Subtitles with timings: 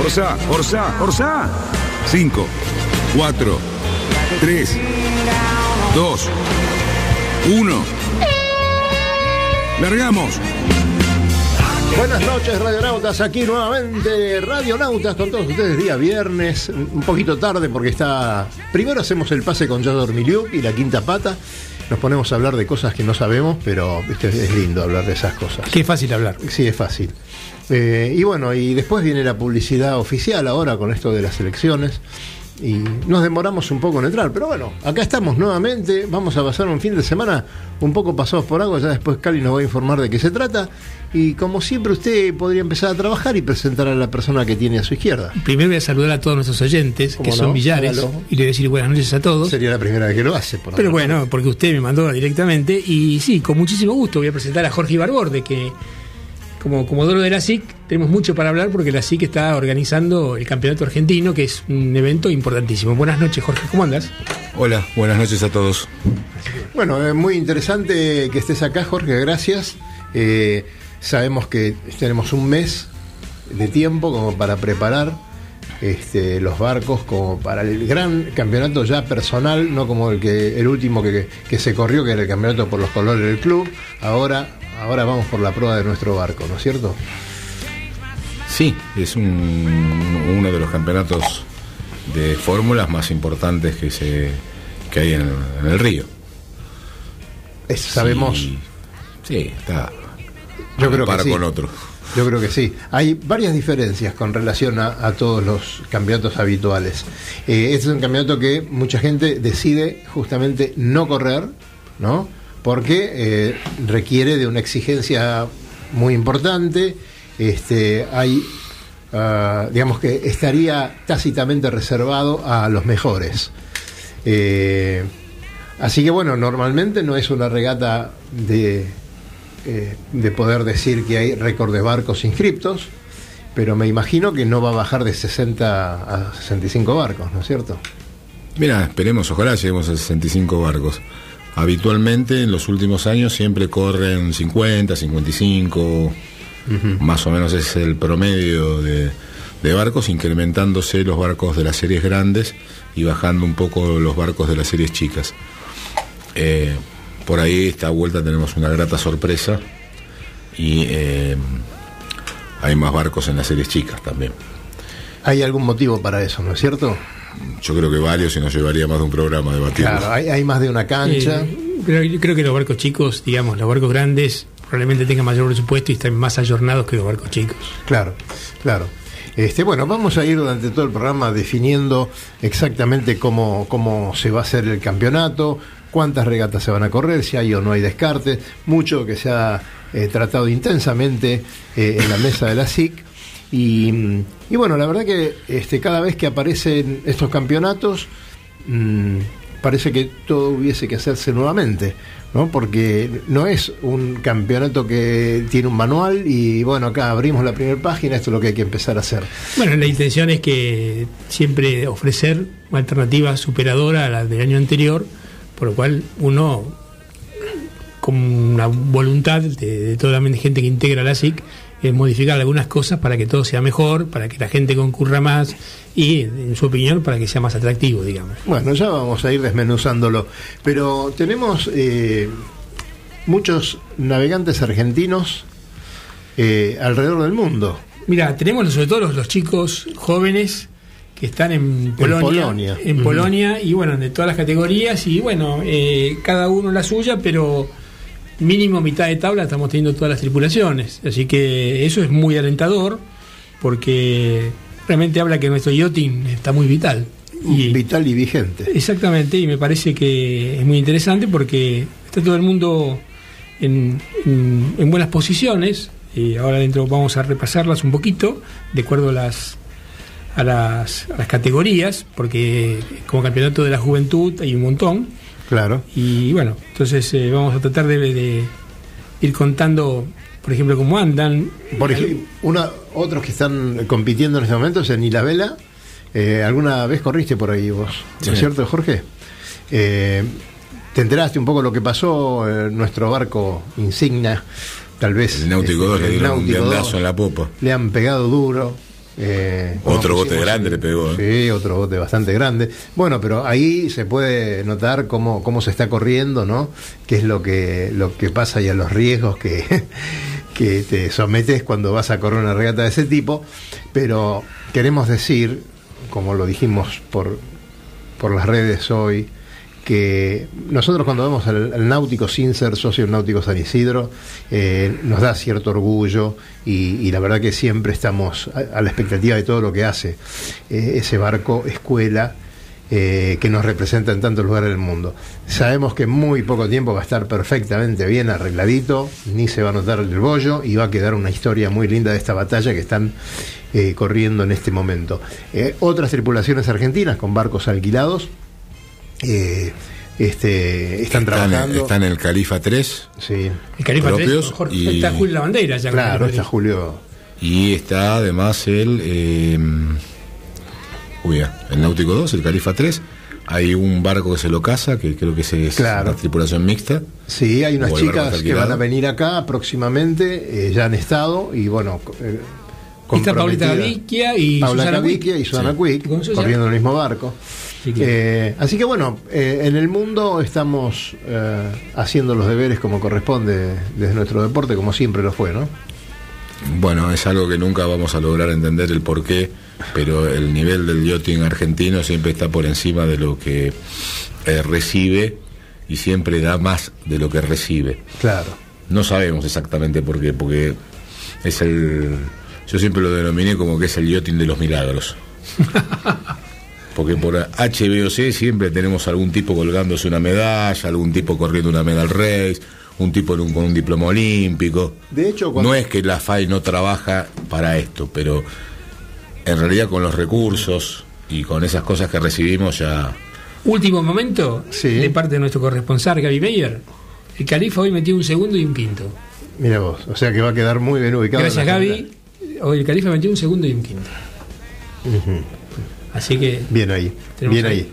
[0.00, 1.48] Orsa, Orsa, Orsa.
[2.06, 2.46] 5,
[3.16, 3.58] 4,
[4.40, 4.78] 3,
[5.94, 6.28] 2,
[7.50, 7.84] 1.
[9.80, 10.40] Largamos.
[11.96, 13.20] Buenas noches, radionautas.
[13.20, 15.76] Aquí nuevamente, radionautas con todos ustedes.
[15.76, 18.46] Día viernes, un poquito tarde porque está.
[18.72, 21.36] Primero hacemos el pase con Yador Miliuk y la quinta pata.
[21.90, 24.28] Nos ponemos a hablar de cosas que no sabemos, pero ¿viste?
[24.28, 25.68] es lindo hablar de esas cosas.
[25.70, 26.36] Qué fácil hablar.
[26.48, 27.10] Sí, es fácil.
[27.70, 32.00] Eh, y bueno, y después viene la publicidad oficial ahora con esto de las elecciones.
[32.60, 32.72] Y
[33.06, 36.06] nos demoramos un poco en entrar, pero bueno, acá estamos nuevamente.
[36.10, 37.44] Vamos a pasar un fin de semana
[37.80, 38.80] un poco pasados por agua.
[38.80, 40.68] Ya después Cali nos va a informar de qué se trata.
[41.14, 44.80] Y como siempre, usted podría empezar a trabajar y presentar a la persona que tiene
[44.80, 45.32] a su izquierda.
[45.44, 48.22] Primero voy a saludar a todos nuestros oyentes, que ¿Cómo son millares, Hágalo.
[48.28, 49.50] y le voy a decir buenas noches a todos.
[49.50, 51.06] Sería la primera vez que lo hace, por Pero ahora.
[51.06, 52.82] bueno, porque usted me mandó directamente.
[52.84, 55.70] Y sí, con muchísimo gusto voy a presentar a Jorge Ibarborde, que
[56.62, 60.46] como comodoro de la SIC tenemos mucho para hablar porque la SIC está organizando el
[60.46, 62.94] campeonato argentino, que es un evento importantísimo.
[62.94, 64.10] Buenas noches, Jorge, ¿cómo andas?
[64.56, 65.88] Hola, buenas noches a todos.
[66.74, 69.76] Bueno, es muy interesante que estés acá, Jorge, gracias.
[70.14, 70.66] Eh,
[71.00, 72.88] sabemos que tenemos un mes
[73.50, 75.14] de tiempo como para preparar
[75.80, 80.66] este, los barcos como para el gran campeonato ya personal, no como el que el
[80.66, 83.68] último que, que se corrió, que era el campeonato por los colores del club.
[84.00, 86.94] Ahora, ahora vamos por la prueba de nuestro barco, ¿no es cierto?
[88.48, 91.44] Sí, es un- uno de los campeonatos
[92.14, 94.30] de fórmulas más importantes que se
[94.90, 95.30] que hay en,
[95.60, 96.04] en el río.
[97.68, 98.58] Es- sabemos, Sí,
[99.26, 99.90] sí, está.
[100.78, 101.30] Yo creo que sí.
[101.30, 101.68] con otro.
[102.16, 102.72] Yo creo que sí.
[102.90, 107.04] Hay varias diferencias con relación a, a todos los campeonatos habituales.
[107.46, 111.48] Eh, este es un campeonato que mucha gente decide justamente no correr,
[111.98, 112.26] ¿no?
[112.68, 113.56] Porque eh,
[113.86, 115.46] requiere de una exigencia
[115.94, 116.98] muy importante.
[117.38, 118.42] Este, hay,
[119.10, 123.52] ah, digamos que estaría tácitamente reservado a los mejores.
[124.26, 125.02] Eh,
[125.80, 128.84] así que bueno, normalmente no es una regata de,
[129.64, 132.88] eh, de poder decir que hay récord de barcos inscriptos,
[133.54, 137.46] pero me imagino que no va a bajar de 60 a 65 barcos, ¿no es
[137.46, 137.78] cierto?
[138.58, 141.00] Mira, esperemos, ojalá lleguemos a 65 barcos.
[141.58, 146.12] Habitualmente en los últimos años siempre corren 50, 55,
[147.00, 149.10] más o menos es el promedio de,
[149.64, 152.54] de barcos, incrementándose los barcos de las series grandes
[152.94, 155.34] y bajando un poco los barcos de las series chicas.
[156.36, 156.76] Eh,
[157.26, 159.58] por ahí esta vuelta tenemos una grata sorpresa
[160.56, 161.36] y eh,
[162.62, 164.30] hay más barcos en las series chicas también.
[165.24, 166.96] Hay algún motivo para eso, ¿no es cierto?
[167.62, 169.98] Yo creo que varios y nos llevaría más de un programa debatirlo.
[169.98, 171.42] Claro, hay, hay más de una cancha.
[171.42, 175.92] Eh, yo creo que los barcos chicos, digamos, los barcos grandes probablemente tengan mayor presupuesto
[175.92, 177.56] y estén más ayornados que los barcos chicos.
[177.86, 178.14] Claro,
[178.62, 178.86] claro.
[179.36, 182.10] Este, bueno, vamos a ir durante todo el programa definiendo
[182.42, 185.58] exactamente cómo, cómo se va a hacer el campeonato,
[185.90, 189.30] cuántas regatas se van a correr, si hay o no hay descarte, mucho que se
[189.30, 189.62] ha
[189.92, 191.42] eh, tratado intensamente
[191.76, 193.07] eh, en la mesa de la SIC.
[193.50, 193.92] Y,
[194.50, 198.06] y bueno, la verdad que este, cada vez que aparecen estos campeonatos,
[198.66, 199.18] mm,
[199.62, 201.94] parece que todo hubiese que hacerse nuevamente,
[202.34, 202.48] ¿no?
[202.48, 207.80] Porque no es un campeonato que tiene un manual y bueno, acá abrimos la primera
[207.80, 209.24] página, esto es lo que hay que empezar a hacer.
[209.56, 215.06] Bueno, la intención es que siempre ofrecer una alternativa superadora a la del año anterior,
[215.58, 216.64] por lo cual uno,
[218.00, 221.42] con una voluntad de toda la gente que integra la SIC,
[221.92, 225.56] modificar algunas cosas para que todo sea mejor, para que la gente concurra más
[225.94, 228.36] y, en su opinión, para que sea más atractivo, digamos.
[228.46, 230.26] Bueno, ya vamos a ir desmenuzándolo,
[230.62, 232.28] pero tenemos eh,
[233.26, 235.44] muchos navegantes argentinos
[236.36, 237.78] eh, alrededor del mundo.
[238.06, 240.68] Mira, tenemos sobre todo los, los chicos jóvenes
[241.18, 242.78] que están en Polonia, Polonia.
[242.82, 243.02] en.
[243.02, 247.68] Polonia, y bueno, de todas las categorías, y bueno, eh, cada uno la suya, pero
[248.40, 253.00] mínimo mitad de tabla estamos teniendo todas las tripulaciones, así que eso es muy alentador,
[253.60, 254.50] porque
[254.86, 257.06] realmente habla que nuestro yachting está muy vital.
[257.44, 258.64] Y, Vital y vigente.
[258.74, 262.98] Exactamente, y me parece que es muy interesante porque está todo el mundo
[263.60, 265.90] en, en- en buenas posiciones.
[266.16, 268.42] Y ahora dentro vamos a repasarlas un poquito,
[268.72, 269.56] de acuerdo a las,
[270.34, 275.06] a las, a las categorías, porque como campeonato de la juventud hay un montón.
[275.48, 275.82] Claro.
[275.96, 278.44] Y bueno, entonces eh, vamos a tratar de, de
[279.20, 280.06] ir contando,
[280.42, 281.50] por ejemplo, cómo andan.
[281.78, 285.56] Por ejemplo, una, otros que están compitiendo en este momento es en Ilabela.
[286.14, 287.90] Eh, ¿Alguna vez corriste por ahí vos?
[288.26, 289.02] ¿No es cierto, Jorge?
[289.70, 290.22] Eh,
[290.94, 292.48] ¿Te enteraste un poco lo que pasó?
[292.48, 294.42] Eh, nuestro barco insignia,
[294.98, 295.42] tal vez.
[295.42, 297.48] El Náutico este, 2 le dieron un Náutico viandazo 2, en la popa.
[297.60, 298.76] Le han pegado duro.
[299.20, 301.16] Eh, Otro bote grande le pegó, ¿eh?
[301.44, 302.70] Sí, otro bote bastante grande.
[302.94, 306.70] Bueno, pero ahí se puede notar cómo, cómo se está corriendo, ¿no?
[307.06, 309.64] Qué es lo que, lo que pasa y a los riesgos que,
[310.54, 313.42] que te sometes cuando vas a correr una regata de ese tipo.
[313.92, 315.62] Pero queremos decir,
[316.10, 317.38] como lo dijimos por,
[318.20, 319.28] por las redes hoy,
[319.88, 324.10] que nosotros cuando vamos al, náutico sin ser socio del náutico San Isidro,
[324.50, 326.36] eh, nos da cierto orgullo
[326.66, 330.18] y, la verdad que siempre estamos a, la expectativa de todo lo que hace
[330.68, 332.34] eh, ese barco escuela
[332.90, 335.14] eh, que nos representa en tantos lugares del mundo.
[335.46, 339.70] Sabemos que en muy poco tiempo va a estar perfectamente bien arregladito, ni se va
[339.70, 342.74] a notar el bollo y va a quedar una historia muy linda de esta batalla
[342.74, 343.14] que están
[343.94, 345.20] corriendo en este momento.
[345.80, 348.28] Otras tripulaciones argentinas con barcos alquilados
[349.22, 349.72] eh,
[350.18, 351.78] este, están Están, trabajando.
[351.82, 355.40] están en el Califa 3 Sí, El Califa tres, propios Jorge, y- está Julio la
[355.40, 355.90] bandera ya.
[355.90, 356.42] claro, está.
[356.44, 356.94] Julio.
[357.40, 359.00] y está además el.
[359.02, 359.58] eh,
[361.24, 363.00] uy, ah, el Náutico 2, el Califa 3.
[363.50, 366.10] Hay un barco que se lo casa, que creo que es, Claro.
[366.10, 367.00] una tripulación mixta.
[367.26, 371.68] Sí, hay unas chicas que van a venir acá próximamente, eh, ya han estado y
[371.68, 371.98] bueno.
[372.20, 372.40] eh,
[373.10, 373.74] Está Paulita.
[373.74, 374.98] Gaviquia y Paula Susana
[375.38, 375.44] y.
[375.46, 375.78] Susana Sí.
[375.82, 377.32] Quick, corriendo en el mismo barco.
[377.80, 378.04] Así que-
[378.48, 383.74] Eh, así que bueno, eh, en el mundo estamos eh, haciendo los deberes como corresponde
[383.96, 385.68] desde nuestro deporte, como siempre lo fue, ¿no?
[386.80, 389.48] Bueno, es algo que nunca vamos a lograr entender el por qué,
[389.94, 393.72] pero el nivel del yachting argentino siempre está por encima de lo que
[394.44, 395.36] eh, recibe
[395.88, 398.02] y siempre da más de lo que recibe.
[398.20, 398.48] Claro.
[398.88, 400.74] No sabemos exactamente por qué, porque
[401.44, 402.16] es el.
[402.66, 405.14] Yo siempre lo denominé como que es el yachting de los milagros.
[406.98, 411.38] Porque por H, B o C siempre tenemos algún tipo colgándose una medalla, algún tipo
[411.38, 412.58] corriendo una medal race,
[412.98, 414.94] un tipo en un- con un diploma olímpico.
[415.12, 418.42] De hecho, cuando- No es que la FAI no trabaja para esto, pero
[419.44, 423.14] en realidad con los recursos y con esas cosas que recibimos ya.
[423.64, 424.88] Último momento, Sí.
[424.88, 426.80] de parte de nuestro corresponsal Gaby Meyer.
[427.38, 429.04] El Califa hoy metió un segundo y un quinto.
[429.60, 431.44] Mira vos, o sea que va a quedar muy bien ubicado.
[431.44, 432.10] Gracias Gaby.
[432.62, 434.10] Hoy el Califa metió un segundo y un quinto.
[436.14, 437.72] Así que Bien ahí, bien ahí.
[437.72, 437.92] ahí.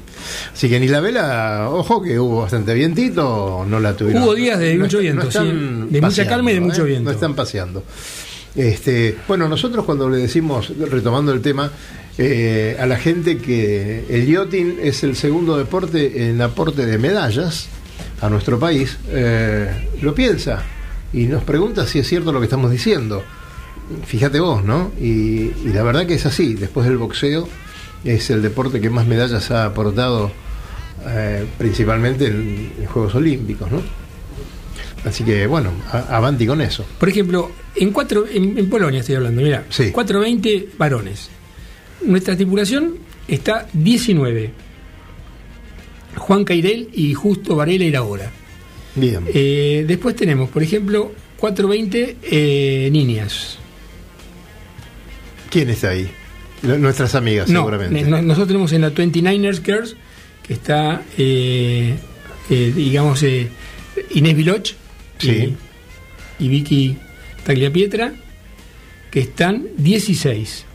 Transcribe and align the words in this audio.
Así 0.54 0.70
que 0.70 0.80
ni 0.80 0.88
la 0.88 1.02
vela, 1.02 1.70
ojo 1.70 2.02
que 2.02 2.20
hubo 2.20 2.42
bastante 2.42 2.74
vientito, 2.74 3.66
no 3.68 3.80
la 3.80 3.96
tuvieron. 3.96 4.24
Hubo 4.24 4.34
días 4.36 4.60
de 4.60 4.78
mucho 4.78 5.00
viento, 5.00 5.28
están 5.28 5.88
sí, 5.90 5.94
de 5.94 6.02
mucha 6.02 6.28
calma 6.28 6.52
y 6.52 6.56
de 6.56 6.62
mucho 6.62 6.84
¿eh? 6.84 6.90
viento. 6.90 7.10
No 7.10 7.14
están 7.14 7.36
paseando. 7.36 7.84
Este, 8.56 9.18
bueno, 9.28 9.50
nosotros 9.50 9.84
cuando 9.86 10.10
le 10.10 10.18
decimos, 10.18 10.72
retomando 10.90 11.34
el 11.34 11.42
tema, 11.42 11.72
eh, 12.18 12.78
a 12.80 12.86
la 12.86 12.98
gente 12.98 13.38
que 13.38 14.06
el 14.10 14.26
yachting 14.26 14.78
es 14.82 15.04
el 15.04 15.16
segundo 15.16 15.58
deporte 15.58 16.30
en 16.30 16.42
aporte 16.42 16.86
de 16.86 16.98
medallas 16.98 17.68
a 18.22 18.30
nuestro 18.30 18.58
país, 18.58 18.98
eh, 19.10 19.70
lo 20.01 20.16
piensa 20.16 20.63
y 21.12 21.25
nos 21.25 21.44
pregunta 21.44 21.86
si 21.86 22.00
es 22.00 22.08
cierto 22.08 22.32
lo 22.32 22.39
que 22.39 22.46
estamos 22.46 22.72
diciendo. 22.72 23.24
Fíjate 24.06 24.39
vos, 24.39 24.63
¿no? 24.63 24.94
Y, 25.00 25.51
y 25.63 25.72
la 25.74 25.84
verdad 25.84 26.08
que 26.08 26.16
es 26.16 26.25
así. 26.25 26.56
Después 26.56 26.88
del 26.88 26.98
boxeo 26.98 27.48
es 28.06 28.30
el 28.30 28.42
deporte 28.42 28.80
que 28.80 28.90
más 28.90 29.06
medallas 29.08 29.52
ha 29.52 29.66
aportado 29.66 30.32
eh, 31.08 31.46
principalmente 31.58 32.28
en, 32.28 32.72
en 32.80 32.86
Juegos 32.86 33.16
Olímpicos, 33.16 33.70
¿no? 33.72 33.82
Así 35.04 35.24
que 35.24 35.46
bueno, 35.48 35.72
a- 35.92 36.16
avanti 36.18 36.48
con 36.48 36.62
eso. 36.62 36.86
Por 37.00 37.10
ejemplo, 37.10 37.52
en 37.76 37.92
cuatro, 37.92 38.26
en, 38.32 38.58
en 38.58 38.70
Polonia 38.70 39.02
estoy 39.02 39.16
hablando, 39.16 39.42
mira, 39.42 39.66
Sí. 39.70 39.92
420 39.92 40.70
varones. 40.78 41.30
Nuestra 42.06 42.36
tripulación 42.36 42.96
está 43.28 43.68
19. 43.74 44.52
Juan 46.18 46.44
Cairel 46.46 46.90
y 46.94 47.14
Justo 47.14 47.56
Varela 47.56 47.84
Iragora. 47.86 48.32
Bien. 48.96 49.26
Eh, 49.34 49.84
después 49.88 50.16
tenemos, 50.16 50.50
por 50.50 50.64
ejemplo, 50.64 51.12
420 51.38 52.18
eh, 52.24 52.90
niñas. 52.92 53.58
¿Quién 55.50 55.70
está 55.70 55.90
ahí? 55.90 56.10
Nuestras 56.64 57.14
amigas, 57.16 57.50
No, 57.50 57.60
seguramente. 57.60 58.04
no- 58.04 58.22
nosotros 58.22 58.48
tenemos 58.48 58.72
en 58.72 58.82
la 58.82 58.92
29ers 58.92 59.62
Girls, 59.64 59.96
que 60.44 60.54
está, 60.54 61.04
eh, 61.18 61.96
eh, 62.50 62.74
digamos, 62.76 63.22
eh, 63.24 63.50
Inés 64.12 64.36
Viloch 64.36 64.70
y- 65.22 65.26
Sí. 65.26 65.56
y, 66.40 66.48
Vicky 66.48 66.98
Tagliapietra, 67.46 68.14
que 69.12 69.20
están 69.22 69.68
16. 69.78 70.66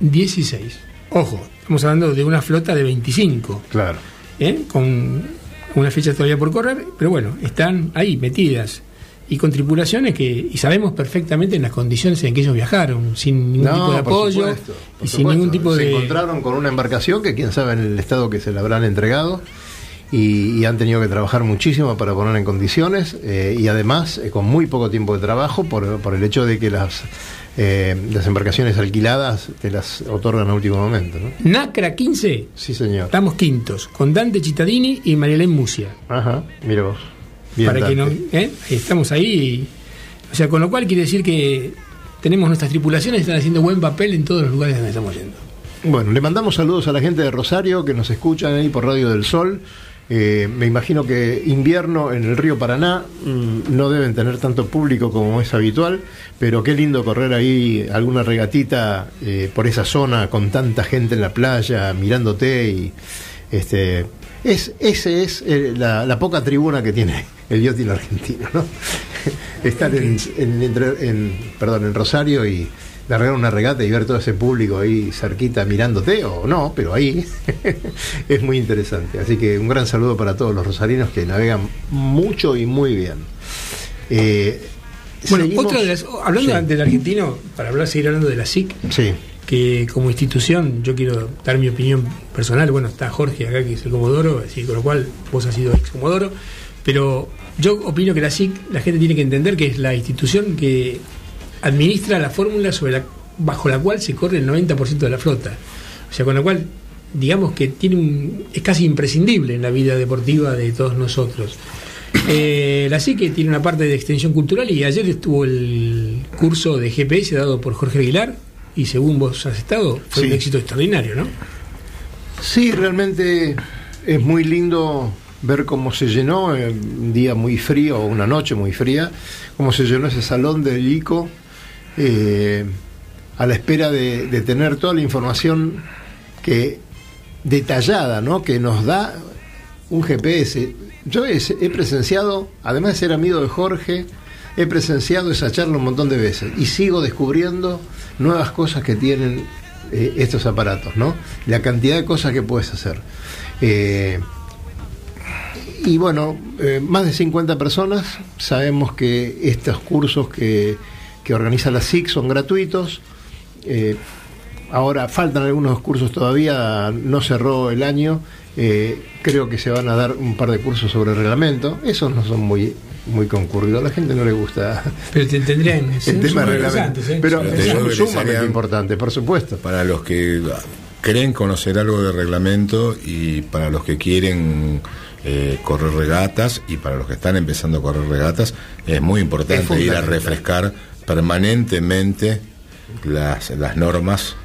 16. 0.00 0.78
Ojo, 1.10 1.44
estamos 1.60 1.82
hablando 1.84 2.14
de 2.14 2.24
una 2.24 2.40
flota 2.40 2.74
de 2.74 2.82
25, 2.84 3.62
Claro. 3.70 3.98
¿eh? 4.38 4.60
con 4.68 5.22
una 5.74 5.90
fecha 5.90 6.12
todavía 6.12 6.36
por 6.38 6.50
correr, 6.52 6.84
pero 6.98 7.10
bueno, 7.10 7.36
están 7.42 7.90
ahí 7.94 8.16
metidas. 8.16 8.82
Y 9.30 9.38
con 9.38 9.50
tripulaciones 9.50 10.12
que, 10.14 10.24
y 10.24 10.58
sabemos 10.58 10.92
perfectamente 10.92 11.56
en 11.56 11.62
las 11.62 11.70
condiciones 11.72 12.22
en 12.24 12.34
que 12.34 12.40
ellos 12.42 12.52
viajaron, 12.54 13.16
sin 13.16 13.52
ningún 13.52 13.70
tipo 13.72 13.92
de 13.92 13.98
apoyo 13.98 14.40
supuesto, 14.40 14.72
y 15.02 15.06
sin 15.06 15.08
supuesto. 15.08 15.32
ningún 15.32 15.50
tipo 15.50 15.74
se 15.74 15.84
de. 15.84 15.90
encontraron 15.92 16.42
con 16.42 16.54
una 16.54 16.68
embarcación 16.68 17.22
que 17.22 17.34
quién 17.34 17.52
sabe 17.52 17.72
en 17.74 17.78
el 17.78 17.98
estado 17.98 18.28
que 18.28 18.40
se 18.40 18.50
la 18.52 18.60
habrán 18.60 18.82
entregado 18.84 19.40
y, 20.12 20.58
y 20.58 20.64
han 20.64 20.76
tenido 20.78 21.00
que 21.00 21.06
trabajar 21.06 21.44
muchísimo 21.44 21.96
para 21.96 22.12
poner 22.14 22.34
en 22.34 22.44
condiciones 22.44 23.16
eh, 23.22 23.56
y 23.56 23.68
además 23.68 24.18
eh, 24.18 24.30
con 24.30 24.44
muy 24.46 24.66
poco 24.66 24.90
tiempo 24.90 25.14
de 25.14 25.20
trabajo 25.20 25.62
por, 25.62 26.00
por 26.00 26.14
el 26.14 26.24
hecho 26.24 26.44
de 26.44 26.58
que 26.58 26.68
las 26.70 27.02
eh, 27.56 27.96
las 28.12 28.26
embarcaciones 28.26 28.78
alquiladas 28.78 29.48
te 29.60 29.70
las 29.70 30.02
otorgan 30.02 30.48
a 30.50 30.54
último 30.54 30.76
momento. 30.76 31.18
¿no? 31.20 31.30
Nacra 31.48 31.94
15, 31.94 32.48
Sí, 32.56 32.74
señor. 32.74 33.04
estamos 33.06 33.34
quintos, 33.34 33.86
con 33.88 34.12
Dante 34.12 34.40
Cittadini 34.42 35.00
y 35.04 35.14
Marielén 35.14 35.50
Musia. 35.50 35.88
Ajá, 36.08 36.42
mira 36.66 36.82
vos. 36.82 36.98
Bien, 37.56 37.72
para 37.72 37.86
que 37.88 37.94
no. 37.96 38.06
¿eh? 38.32 38.50
Estamos 38.70 39.12
ahí. 39.12 39.24
y- 39.26 39.68
o 40.32 40.34
sea, 40.34 40.48
con 40.48 40.60
lo 40.60 40.70
cual 40.70 40.86
quiere 40.86 41.02
decir 41.02 41.22
que 41.24 41.72
tenemos 42.20 42.48
nuestras 42.48 42.70
tripulaciones 42.70 43.22
están 43.22 43.36
haciendo 43.36 43.60
buen 43.62 43.80
papel 43.80 44.14
en 44.14 44.24
todos 44.24 44.42
los 44.42 44.52
lugares 44.52 44.76
donde 44.76 44.90
estamos 44.90 45.14
yendo. 45.14 45.36
Bueno, 45.82 46.12
le 46.12 46.20
mandamos 46.20 46.54
saludos 46.54 46.86
a 46.88 46.92
la 46.92 47.00
gente 47.00 47.22
de 47.22 47.30
Rosario 47.30 47.84
que 47.84 47.94
nos 47.94 48.10
escuchan 48.10 48.54
ahí 48.54 48.68
por 48.68 48.84
Radio 48.84 49.08
del 49.10 49.24
Sol. 49.24 49.60
Eh, 50.12 50.48
me 50.52 50.66
imagino 50.66 51.04
que 51.04 51.40
invierno 51.46 52.12
en 52.12 52.24
el 52.24 52.36
río 52.36 52.58
Paraná 52.58 53.04
mm, 53.24 53.74
no 53.76 53.90
deben 53.90 54.12
tener 54.14 54.38
tanto 54.38 54.66
público 54.66 55.10
como 55.12 55.40
es 55.40 55.54
habitual, 55.54 56.00
pero 56.38 56.62
qué 56.64 56.74
lindo 56.74 57.04
correr 57.04 57.32
ahí 57.32 57.86
alguna 57.92 58.22
regatita 58.24 59.08
eh, 59.24 59.50
por 59.54 59.66
esa 59.68 59.84
zona 59.84 60.28
con 60.28 60.50
tanta 60.50 60.82
gente 60.84 61.14
en 61.14 61.20
la 61.20 61.32
playa 61.32 61.92
mirándote 61.94 62.70
y 62.70 62.92
este 63.52 64.04
es 64.44 64.72
ese 64.80 65.22
es 65.22 65.42
eh, 65.46 65.72
la, 65.76 66.04
la 66.06 66.18
poca 66.18 66.42
tribuna 66.42 66.82
que 66.82 66.92
tiene 66.92 67.24
el 67.48 67.62
yachting 67.62 67.88
argentino, 67.90 68.48
¿no? 68.54 68.64
Estar 69.64 69.94
en, 69.94 70.16
en- 70.38 70.62
entre- 70.62 71.08
en- 71.08 71.52
perdón 71.58 71.84
en 71.84 71.94
Rosario 71.94 72.46
y 72.46 72.68
largar 73.08 73.32
una 73.32 73.50
regata 73.50 73.82
y 73.84 73.90
ver 73.90 74.04
todo 74.04 74.18
ese 74.18 74.34
público 74.34 74.78
ahí 74.78 75.10
cerquita 75.12 75.64
mirándote 75.64 76.24
o 76.24 76.46
no, 76.46 76.72
pero 76.76 76.94
ahí 76.94 77.26
es 78.28 78.42
muy 78.42 78.56
interesante. 78.58 79.18
Así 79.18 79.36
que 79.36 79.58
un 79.58 79.68
gran 79.68 79.86
saludo 79.86 80.16
para 80.16 80.36
todos 80.36 80.54
los 80.54 80.64
rosarinos 80.66 81.10
que 81.10 81.26
navegan 81.26 81.68
mucho 81.90 82.56
y 82.56 82.66
muy 82.66 82.94
bien. 82.94 83.14
Eh, 84.10 84.60
Bueno, 85.28 85.44
seguimos- 85.44 85.66
otra 85.66 85.80
de 85.80 85.86
las, 85.86 86.04
hablando 86.24 86.56
Sí. 86.56 86.64
del 86.66 86.80
argentino, 86.80 87.36
para 87.56 87.68
hablar, 87.70 87.86
seguir 87.88 88.06
hablando 88.08 88.28
de 88.28 88.36
la 88.36 88.46
SIC, 88.46 88.74
Sí, 88.90 89.12
que 89.50 89.88
como 89.92 90.10
institución, 90.10 90.84
yo 90.84 90.94
quiero 90.94 91.28
dar 91.44 91.58
mi 91.58 91.68
opinión 91.68 92.04
personal. 92.32 92.70
Bueno, 92.70 92.86
está 92.86 93.10
Jorge 93.10 93.48
acá, 93.48 93.64
que 93.64 93.72
es 93.72 93.84
el 93.84 93.90
Comodoro, 93.90 94.44
así 94.46 94.62
con 94.62 94.76
lo 94.76 94.82
cual 94.82 95.08
vos 95.32 95.44
has 95.44 95.56
sido 95.56 95.72
ex 95.72 95.90
Comodoro. 95.90 96.30
Pero 96.84 97.28
yo 97.58 97.74
opino 97.84 98.14
que 98.14 98.20
la 98.20 98.30
SIC, 98.30 98.70
la 98.70 98.80
gente 98.80 99.00
tiene 99.00 99.16
que 99.16 99.22
entender 99.22 99.56
que 99.56 99.66
es 99.66 99.78
la 99.78 99.92
institución 99.92 100.54
que 100.54 101.00
administra 101.62 102.20
la 102.20 102.30
fórmula 102.30 102.70
sobre 102.70 102.92
la, 102.92 103.04
bajo 103.38 103.68
la 103.68 103.80
cual 103.80 104.00
se 104.00 104.14
corre 104.14 104.38
el 104.38 104.48
90% 104.48 104.98
de 104.98 105.10
la 105.10 105.18
flota. 105.18 105.50
O 106.08 106.14
sea, 106.14 106.24
con 106.24 106.36
lo 106.36 106.44
cual, 106.44 106.66
digamos 107.12 107.50
que 107.50 107.66
tiene 107.66 107.96
un, 107.96 108.44
es 108.52 108.62
casi 108.62 108.84
imprescindible 108.84 109.56
en 109.56 109.62
la 109.62 109.70
vida 109.70 109.96
deportiva 109.96 110.52
de 110.52 110.70
todos 110.70 110.96
nosotros. 110.96 111.58
Eh, 112.28 112.86
la 112.88 113.00
SIC 113.00 113.34
tiene 113.34 113.50
una 113.50 113.62
parte 113.62 113.82
de 113.82 113.96
extensión 113.96 114.32
cultural 114.32 114.70
y 114.70 114.84
ayer 114.84 115.08
estuvo 115.08 115.44
el 115.44 116.18
curso 116.38 116.78
de 116.78 116.88
GPS 116.88 117.34
dado 117.34 117.60
por 117.60 117.74
Jorge 117.74 117.98
Aguilar 117.98 118.36
y 118.76 118.86
según 118.86 119.18
vos 119.18 119.44
has 119.46 119.58
estado, 119.58 120.00
fue 120.08 120.22
Sí. 120.22 120.28
un 120.28 120.34
éxito 120.34 120.58
extraordinario, 120.58 121.14
¿no? 121.16 121.26
Sí, 122.42 122.72
realmente 122.72 123.56
es 124.06 124.20
muy 124.20 124.44
lindo 124.44 125.12
ver 125.42 125.64
cómo 125.64 125.92
se 125.92 126.06
llenó 126.06 126.54
eh, 126.56 126.70
un 126.70 127.12
día 127.12 127.34
muy 127.34 127.58
frío 127.58 127.98
o 127.98 128.06
una 128.06 128.26
noche 128.26 128.54
muy 128.54 128.72
fría, 128.72 129.10
cómo 129.56 129.72
se 129.72 129.84
llenó 129.84 130.06
ese 130.06 130.22
salón 130.22 130.62
del 130.64 130.86
ICO 130.86 131.28
eh, 131.96 132.64
a 133.38 133.46
la 133.46 133.54
espera 133.54 133.90
de, 133.90 134.26
de 134.26 134.40
tener 134.42 134.76
toda 134.76 134.94
la 134.94 135.00
información 135.02 135.82
que 136.42 136.78
detallada, 137.44 138.20
¿no? 138.20 138.42
Que 138.42 138.58
nos 138.58 138.84
da 138.84 139.14
un 139.90 140.02
GPS. 140.02 140.74
Yo 141.06 141.24
he, 141.26 141.38
he 141.60 141.70
presenciado, 141.70 142.50
además 142.62 142.92
de 142.92 142.98
ser 142.98 143.12
amigo 143.12 143.40
de 143.40 143.48
Jorge, 143.48 144.06
he 144.56 144.66
presenciado 144.66 145.30
esa 145.30 145.50
charla 145.50 145.76
un 145.76 145.84
montón 145.84 146.08
de 146.08 146.16
veces 146.16 146.52
y 146.56 146.66
sigo 146.66 147.00
descubriendo 147.00 147.80
nuevas 148.18 148.50
cosas 148.50 148.82
que 148.82 148.96
tienen 148.96 149.46
eh, 149.92 150.14
estos 150.18 150.46
aparatos, 150.46 150.96
¿no? 150.96 151.14
La 151.46 151.62
cantidad 151.62 151.96
de 151.96 152.04
cosas 152.04 152.32
que 152.32 152.42
puedes 152.42 152.72
hacer. 152.72 153.00
Eh, 153.60 154.20
y 155.84 155.98
bueno, 155.98 156.36
eh, 156.58 156.80
más 156.80 157.06
de 157.06 157.12
50 157.12 157.58
personas. 157.58 158.18
Sabemos 158.38 158.92
que 158.92 159.38
estos 159.42 159.78
cursos 159.78 160.28
que, 160.28 160.76
que 161.24 161.34
organiza 161.34 161.70
la 161.70 161.80
SIC 161.80 162.08
son 162.08 162.28
gratuitos. 162.28 163.00
Ahora 164.70 165.08
faltan 165.08 165.42
algunos 165.42 165.80
cursos 165.80 166.12
todavía, 166.12 166.92
no 166.92 167.20
cerró 167.20 167.70
el 167.70 167.82
año. 167.82 168.20
Eh, 168.56 169.00
creo 169.22 169.48
que 169.48 169.58
se 169.58 169.70
van 169.70 169.88
a 169.88 169.96
dar 169.96 170.12
un 170.12 170.36
par 170.36 170.50
de 170.50 170.58
cursos 170.58 170.90
sobre 170.90 171.14
reglamento. 171.14 171.78
Esos 171.84 172.14
no 172.14 172.24
son 172.24 172.40
muy 172.40 172.74
muy 173.06 173.26
concurridos. 173.26 173.80
A 173.80 173.84
la 173.84 173.90
gente 173.90 174.14
no 174.14 174.24
le 174.24 174.32
gusta 174.32 174.82
Pero 175.12 175.26
te 175.26 175.40
tendrían 175.40 175.90
el 176.06 176.20
tema 176.20 176.44
de 176.44 176.58
reglamento. 176.58 177.00
Pero 177.06 177.20
Pero 177.20 177.42
que 177.42 177.56
le 177.56 177.94
sumamente 177.94 178.44
importantes, 178.44 178.96
por 178.96 179.10
supuesto. 179.10 179.56
Para 179.56 179.84
los 179.84 180.02
que 180.02 180.42
creen 181.00 181.32
conocer 181.32 181.78
algo 181.78 182.02
de 182.02 182.12
reglamento 182.12 182.96
y 183.02 183.42
para 183.42 183.70
los 183.70 183.84
que 183.84 183.96
quieren 183.96 184.80
eh, 185.24 185.58
correr 185.62 185.92
regatas 185.92 186.62
y 186.68 186.76
para 186.76 186.96
los 186.96 187.06
que 187.06 187.14
están 187.14 187.36
empezando 187.36 187.78
a 187.78 187.82
correr 187.82 188.06
regatas, 188.08 188.54
es 188.86 189.00
muy 189.00 189.20
Es 189.20 189.24
importante 189.24 189.80
ir 189.80 189.92
a 189.92 190.02
refrescar 190.02 190.72
permanentemente 191.06 192.40
las, 193.04 193.50
las 193.50 193.76
normas 193.76 194.36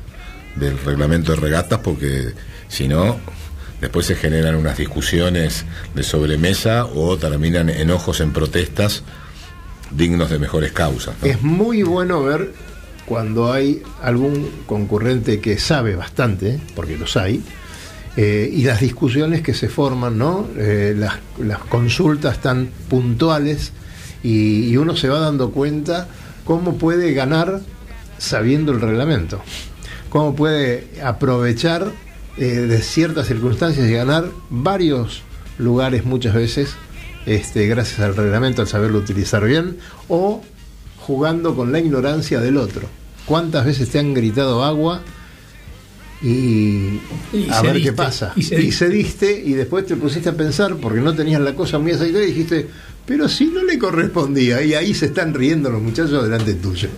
del 0.56 0.78
reglamento 0.80 1.34
de 1.34 1.42
regatas 1.42 1.80
porque 1.80 2.34
si 2.70 2.88
no 2.88 3.20
después 3.86 4.08
se 4.08 4.16
generan 4.16 4.56
unas 4.56 4.78
discusiones 4.80 5.64
de 5.94 6.02
sobremesa 6.02 6.86
o 6.86 7.18
terminan 7.18 7.70
enojos 7.70 8.20
en 8.20 8.34
protestas 8.34 9.04
dignos 9.92 10.32
de 10.32 10.40
mejores 10.40 10.72
causas. 10.72 11.14
Es 11.22 11.44
muy 11.44 11.84
bueno 11.84 12.24
ver 12.24 12.52
cuando 13.06 13.54
hay 13.54 13.84
algún 14.02 14.50
concurrente 14.66 15.40
que 15.40 15.60
sabe 15.60 15.96
bastante, 15.96 16.60
porque 16.76 16.98
los 16.98 17.16
hay, 17.16 17.44
eh, 18.18 18.50
y 18.52 18.64
las 18.64 18.80
discusiones 18.80 19.44
que 19.44 19.54
se 19.54 19.70
forman, 19.70 20.18
¿no? 20.18 20.48
Eh, 20.58 20.96
las, 20.98 21.60
consultas 21.70 22.42
tan 22.42 22.72
puntuales 22.90 23.72
y 24.24 24.76
uno 24.78 24.96
se 24.96 25.10
va 25.10 25.20
dando 25.20 25.52
cuenta 25.52 26.08
cómo 26.44 26.80
puede 26.80 27.14
ganar 27.14 27.62
sabiendo 28.18 28.72
el 28.72 28.82
reglamento, 28.82 29.40
cómo 30.10 30.36
puede 30.36 30.88
aprovechar 31.04 31.92
eh, 32.38 32.46
de 32.46 32.82
ciertas 32.82 33.28
circunstancias 33.28 33.88
y 33.88 33.94
ganar 33.94 34.30
varios 34.50 35.24
lugares 35.58 36.06
muchas 36.06 36.34
veces 36.34 36.76
este, 37.26 37.68
gracias 37.68 38.00
al 38.00 38.16
reglamento, 38.16 38.62
al 38.62 38.68
saberlo 38.68 39.00
utilizar 39.00 39.44
bien, 39.44 39.78
o 40.08 40.44
jugando 41.00 41.56
con 41.56 41.72
la 41.72 41.80
ignorancia 41.80 42.40
del 42.40 42.58
otro. 42.58 42.88
¿Cuántas 43.26 43.66
veces 43.66 43.90
te 43.90 44.00
han 44.00 44.14
gritado 44.14 44.64
agua 44.64 45.02
y, 46.22 47.00
Y 47.34 47.48
a 47.50 47.62
ver 47.62 47.82
qué 47.82 47.94
pasa? 47.94 48.34
y 48.36 48.72
cediste. 48.72 49.44
y 49.44 49.52
y 49.52 49.54
después 49.54 49.86
te 49.86 49.96
pusiste 49.96 50.30
a 50.30 50.34
pensar 50.34 50.76
porque 50.76 51.02
no 51.02 51.14
tenías 51.14 51.42
la 51.42 51.56
cosa 51.56 51.80
muy 51.80 51.92
aceitada 51.92 52.24
y 52.24 52.28
dijiste, 52.28 52.68
pero 53.06 53.28
si 53.28 53.46
no 53.48 53.64
le 53.64 53.78
correspondía 53.80 54.62
y 54.62 54.74
ahí 54.74 54.94
se 54.94 55.08
están 55.08 55.34
riendo 55.34 55.70
los 55.70 55.82
muchachos 55.82 56.24
delante 56.24 56.54
tuyo. 56.54 56.90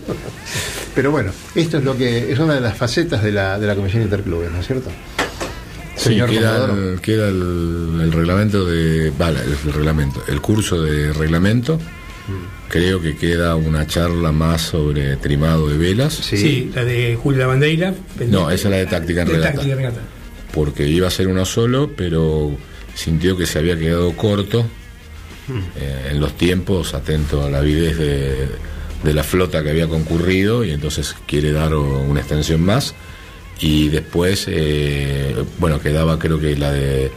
pero 0.95 1.11
bueno, 1.11 1.31
esto 1.55 1.77
es 1.77 1.83
lo 1.83 1.95
que 1.97 2.31
es 2.31 2.39
una 2.39 2.55
de 2.55 2.61
las 2.61 2.77
facetas 2.77 3.23
de 3.23 3.31
la, 3.31 3.57
de 3.59 3.67
la 3.67 3.75
Comisión 3.75 4.03
Interclubes, 4.03 4.51
¿no 4.51 4.59
es 4.59 4.67
cierto? 4.67 4.89
Sí, 5.97 6.09
Señor 6.09 6.29
queda, 6.29 6.65
el, 6.73 7.01
queda 7.01 7.27
el, 7.29 7.99
el 8.03 8.11
reglamento 8.11 8.65
de. 8.65 9.11
Vale, 9.17 9.39
el 9.41 9.73
reglamento. 9.73 10.23
El 10.27 10.39
curso 10.41 10.81
de 10.81 11.11
reglamento. 11.13 11.77
Mm. 11.77 12.69
Creo 12.69 13.01
que 13.01 13.15
queda 13.17 13.55
una 13.55 13.87
charla 13.87 14.31
más 14.31 14.61
sobre 14.61 15.15
trimado 15.17 15.67
de 15.69 15.77
velas. 15.77 16.13
Sí. 16.13 16.71
la 16.75 16.83
de 16.85 17.17
Julio 17.21 17.39
Lavandeira. 17.39 17.93
No, 18.27 18.51
esa 18.51 18.67
es 18.67 18.71
la 18.71 18.77
de 18.77 18.85
táctica 18.85 19.21
en 19.23 19.27
De 19.27 19.33
regata. 19.35 19.53
táctica 19.53 19.71
en 19.73 19.77
regata. 19.79 20.01
Porque 20.53 20.87
iba 20.87 21.07
a 21.07 21.11
ser 21.11 21.27
uno 21.27 21.45
solo, 21.45 21.91
pero 21.95 22.51
sintió 22.93 23.37
que 23.37 23.45
se 23.45 23.59
había 23.59 23.77
quedado 23.77 24.11
corto 24.15 24.65
Hmm. 25.47 25.59
eh, 25.77 26.09
en 26.11 26.19
los 26.19 26.35
tiempos, 26.35 26.93
atento 26.93 27.45
a 27.45 27.49
la 27.49 27.59
avidez 27.59 27.97
de, 27.97 28.49
de 29.01 29.13
la 29.13 29.23
flota 29.23 29.63
que 29.63 29.69
había 29.69 29.87
concurrido, 29.87 30.65
y 30.65 30.71
entonces 30.71 31.15
quiere 31.25 31.53
dar 31.53 31.73
una 31.73 32.19
extensión 32.19 32.59
más. 32.65 32.93
Y 33.59 33.89
después, 33.89 34.45
eh, 34.47 35.35
bueno, 35.57 35.79
quedaba 35.79 36.19
creo 36.19 36.39
que 36.39 36.55
la 36.55 36.71
de 36.71 37.11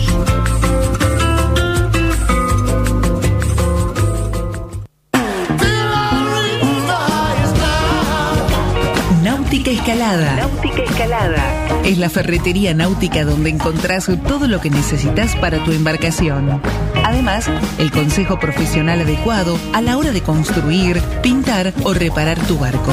Náutica 9.24 9.72
Escalada. 9.72 10.36
Náutica 10.36 10.82
Escalada. 10.84 11.82
Es 11.84 11.98
la 11.98 12.08
ferretería 12.08 12.74
náutica 12.74 13.24
donde 13.24 13.50
encontrás 13.50 14.08
todo 14.28 14.46
lo 14.46 14.60
que 14.60 14.70
necesitas 14.70 15.34
para 15.36 15.64
tu 15.64 15.72
embarcación. 15.72 16.62
Además, 17.04 17.50
el 17.78 17.90
consejo 17.90 18.38
profesional 18.38 19.00
adecuado 19.00 19.58
a 19.72 19.80
la 19.80 19.98
hora 19.98 20.12
de 20.12 20.22
construir, 20.22 21.02
pintar 21.22 21.74
o 21.82 21.92
reparar 21.92 22.38
tu 22.46 22.56
barco. 22.58 22.92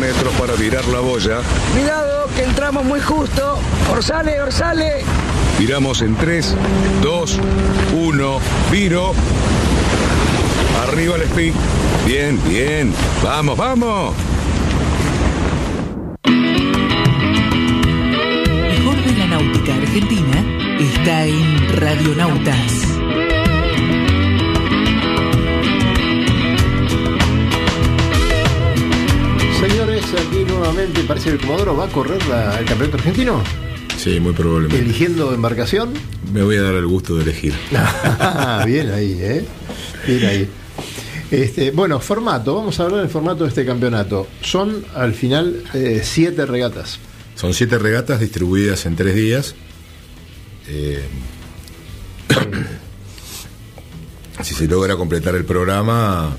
Metros 0.00 0.32
para 0.34 0.54
virar 0.54 0.84
la 0.86 1.00
boya. 1.00 1.40
Cuidado, 1.72 2.26
que 2.34 2.44
entramos 2.44 2.84
muy 2.84 3.00
justo. 3.00 3.58
Orsale, 3.92 4.40
orsale. 4.40 5.04
Viramos 5.58 6.00
en 6.00 6.16
3, 6.16 6.56
2, 7.02 7.38
1, 7.92 8.40
viro. 8.72 9.12
Arriba 10.88 11.16
el 11.16 11.22
speed. 11.22 11.52
Bien, 12.06 12.40
bien. 12.48 12.94
Vamos, 13.22 13.58
vamos. 13.58 14.14
Mejor 18.72 19.04
de 19.04 19.12
la 19.18 19.26
náutica 19.26 19.74
argentina 19.74 20.44
está 20.80 21.26
en 21.26 21.78
Radionautas. 21.78 22.89
Parece 31.06 31.30
que 31.30 31.36
el 31.36 31.40
Comodoro 31.40 31.76
va 31.76 31.86
a 31.86 31.88
correr 31.88 32.24
la- 32.26 32.58
el 32.58 32.64
campeonato 32.66 32.96
argentino, 32.98 33.42
Sí, 33.96 34.18
muy 34.20 34.32
probablemente. 34.32 34.82
eligiendo 34.84 35.32
embarcación. 35.34 35.92
Me 36.32 36.42
voy 36.42 36.56
a 36.56 36.62
dar 36.62 36.74
el 36.74 36.86
gusto 36.86 37.16
de 37.16 37.22
elegir. 37.24 37.54
Bien 38.66 38.90
ahí, 38.90 39.16
¿eh? 39.20 39.44
Bien 40.06 40.24
ahí. 40.24 40.48
Este, 41.30 41.70
bueno, 41.70 42.00
formato, 42.00 42.56
vamos 42.56 42.78
a 42.80 42.84
hablar 42.84 43.00
del 43.02 43.10
formato 43.10 43.44
de 43.44 43.50
este 43.50 43.64
campeonato. 43.64 44.26
Son 44.42 44.84
al 44.94 45.14
final 45.14 45.62
eh, 45.74 46.00
siete 46.02 46.44
regatas. 46.46 46.98
Son 47.36 47.54
siete 47.54 47.78
regatas 47.78 48.20
distribuidas 48.20 48.84
en 48.86 48.96
tres 48.96 49.14
días. 49.14 49.54
Eh, 50.68 51.00
si 54.42 54.54
se 54.54 54.66
logra 54.66 54.96
completar 54.96 55.34
el 55.34 55.44
programa, 55.44 56.36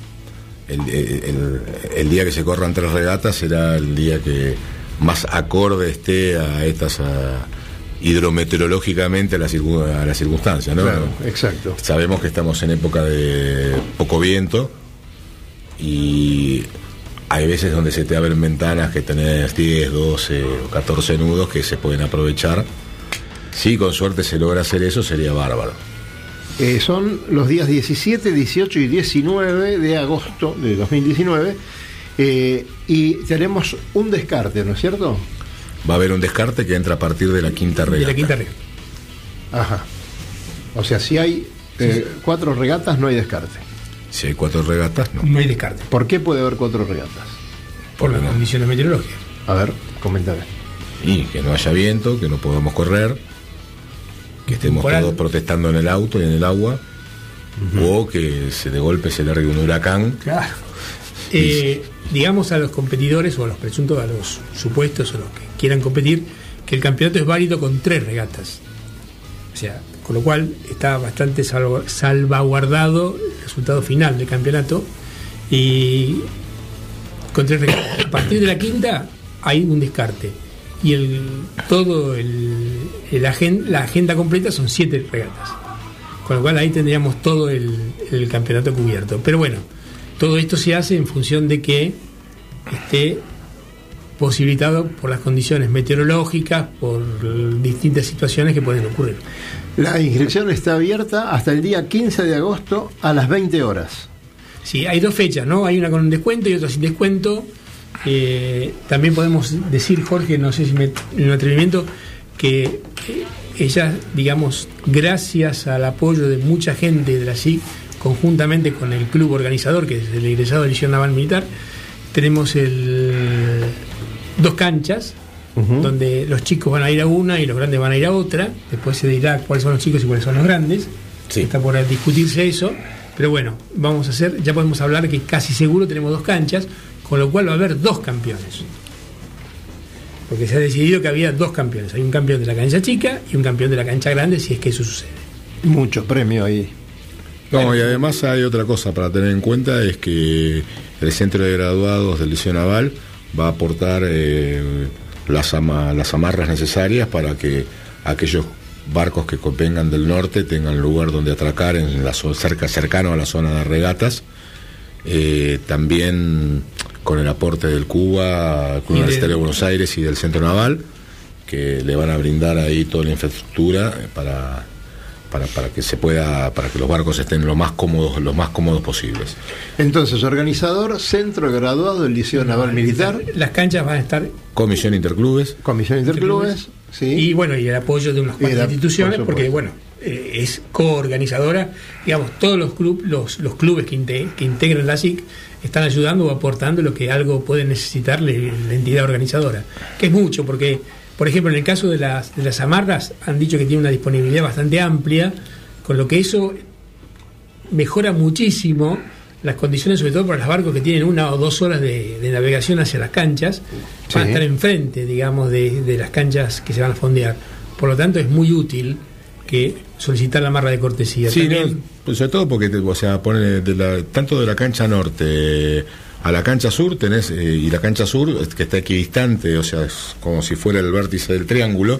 el, 0.71 0.89
el- 0.89 1.61
el 1.95 2.09
día 2.09 2.23
que 2.25 2.31
se 2.31 2.43
corran 2.43 2.73
tres 2.73 2.91
regatas 2.91 3.35
será 3.35 3.77
el 3.77 3.95
día 3.95 4.19
que 4.19 4.55
más 4.99 5.25
acorde 5.29 5.89
esté 5.91 6.37
a 6.37 6.65
estas 6.65 6.99
a- 6.99 7.45
hidrometeorológicamente 8.01 9.35
a 9.35 9.39
las 9.39 9.53
circun- 9.53 9.83
a 9.87 10.05
¿no? 10.73 10.81
Claro, 10.83 11.05
exacto. 11.25 11.75
Sabemos 11.81 12.19
que 12.21 12.27
estamos 12.27 12.61
en 12.63 12.71
época 12.71 13.03
de 13.03 13.75
poco 13.97 14.19
viento 14.19 14.71
y 15.79 16.63
hay 17.29 17.47
veces 17.47 17.71
donde 17.71 17.91
se 17.91 18.03
te 18.05 18.15
abren 18.15 18.39
ventanas 18.39 18.91
que 18.91 19.01
tenés 19.01 19.55
10, 19.55 19.91
12 19.91 20.43
o 20.43 20.69
14 20.69 21.17
nudos 21.17 21.49
que 21.49 21.63
se 21.63 21.77
pueden 21.77 22.01
aprovechar. 22.01 22.63
Si 23.51 23.77
con 23.77 23.93
suerte 23.93 24.23
se 24.23 24.37
logra 24.39 24.61
hacer 24.61 24.83
eso, 24.83 25.03
sería 25.03 25.33
bárbaro. 25.33 25.73
Eh, 26.59 26.79
son 26.79 27.21
los 27.29 27.47
días 27.47 27.67
17, 27.67 28.31
18 28.31 28.79
y 28.79 28.87
19 28.87 29.79
de 29.79 29.97
agosto 29.97 30.55
de 30.61 30.75
2019. 30.75 31.55
eh, 32.17 32.65
y 32.87 33.13
tenemos 33.25 33.75
un 33.93 34.11
descarte, 34.11 34.63
¿no 34.65 34.73
es 34.73 34.79
cierto? 34.81 35.17
Va 35.89 35.95
a 35.95 35.97
haber 35.97 36.11
un 36.11 36.21
descarte 36.21 36.65
que 36.65 36.75
entra 36.75 36.95
a 36.95 36.99
partir 36.99 37.31
de 37.31 37.41
la 37.41 37.51
quinta 37.51 37.85
De 37.85 37.91
regata. 37.91 38.07
la 38.09 38.15
quinta 38.15 38.35
regla. 38.35 38.53
Ajá. 39.53 39.83
O 40.75 40.83
sea, 40.83 40.99
si 40.99 41.17
hay 41.17 41.47
eh, 41.79 42.05
cuatro 42.23 42.53
regatas, 42.53 42.99
no 42.99 43.07
hay 43.07 43.15
descarte. 43.15 43.57
Si 44.11 44.27
hay 44.27 44.33
cuatro 44.33 44.61
regatas, 44.61 45.13
no. 45.15 45.23
No 45.23 45.39
hay 45.39 45.47
descarte. 45.47 45.83
¿Por 45.89 46.05
qué 46.05 46.19
puede 46.19 46.41
haber 46.41 46.55
cuatro 46.57 46.85
regatas? 46.85 47.25
Por 47.97 48.09
¿Por 48.09 48.11
las 48.11 48.21
no? 48.21 48.29
condiciones 48.29 48.67
meteorológicas. 48.67 49.17
A 49.47 49.53
ver, 49.55 49.73
coméntame. 49.99 50.41
Y 51.03 51.23
que 51.23 51.41
no 51.41 51.53
haya 51.53 51.71
viento, 51.71 52.19
que 52.19 52.29
no 52.29 52.37
podamos 52.37 52.73
correr, 52.73 53.17
que 54.51 54.55
estemos 54.55 54.83
todos 54.83 55.13
protestando 55.15 55.69
en 55.69 55.77
el 55.77 55.87
auto 55.87 56.19
y 56.19 56.23
en 56.23 56.31
el 56.31 56.43
agua, 56.43 56.79
o 57.81 58.07
que 58.07 58.51
se 58.51 58.69
de 58.69 58.79
golpe 58.79 59.11
se 59.11 59.23
largue 59.23 59.47
un 59.47 59.57
huracán. 59.57 60.17
Claro. 60.23 60.53
Eh, 61.33 61.83
digamos 62.11 62.51
a 62.51 62.57
los 62.57 62.71
competidores 62.71 63.39
o 63.39 63.45
a 63.45 63.47
los 63.47 63.57
presuntos, 63.57 63.97
a 63.99 64.05
los 64.05 64.39
supuestos 64.55 65.13
o 65.13 65.19
los 65.19 65.29
que 65.29 65.41
quieran 65.57 65.79
competir, 65.79 66.23
que 66.65 66.75
el 66.75 66.81
campeonato 66.81 67.19
es 67.19 67.25
válido 67.25 67.59
con 67.59 67.79
tres 67.79 68.05
regatas. 68.05 68.59
O 69.53 69.57
sea, 69.57 69.81
con 70.03 70.15
lo 70.15 70.21
cual 70.21 70.53
está 70.69 70.97
bastante 70.97 71.43
salvaguardado 71.43 73.15
el 73.15 73.43
resultado 73.43 73.81
final 73.81 74.17
del 74.17 74.27
campeonato. 74.27 74.83
Y 75.49 76.21
con 77.33 77.45
tres 77.45 77.61
regatas. 77.61 78.05
A 78.05 78.09
partir 78.09 78.39
de 78.39 78.47
la 78.47 78.57
quinta 78.57 79.09
hay 79.41 79.63
un 79.63 79.79
descarte. 79.79 80.31
Y 80.83 80.93
el, 80.93 81.21
todo 81.69 82.15
el, 82.15 82.79
el 83.11 83.25
agen- 83.25 83.65
la 83.69 83.83
agenda 83.83 84.15
completa 84.15 84.51
son 84.51 84.67
siete 84.69 85.05
regatas. 85.11 85.49
Con 86.27 86.37
lo 86.37 86.41
cual 86.41 86.57
ahí 86.57 86.69
tendríamos 86.69 87.21
todo 87.21 87.49
el, 87.49 87.75
el 88.11 88.27
campeonato 88.27 88.73
cubierto. 88.73 89.19
Pero 89.23 89.37
bueno, 89.37 89.57
todo 90.17 90.37
esto 90.37 90.57
se 90.57 90.73
hace 90.75 90.95
en 90.95 91.05
función 91.07 91.47
de 91.47 91.61
que 91.61 91.93
esté 92.71 93.19
posibilitado 94.17 94.87
por 94.87 95.09
las 95.09 95.19
condiciones 95.19 95.69
meteorológicas, 95.69 96.67
por 96.79 97.61
distintas 97.61 98.05
situaciones 98.05 98.53
que 98.53 98.61
pueden 98.61 98.85
ocurrir. 98.85 99.15
La 99.77 99.99
inscripción 99.99 100.49
está 100.51 100.75
abierta 100.75 101.31
hasta 101.31 101.51
el 101.51 101.61
día 101.61 101.87
15 101.87 102.23
de 102.23 102.35
agosto 102.35 102.91
a 103.01 103.13
las 103.13 103.27
20 103.27 103.63
horas. 103.63 104.09
Sí, 104.63 104.85
hay 104.85 104.99
dos 104.99 105.15
fechas, 105.15 105.47
¿no? 105.47 105.65
Hay 105.65 105.79
una 105.79 105.89
con 105.89 106.07
descuento 106.09 106.49
y 106.49 106.53
otra 106.53 106.69
sin 106.69 106.81
descuento. 106.81 107.43
Eh, 108.05 108.73
también 108.89 109.13
podemos 109.13 109.71
decir, 109.71 110.03
Jorge, 110.03 110.37
no 110.37 110.51
sé 110.51 110.65
si 110.65 110.73
me 110.73 110.91
en 111.17 111.25
un 111.25 111.31
atrevimiento, 111.31 111.85
que 112.37 112.81
ella, 113.59 113.93
digamos, 114.15 114.67
gracias 114.85 115.67
al 115.67 115.85
apoyo 115.85 116.27
de 116.27 116.37
mucha 116.37 116.73
gente 116.73 117.17
de 117.17 117.25
la 117.25 117.35
SIC, 117.35 117.61
conjuntamente 117.99 118.73
con 118.73 118.93
el 118.93 119.05
club 119.05 119.31
organizador, 119.31 119.85
que 119.85 119.97
es 119.97 120.09
el 120.13 120.25
egresado 120.25 120.61
de 120.61 120.67
la 120.67 120.73
Liceo 120.73 120.89
Naval 120.89 121.11
Militar, 121.11 121.43
tenemos 122.13 122.55
el, 122.55 123.61
dos 124.37 124.53
canchas, 124.55 125.13
donde 125.55 126.25
los 126.27 126.43
chicos 126.43 126.71
van 126.71 126.81
a 126.81 126.89
ir 126.89 127.01
a 127.01 127.07
una 127.07 127.39
y 127.39 127.45
los 127.45 127.57
grandes 127.57 127.79
van 127.79 127.91
a 127.91 127.97
ir 127.97 128.05
a 128.05 128.11
otra. 128.11 128.49
Después 128.71 128.97
se 128.97 129.07
dirá 129.07 129.39
cuáles 129.39 129.63
son 129.63 129.73
los 129.73 129.81
chicos 129.81 130.03
y 130.03 130.07
cuáles 130.07 130.23
son 130.23 130.35
los 130.35 130.43
grandes. 130.43 130.87
Sí. 131.27 131.41
Está 131.41 131.59
por 131.59 131.75
discutirse 131.87 132.47
eso. 132.47 132.71
Pero 133.17 133.29
bueno, 133.29 133.53
vamos 133.75 134.07
a 134.07 134.11
hacer, 134.11 134.41
ya 134.41 134.53
podemos 134.53 134.81
hablar 134.81 135.09
que 135.09 135.19
casi 135.21 135.53
seguro 135.53 135.87
tenemos 135.87 136.11
dos 136.11 136.21
canchas, 136.21 136.67
con 137.11 137.19
lo 137.19 137.29
cual 137.29 137.45
va 137.49 137.51
a 137.51 137.55
haber 137.55 137.81
dos 137.81 137.99
campeones. 137.99 138.63
Porque 140.29 140.47
se 140.47 140.55
ha 140.55 140.59
decidido 140.59 141.01
que 141.01 141.09
había 141.09 141.33
dos 141.33 141.51
campeones. 141.51 141.93
Hay 141.93 141.99
un 141.99 142.09
campeón 142.09 142.39
de 142.39 142.45
la 142.45 142.55
cancha 142.55 142.81
chica 142.81 143.19
y 143.29 143.35
un 143.35 143.43
campeón 143.43 143.69
de 143.69 143.75
la 143.75 143.83
cancha 143.83 144.11
grande, 144.11 144.39
si 144.39 144.53
es 144.53 144.59
que 144.61 144.69
eso 144.69 144.85
sucede. 144.85 145.09
Mucho 145.63 146.05
premio 146.05 146.45
ahí. 146.45 146.69
No, 147.51 147.75
y 147.75 147.81
además 147.81 148.23
hay 148.23 148.43
otra 148.43 148.63
cosa 148.63 148.93
para 148.93 149.11
tener 149.11 149.29
en 149.31 149.41
cuenta, 149.41 149.83
es 149.83 149.97
que 149.97 150.63
el 151.01 151.11
Centro 151.11 151.43
de 151.43 151.51
Graduados 151.51 152.17
del 152.17 152.29
Liceo 152.29 152.53
Naval 152.53 152.93
va 153.37 153.47
a 153.47 153.49
aportar 153.49 154.03
eh, 154.05 154.63
las, 155.27 155.53
ama- 155.53 155.91
las 155.93 156.13
amarras 156.13 156.47
necesarias 156.47 157.09
para 157.09 157.35
que 157.37 157.65
aquellos 158.05 158.45
barcos 158.93 159.25
que 159.25 159.37
vengan 159.57 159.91
del 159.91 160.07
norte 160.07 160.45
tengan 160.45 160.79
lugar 160.79 161.11
donde 161.11 161.33
atracar 161.33 161.75
en 161.75 162.05
la 162.05 162.13
cerca 162.13 162.69
cercano 162.69 163.11
a 163.11 163.17
la 163.17 163.25
zona 163.25 163.51
de 163.53 163.63
regatas 163.65 164.23
eh, 165.03 165.59
también 165.67 166.63
con 167.03 167.19
el 167.19 167.27
aporte 167.27 167.67
del 167.67 167.85
Cuba, 167.87 168.75
el 168.75 168.81
Club 168.83 168.97
Universitario 168.97 169.35
de 169.35 169.39
Buenos 169.39 169.63
Aires 169.63 169.97
y 169.97 170.01
del 170.01 170.15
Centro 170.17 170.41
Naval, 170.41 170.79
que 171.47 171.81
le 171.83 171.95
van 171.95 172.09
a 172.09 172.17
brindar 172.17 172.57
ahí 172.57 172.85
toda 172.85 173.03
la 173.05 173.11
infraestructura 173.11 173.93
eh, 173.99 174.07
para, 174.13 174.65
para, 175.31 175.47
para 175.47 175.69
que 175.69 175.81
se 175.81 175.97
pueda, 175.97 176.53
para 176.53 176.69
que 176.69 176.79
los 176.79 176.87
barcos 176.87 177.19
estén 177.19 177.45
lo 177.45 177.55
más 177.55 177.71
cómodos, 177.71 178.21
lo 178.21 178.33
más 178.33 178.49
cómodos 178.49 178.81
posibles. 178.81 179.35
Entonces, 179.77 180.23
organizador, 180.23 180.99
centro 180.99 181.51
graduado 181.51 182.03
del 182.03 182.13
Liceo 182.13 182.45
Naval 182.45 182.73
Militar, 182.73 183.19
Las 183.35 183.49
canchas 183.51 183.85
van 183.85 183.95
a 183.95 183.99
estar 183.99 184.27
Comisión 184.53 184.93
Interclubes, 184.93 185.57
Comisión 185.63 185.99
Interclubes, 185.99 186.67
sí. 186.91 187.05
y 187.07 187.33
bueno, 187.33 187.57
y 187.57 187.67
el 187.67 187.75
apoyo 187.75 188.13
de 188.13 188.21
unas 188.21 188.37
cuantas 188.37 188.65
instituciones, 188.69 189.17
por 189.17 189.25
porque 189.27 189.49
bueno, 189.49 189.71
eh, 190.01 190.31
es 190.35 190.61
coorganizadora, 190.71 191.71
digamos, 192.05 192.31
todos 192.39 192.57
los 192.57 192.73
club, 192.73 193.01
los, 193.05 193.39
los 193.39 193.55
clubes 193.55 193.85
que, 193.85 193.95
inte- 193.97 194.29
que 194.35 194.45
integran 194.45 194.85
la 194.87 194.95
SIC 194.97 195.23
están 195.63 195.83
ayudando 195.83 196.25
o 196.25 196.31
aportando 196.31 196.81
lo 196.81 196.93
que 196.93 197.11
algo 197.11 197.43
puede 197.43 197.65
necesitar 197.65 198.21
la 198.21 198.31
entidad 198.31 199.03
organizadora, 199.03 199.63
que 199.99 200.07
es 200.07 200.11
mucho, 200.11 200.45
porque, 200.45 200.79
por 201.17 201.27
ejemplo, 201.27 201.51
en 201.51 201.57
el 201.57 201.63
caso 201.63 201.87
de 201.89 201.97
las, 201.97 202.35
de 202.35 202.43
las 202.43 202.59
amarras, 202.59 203.13
han 203.25 203.37
dicho 203.37 203.57
que 203.57 203.65
tiene 203.65 203.81
una 203.81 203.91
disponibilidad 203.91 204.43
bastante 204.43 204.79
amplia, 204.79 205.33
con 205.85 205.97
lo 205.97 206.07
que 206.07 206.19
eso 206.19 206.53
mejora 207.71 208.11
muchísimo 208.11 208.97
las 209.43 209.55
condiciones, 209.55 209.99
sobre 209.99 210.11
todo 210.11 210.27
para 210.27 210.39
los 210.39 210.47
barcos 210.47 210.73
que 210.73 210.81
tienen 210.81 211.03
una 211.03 211.31
o 211.31 211.37
dos 211.37 211.61
horas 211.61 211.81
de, 211.81 212.19
de 212.19 212.31
navegación 212.31 212.79
hacia 212.79 212.99
las 212.99 213.09
canchas, 213.09 213.61
van 214.13 214.25
a 214.25 214.27
estar 214.27 214.43
enfrente, 214.43 215.05
digamos, 215.05 215.49
de, 215.49 215.81
de 215.81 215.97
las 215.97 216.11
canchas 216.11 216.61
que 216.61 216.73
se 216.73 216.81
van 216.81 216.91
a 216.91 216.95
fondear. 216.95 217.35
Por 217.79 217.89
lo 217.89 217.95
tanto, 217.95 218.19
es 218.19 218.29
muy 218.29 218.51
útil 218.51 218.97
que 219.51 219.75
solicitar 219.99 220.41
la 220.41 220.49
marra 220.49 220.71
de 220.71 220.79
cortesía. 220.79 221.29
Sí, 221.29 221.47
no, 221.47 221.57
pues 222.05 222.17
sobre 222.17 222.31
todo 222.31 222.47
porque, 222.47 222.67
o 222.75 222.95
sea, 222.95 223.19
de 223.19 223.75
la- 223.75 224.01
tanto 224.11 224.39
de 224.39 224.47
la 224.47 224.55
cancha 224.55 224.87
norte 224.87 225.23
eh, 225.27 225.85
a 226.23 226.31
la 226.31 226.41
cancha 226.43 226.71
sur 226.71 226.97
tenés, 226.97 227.29
eh, 227.31 227.43
y 227.43 227.69
la 227.69 227.79
cancha 227.79 228.05
sur, 228.07 228.47
que 228.49 228.63
está 228.63 228.77
equidistante, 228.77 229.57
o 229.57 229.63
sea, 229.63 229.83
es 229.85 230.15
como 230.21 230.41
si 230.41 230.55
fuera 230.55 230.79
el 230.79 230.91
vértice 230.91 231.33
del 231.33 231.45
triángulo, 231.45 231.99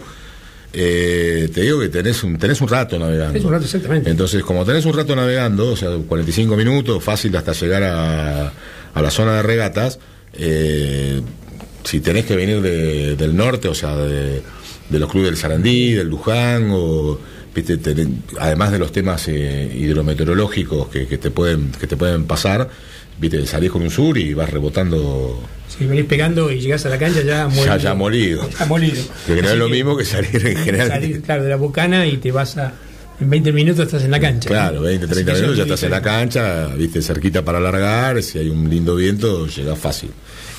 eh, 0.74 1.50
te 1.54 1.62
digo 1.62 1.80
que 1.80 1.90
tenés 1.90 2.24
un, 2.24 2.38
tenés 2.38 2.62
un 2.62 2.68
rato 2.70 2.98
navegando. 2.98 3.38
Es 3.38 3.44
un 3.44 3.52
rato, 3.52 3.66
exactamente. 3.66 4.10
Entonces, 4.10 4.42
como 4.44 4.64
tenés 4.66 4.86
un 4.86 4.94
rato 4.94 5.16
navegando, 5.16 5.72
o 5.72 5.76
sea, 5.76 5.90
45 6.08 6.56
minutos, 6.56 7.04
fácil 7.04 7.36
hasta 7.36 7.52
llegar 7.54 7.84
a, 7.84 8.54
a 8.94 9.02
la 9.02 9.12
zona 9.12 9.36
de 9.36 9.42
regatas, 9.44 10.00
eh, 10.34 11.22
si 11.84 12.00
tenés 12.00 12.26
que 12.26 12.36
venir 12.36 12.62
de- 12.62 13.16
del 13.16 13.36
norte, 13.36 13.68
o 13.68 13.74
sea, 13.74 13.96
de, 13.98 14.42
de 14.90 15.00
los 15.00 15.10
clubes 15.10 15.30
del 15.32 15.38
Sarandí, 15.38 15.94
del 15.94 16.08
Luján, 16.08 16.70
o 16.72 17.20
viste, 17.54 17.80
además 18.40 18.72
de 18.72 18.80
los 18.80 18.92
temas 18.92 19.28
eh, 19.28 19.72
hidrometeorológicos 19.76 20.88
que, 20.90 21.08
que 21.08 21.18
te 21.18 21.32
pueden 21.32 21.72
que 21.72 21.88
te 21.88 21.98
pueden 21.98 22.26
pasar, 22.26 22.70
viste, 23.20 23.46
salís 23.46 23.72
con 23.72 23.82
un 23.82 23.90
sur 23.92 24.18
y 24.18 24.34
vas 24.34 24.50
rebotando 24.50 25.42
Si 25.68 25.86
venís 25.86 26.06
pegando 26.06 26.52
y 26.52 26.60
llegás 26.60 26.86
a 26.86 26.90
la 26.90 26.98
cancha 26.98 27.22
ya 27.22 27.48
molido. 27.48 27.66
ya, 27.66 27.78
ya 27.78 27.94
molido. 27.94 28.50
Ya 28.60 28.66
molido. 28.66 29.04
Que 29.28 29.42
no 29.42 29.50
es 29.50 29.58
lo 29.58 29.70
mismo 29.70 29.98
que 29.98 30.06
salir 30.06 30.46
en 30.46 30.58
general. 30.58 30.88
Salir, 30.90 31.22
claro, 31.22 31.44
de 31.44 31.50
la 31.50 31.56
bocana 31.58 32.06
y 32.08 32.18
te 32.18 32.32
vas 32.32 32.58
a. 32.58 32.74
En 33.20 33.30
20 33.30 33.52
minutos 33.54 33.86
estás 33.86 34.04
en 34.04 34.10
la 34.10 34.20
cancha. 34.20 34.50
Claro, 34.50 34.78
¿no? 34.78 34.82
20, 34.82 35.06
Así 35.06 35.14
30 35.14 35.32
que 35.32 35.38
eso 35.38 35.42
minutos 35.44 35.58
ya 35.58 35.64
es 35.64 35.70
estás 35.70 35.84
en 35.84 35.92
la 35.92 36.02
cancha, 36.02 36.68
viste, 36.76 37.02
cerquita 37.04 37.46
para 37.46 37.60
alargar, 37.60 38.24
si 38.24 38.40
hay 38.40 38.50
un 38.50 38.68
lindo 38.68 38.96
viento, 38.96 39.46
llega 39.46 39.76
fácil. 39.76 40.10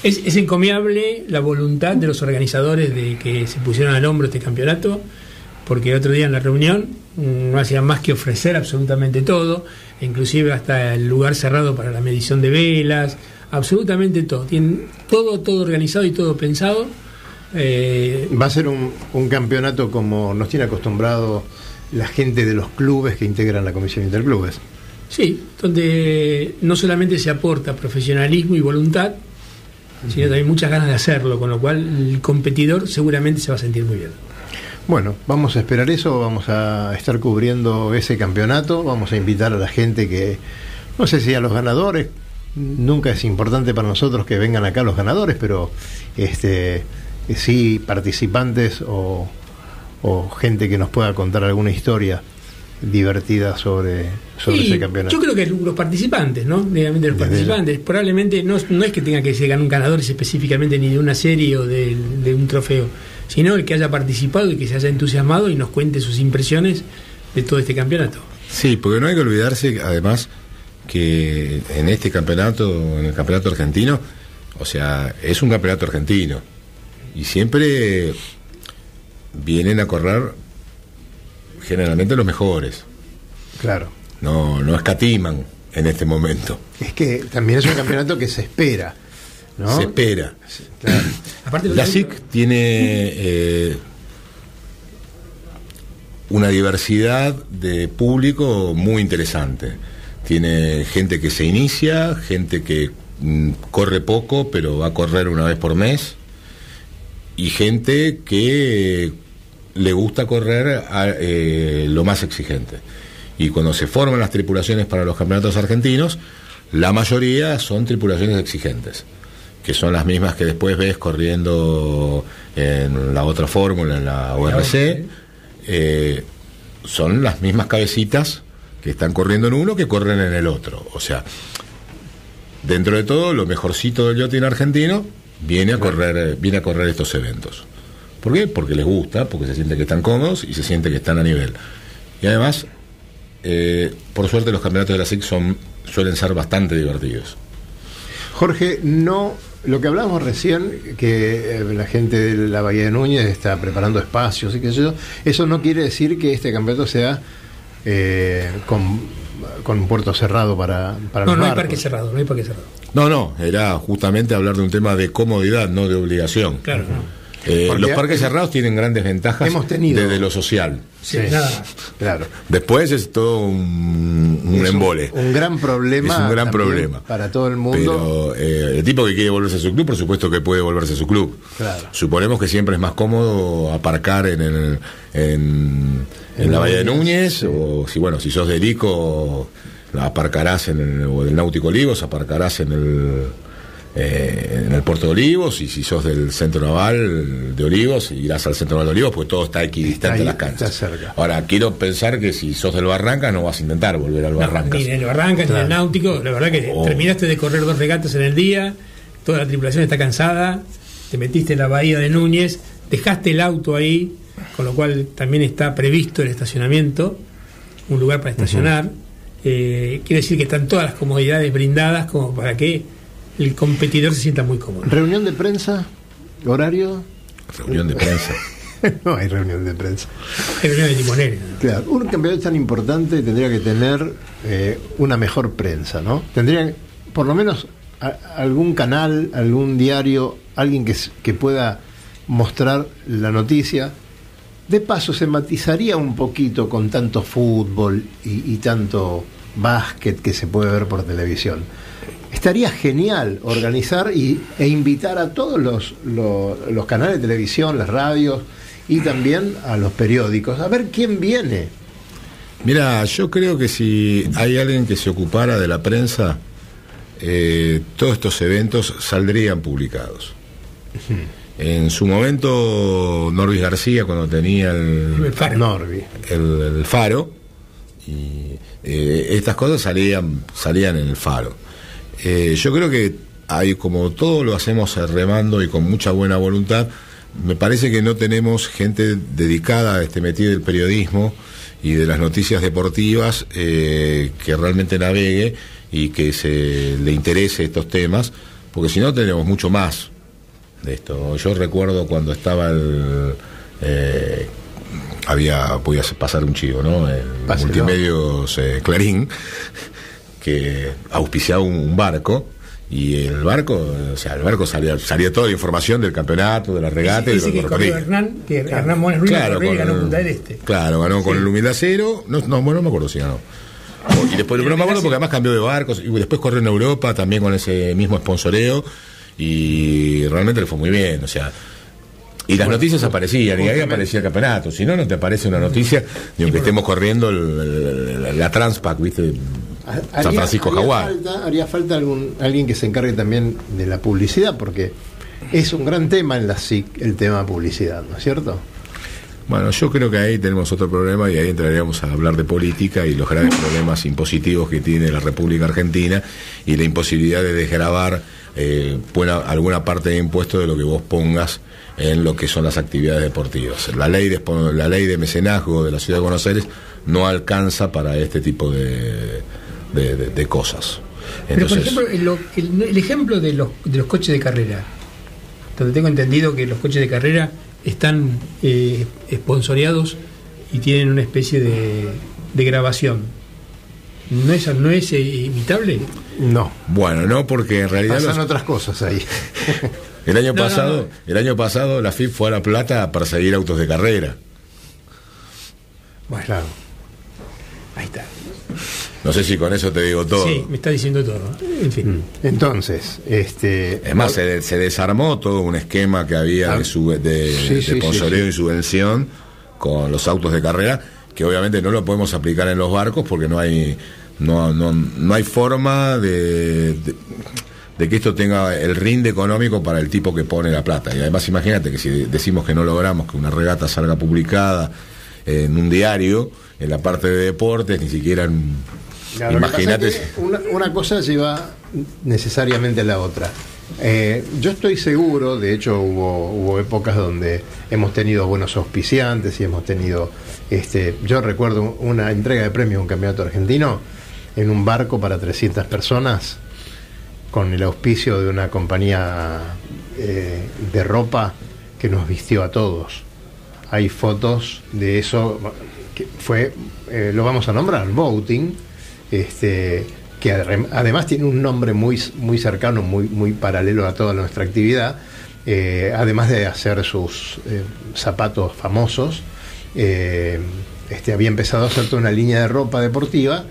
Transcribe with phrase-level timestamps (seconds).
[0.04, 4.38] Es, es encomiable la voluntad de los organizadores de que se pusieron al hombro este
[4.38, 5.00] campeonato,
[5.66, 9.64] porque el otro día en la reunión mm, no hacían más que ofrecer absolutamente todo,
[10.00, 13.16] inclusive hasta el lugar cerrado para la medición de velas,
[13.50, 14.44] absolutamente todo.
[14.44, 16.86] Tienen todo, todo organizado y todo pensado.
[17.54, 21.44] Eh, Va a ser un, un campeonato como nos tiene acostumbrado
[21.92, 24.58] la gente de los clubes que integran la Comisión Interclubes.
[25.08, 29.12] Sí, donde no solamente se aporta profesionalismo y voluntad,
[30.08, 33.58] sino también muchas ganas de hacerlo, con lo cual el competidor seguramente se va a
[33.58, 34.10] sentir muy bien.
[34.88, 39.56] Bueno, vamos a esperar eso, vamos a estar cubriendo ese campeonato, vamos a invitar a
[39.56, 40.38] la gente que,
[40.98, 42.08] no sé si a los ganadores,
[42.54, 45.70] nunca es importante para nosotros que vengan acá los ganadores, pero
[46.16, 46.82] este
[47.34, 49.28] sí participantes o,
[50.02, 52.22] o gente que nos pueda contar alguna historia
[52.82, 55.14] divertida sobre, sobre Y ese campeonato.
[55.14, 56.56] Yo creo que los participantes, ¿no?
[56.56, 57.78] Obviamente los Desde participantes.
[57.78, 61.14] Probablemente no, no es que tenga que ser ganar un ganador específicamente ni de una
[61.14, 62.88] serie o de, de un trofeo,
[63.32, 66.82] sino el que haya participado y que se haya entusiasmado y nos cuente sus impresiones
[67.34, 68.18] de todo este campeonato.
[68.50, 70.28] Sí, porque no hay que olvidarse, además,
[70.86, 73.98] que en este campeonato, en el campeonato argentino,
[74.58, 76.42] o sea, es un campeonato argentino.
[77.14, 78.12] Y siempre
[79.32, 80.34] vienen a correr
[81.62, 82.84] generalmente los mejores.
[83.62, 83.90] Claro.
[84.20, 86.60] No, no escatiman en este momento.
[86.80, 88.94] Es que también es un campeonato que se espera,
[89.58, 89.76] ¿no?
[89.76, 90.34] Se espera.
[90.80, 91.08] Claro.
[91.44, 93.76] Aparte lo La SIC tiene eh,
[96.30, 99.72] una diversidad de público muy interesante.
[100.26, 105.44] Tiene gente que se inicia, gente que mm, corre poco, pero va a correr una
[105.44, 106.14] vez por mes,
[107.36, 109.12] y gente que
[109.74, 112.78] le gusta correr a, eh, lo más exigente.
[113.38, 116.18] Y cuando se forman las tripulaciones para los campeonatos argentinos,
[116.72, 119.04] la mayoría son tripulaciones exigentes,
[119.62, 122.24] que son las mismas que después ves corriendo
[122.56, 125.04] en la otra fórmula, en la ORC.
[125.66, 126.24] eh,
[126.84, 128.42] son las mismas cabecitas
[128.82, 130.84] que están corriendo en uno que corren en el otro.
[130.94, 131.24] O sea,
[132.64, 135.06] dentro de todo, lo mejorcito del yachting argentino
[135.40, 137.64] viene a correr, eh, viene a correr estos eventos.
[138.20, 138.48] ¿Por qué?
[138.48, 141.22] Porque les gusta, porque se siente que están cómodos y se siente que están a
[141.22, 141.52] nivel.
[142.20, 142.66] Y además,
[143.42, 147.36] eh, por suerte los campeonatos de la SIC son, suelen ser bastante divertidos.
[148.34, 153.26] Jorge, no, lo que hablamos recién, que eh, la gente de la Bahía de Núñez
[153.26, 154.94] está preparando espacios y qué sé yo,
[155.24, 157.20] eso no quiere decir que este campeonato sea
[157.84, 159.00] eh, con,
[159.62, 161.62] con un puerto cerrado para, para No, los no hay barcos.
[161.64, 162.64] parque cerrado, no hay parque cerrado.
[162.94, 166.58] No, no, era justamente hablar de un tema de comodidad, no de obligación.
[166.58, 167.21] Claro, no.
[167.44, 170.80] Eh, los parques cerrados tienen grandes ventajas hemos tenido- desde lo social.
[171.02, 171.24] Sí, Sí.
[171.32, 171.62] nada más.
[171.98, 172.26] Claro.
[172.48, 175.10] Después es todo un, un Es embole.
[175.12, 176.14] Un, gran problema.
[176.14, 177.00] Es un gran problema.
[177.02, 178.32] Para todo el mundo.
[178.34, 180.92] Pero eh, el tipo que quiere volverse a su club, por supuesto que puede volverse
[180.92, 181.36] a su club.
[181.56, 181.88] Claro.
[181.90, 184.78] Suponemos que siempre es más cómodo aparcar en, el-
[185.12, 187.46] en, en En la Bahía de Núñez, Núñez, sí.
[187.50, 189.48] o si bueno, si sos de Lico,
[189.98, 193.22] aparcarás en el, o del Náutico Olivos, aparcarás en el
[193.94, 198.46] eh, en el puerto de Olivos y si sos del centro naval de Olivos irás
[198.46, 200.70] al centro naval de Olivos porque todo está equidistante Ahí, a las canchas.
[200.70, 201.12] está cerca.
[201.16, 204.38] Ahora quiero pensar que si sos del Barrancas no vas a intentar volver al No,
[204.38, 204.80] Barrancas.
[204.80, 206.20] ni en el Barranca, ni en el Náutico.
[206.24, 206.84] La verdad que Oh.
[206.86, 208.74] terminaste de correr dos regatas en el día,
[209.26, 210.62] toda la tripulación está cansada,
[211.10, 214.14] te metiste en la bahía de Núñez, dejaste el auto ahí,
[214.56, 217.18] con lo cual también está previsto el estacionamiento,
[217.90, 218.90] un lugar para estacionar.
[219.44, 222.82] Eh, quiere decir que están todas las comodidades brindadas como para que
[223.38, 224.84] el competidor se sienta muy cómodo.
[224.86, 225.84] Reunión de prensa,
[226.46, 227.02] horario.
[227.58, 228.32] Reunión de prensa.
[229.04, 230.08] no hay reunión de prensa.
[230.62, 231.38] Hay reunión de timoneros.
[231.60, 234.12] Claro, un campeonato tan importante tendría que tener
[234.44, 236.22] eh, una mejor prensa, ¿no?
[236.34, 236.74] Tendría
[237.12, 237.66] por lo menos
[238.00, 241.80] a- algún canal, algún diario, alguien que, que pueda
[242.26, 243.92] mostrar la noticia.
[244.68, 249.24] De paso, se matizaría un poquito con tanto fútbol y, y tanto
[249.56, 251.60] básquet que se puede ver por televisión.
[252.42, 257.88] Estaría genial organizar y, e invitar a todos los, los, los canales de televisión, las
[257.88, 258.42] radios
[258.88, 261.68] y también a los periódicos a ver quién viene.
[262.64, 266.36] Mira, yo creo que si hay alguien que se ocupara de la prensa,
[267.20, 270.32] eh, todos estos eventos saldrían publicados.
[271.58, 275.54] En su momento, Norvis García, cuando tenía el, El faro.
[276.28, 277.30] El faro,
[278.04, 281.70] y eh, estas cosas salían, salían en el faro.
[282.22, 283.14] Eh, yo creo que
[283.48, 286.88] hay, como todo lo hacemos remando y con mucha buena voluntad,
[287.44, 291.34] me parece que no tenemos gente dedicada a este metido del periodismo
[291.82, 295.54] y de las noticias deportivas eh, que realmente navegue
[295.90, 298.32] y que se le interese estos temas,
[298.72, 300.10] porque si no tenemos mucho más
[300.82, 301.36] de esto.
[301.36, 303.34] Yo recuerdo cuando estaba el...
[303.80, 304.46] eh,
[305.26, 307.08] había, voy a pasar un chivo, ¿no?
[307.08, 307.68] El Páselo.
[307.68, 309.28] Multimedios eh, Clarín,
[310.42, 312.46] que auspiciaba un, barco,
[312.90, 313.74] y el barco,
[314.12, 317.34] o sea, el barco salía, salía toda la información del campeonato, de la regata y
[317.34, 317.88] de Ese lo que.
[317.88, 320.56] Hernán, que Hernán Mones Ruiz Claro, con ganó Punta del Este.
[320.64, 322.24] Claro, ganó con el Humildad Cero.
[322.28, 323.38] No, no, bueno, no me acuerdo si ganó.
[324.32, 326.66] Y después, pero no me acuerdo porque además cambió de barcos y después corrió en
[326.66, 328.84] Europa también con ese mismo sponsoreo
[329.38, 331.50] y realmente le fue muy bien, o sea.
[332.48, 334.70] Y las noticias aparecían, y ahí aparecía el campeonato.
[334.72, 336.04] Si no, no te aparece una noticia,
[336.36, 339.32] ni aunque estemos corriendo el- el- la Transpac, ¿viste?
[340.22, 341.04] San Francisco haría Jaguar.
[341.06, 344.92] falta, haría falta algún, alguien que se encargue también de la publicidad, porque
[345.52, 348.58] es un gran tema en la SIC el tema publicidad, ¿no es cierto?
[349.48, 353.04] Bueno, yo creo que ahí tenemos otro problema y ahí entraríamos a hablar de política
[353.06, 356.22] y los graves problemas impositivos que tiene la República Argentina
[356.64, 358.22] y la imposibilidad de desgravar
[358.54, 361.60] eh, buena- alguna parte de impuesto de lo que vos pongas
[361.98, 363.94] en lo que son las actividades deportivas.
[363.96, 364.40] La ley de,
[364.74, 366.64] la ley de mecenazgo de la Ciudad de Buenos Aires
[367.06, 369.42] no alcanza para este tipo de,
[369.92, 371.00] de- de- de cosas.
[371.48, 374.84] Pero por ejemplo, el, lo- el- el ejemplo de los, de los coches de carrera,
[375.78, 377.50] donde tengo entendido que los coches de carrera
[377.84, 380.16] están eh, esponsoreados
[380.72, 382.08] y tienen una especie de,
[382.54, 383.22] de grabación.
[384.30, 386.00] ¿No es, no es eh, imitable?
[386.38, 386.70] No.
[386.88, 389.22] bueno, no, porque en realidad Pasan los- otras cosas ahí.
[390.26, 391.08] el año No, pasado, no.
[391.30, 394.36] el año pasado la FIP fue a La Plata a perseguir autos de carrera.
[396.28, 396.66] Bueno, Claro.
[399.24, 400.44] No sé si con eso te digo todo.
[400.46, 401.40] Sí, me está diciendo todo.
[401.80, 402.22] En fin.
[402.42, 404.02] Entonces, este.
[404.08, 407.82] Es más, se, se desarmó todo un esquema que había de, sub- de, Sí, de
[407.82, 408.48] sí, sponsoreo sí, sí.
[408.48, 409.28] y subvención
[409.78, 411.00] con los autos de carrera,
[411.34, 413.96] que obviamente no lo podemos aplicar en los barcos porque no hay
[414.38, 417.14] no, no, no hay forma de, de,
[417.98, 421.14] de que esto tenga el rinde económico para el tipo que pone la plata.
[421.14, 424.90] Y además imagínate que si decimos que no logramos que una regata salga publicada
[425.46, 428.74] en un diario, en la parte de deportes, ni siquiera en...
[429.36, 430.08] Claro, imagínate...
[430.08, 431.70] es que una, una cosa lleva
[432.24, 433.50] necesariamente a la otra.
[434.00, 439.64] Eh, yo estoy seguro, de hecho hubo, hubo épocas donde hemos tenido buenos auspiciantes y
[439.64, 440.30] hemos tenido,
[440.70, 444.00] este, yo recuerdo una entrega de premios a un campeonato argentino
[444.56, 446.58] en un barco para 300 personas
[447.50, 449.60] con el auspicio de una compañía
[450.18, 451.52] eh, de ropa
[451.98, 453.22] que nos vistió a todos.
[453.90, 455.60] Hay fotos de eso
[456.14, 456.72] que fue,
[457.10, 458.74] eh, lo vamos a nombrar, Voting,
[459.32, 460.06] este,
[460.40, 464.62] que adem- además tiene un nombre muy, muy cercano, muy, muy paralelo a toda nuestra
[464.64, 465.16] actividad,
[465.66, 467.82] eh, además de hacer sus eh,
[468.14, 469.42] zapatos famosos,
[469.94, 470.60] eh,
[471.10, 473.64] este, había empezado a hacer toda una línea de ropa deportiva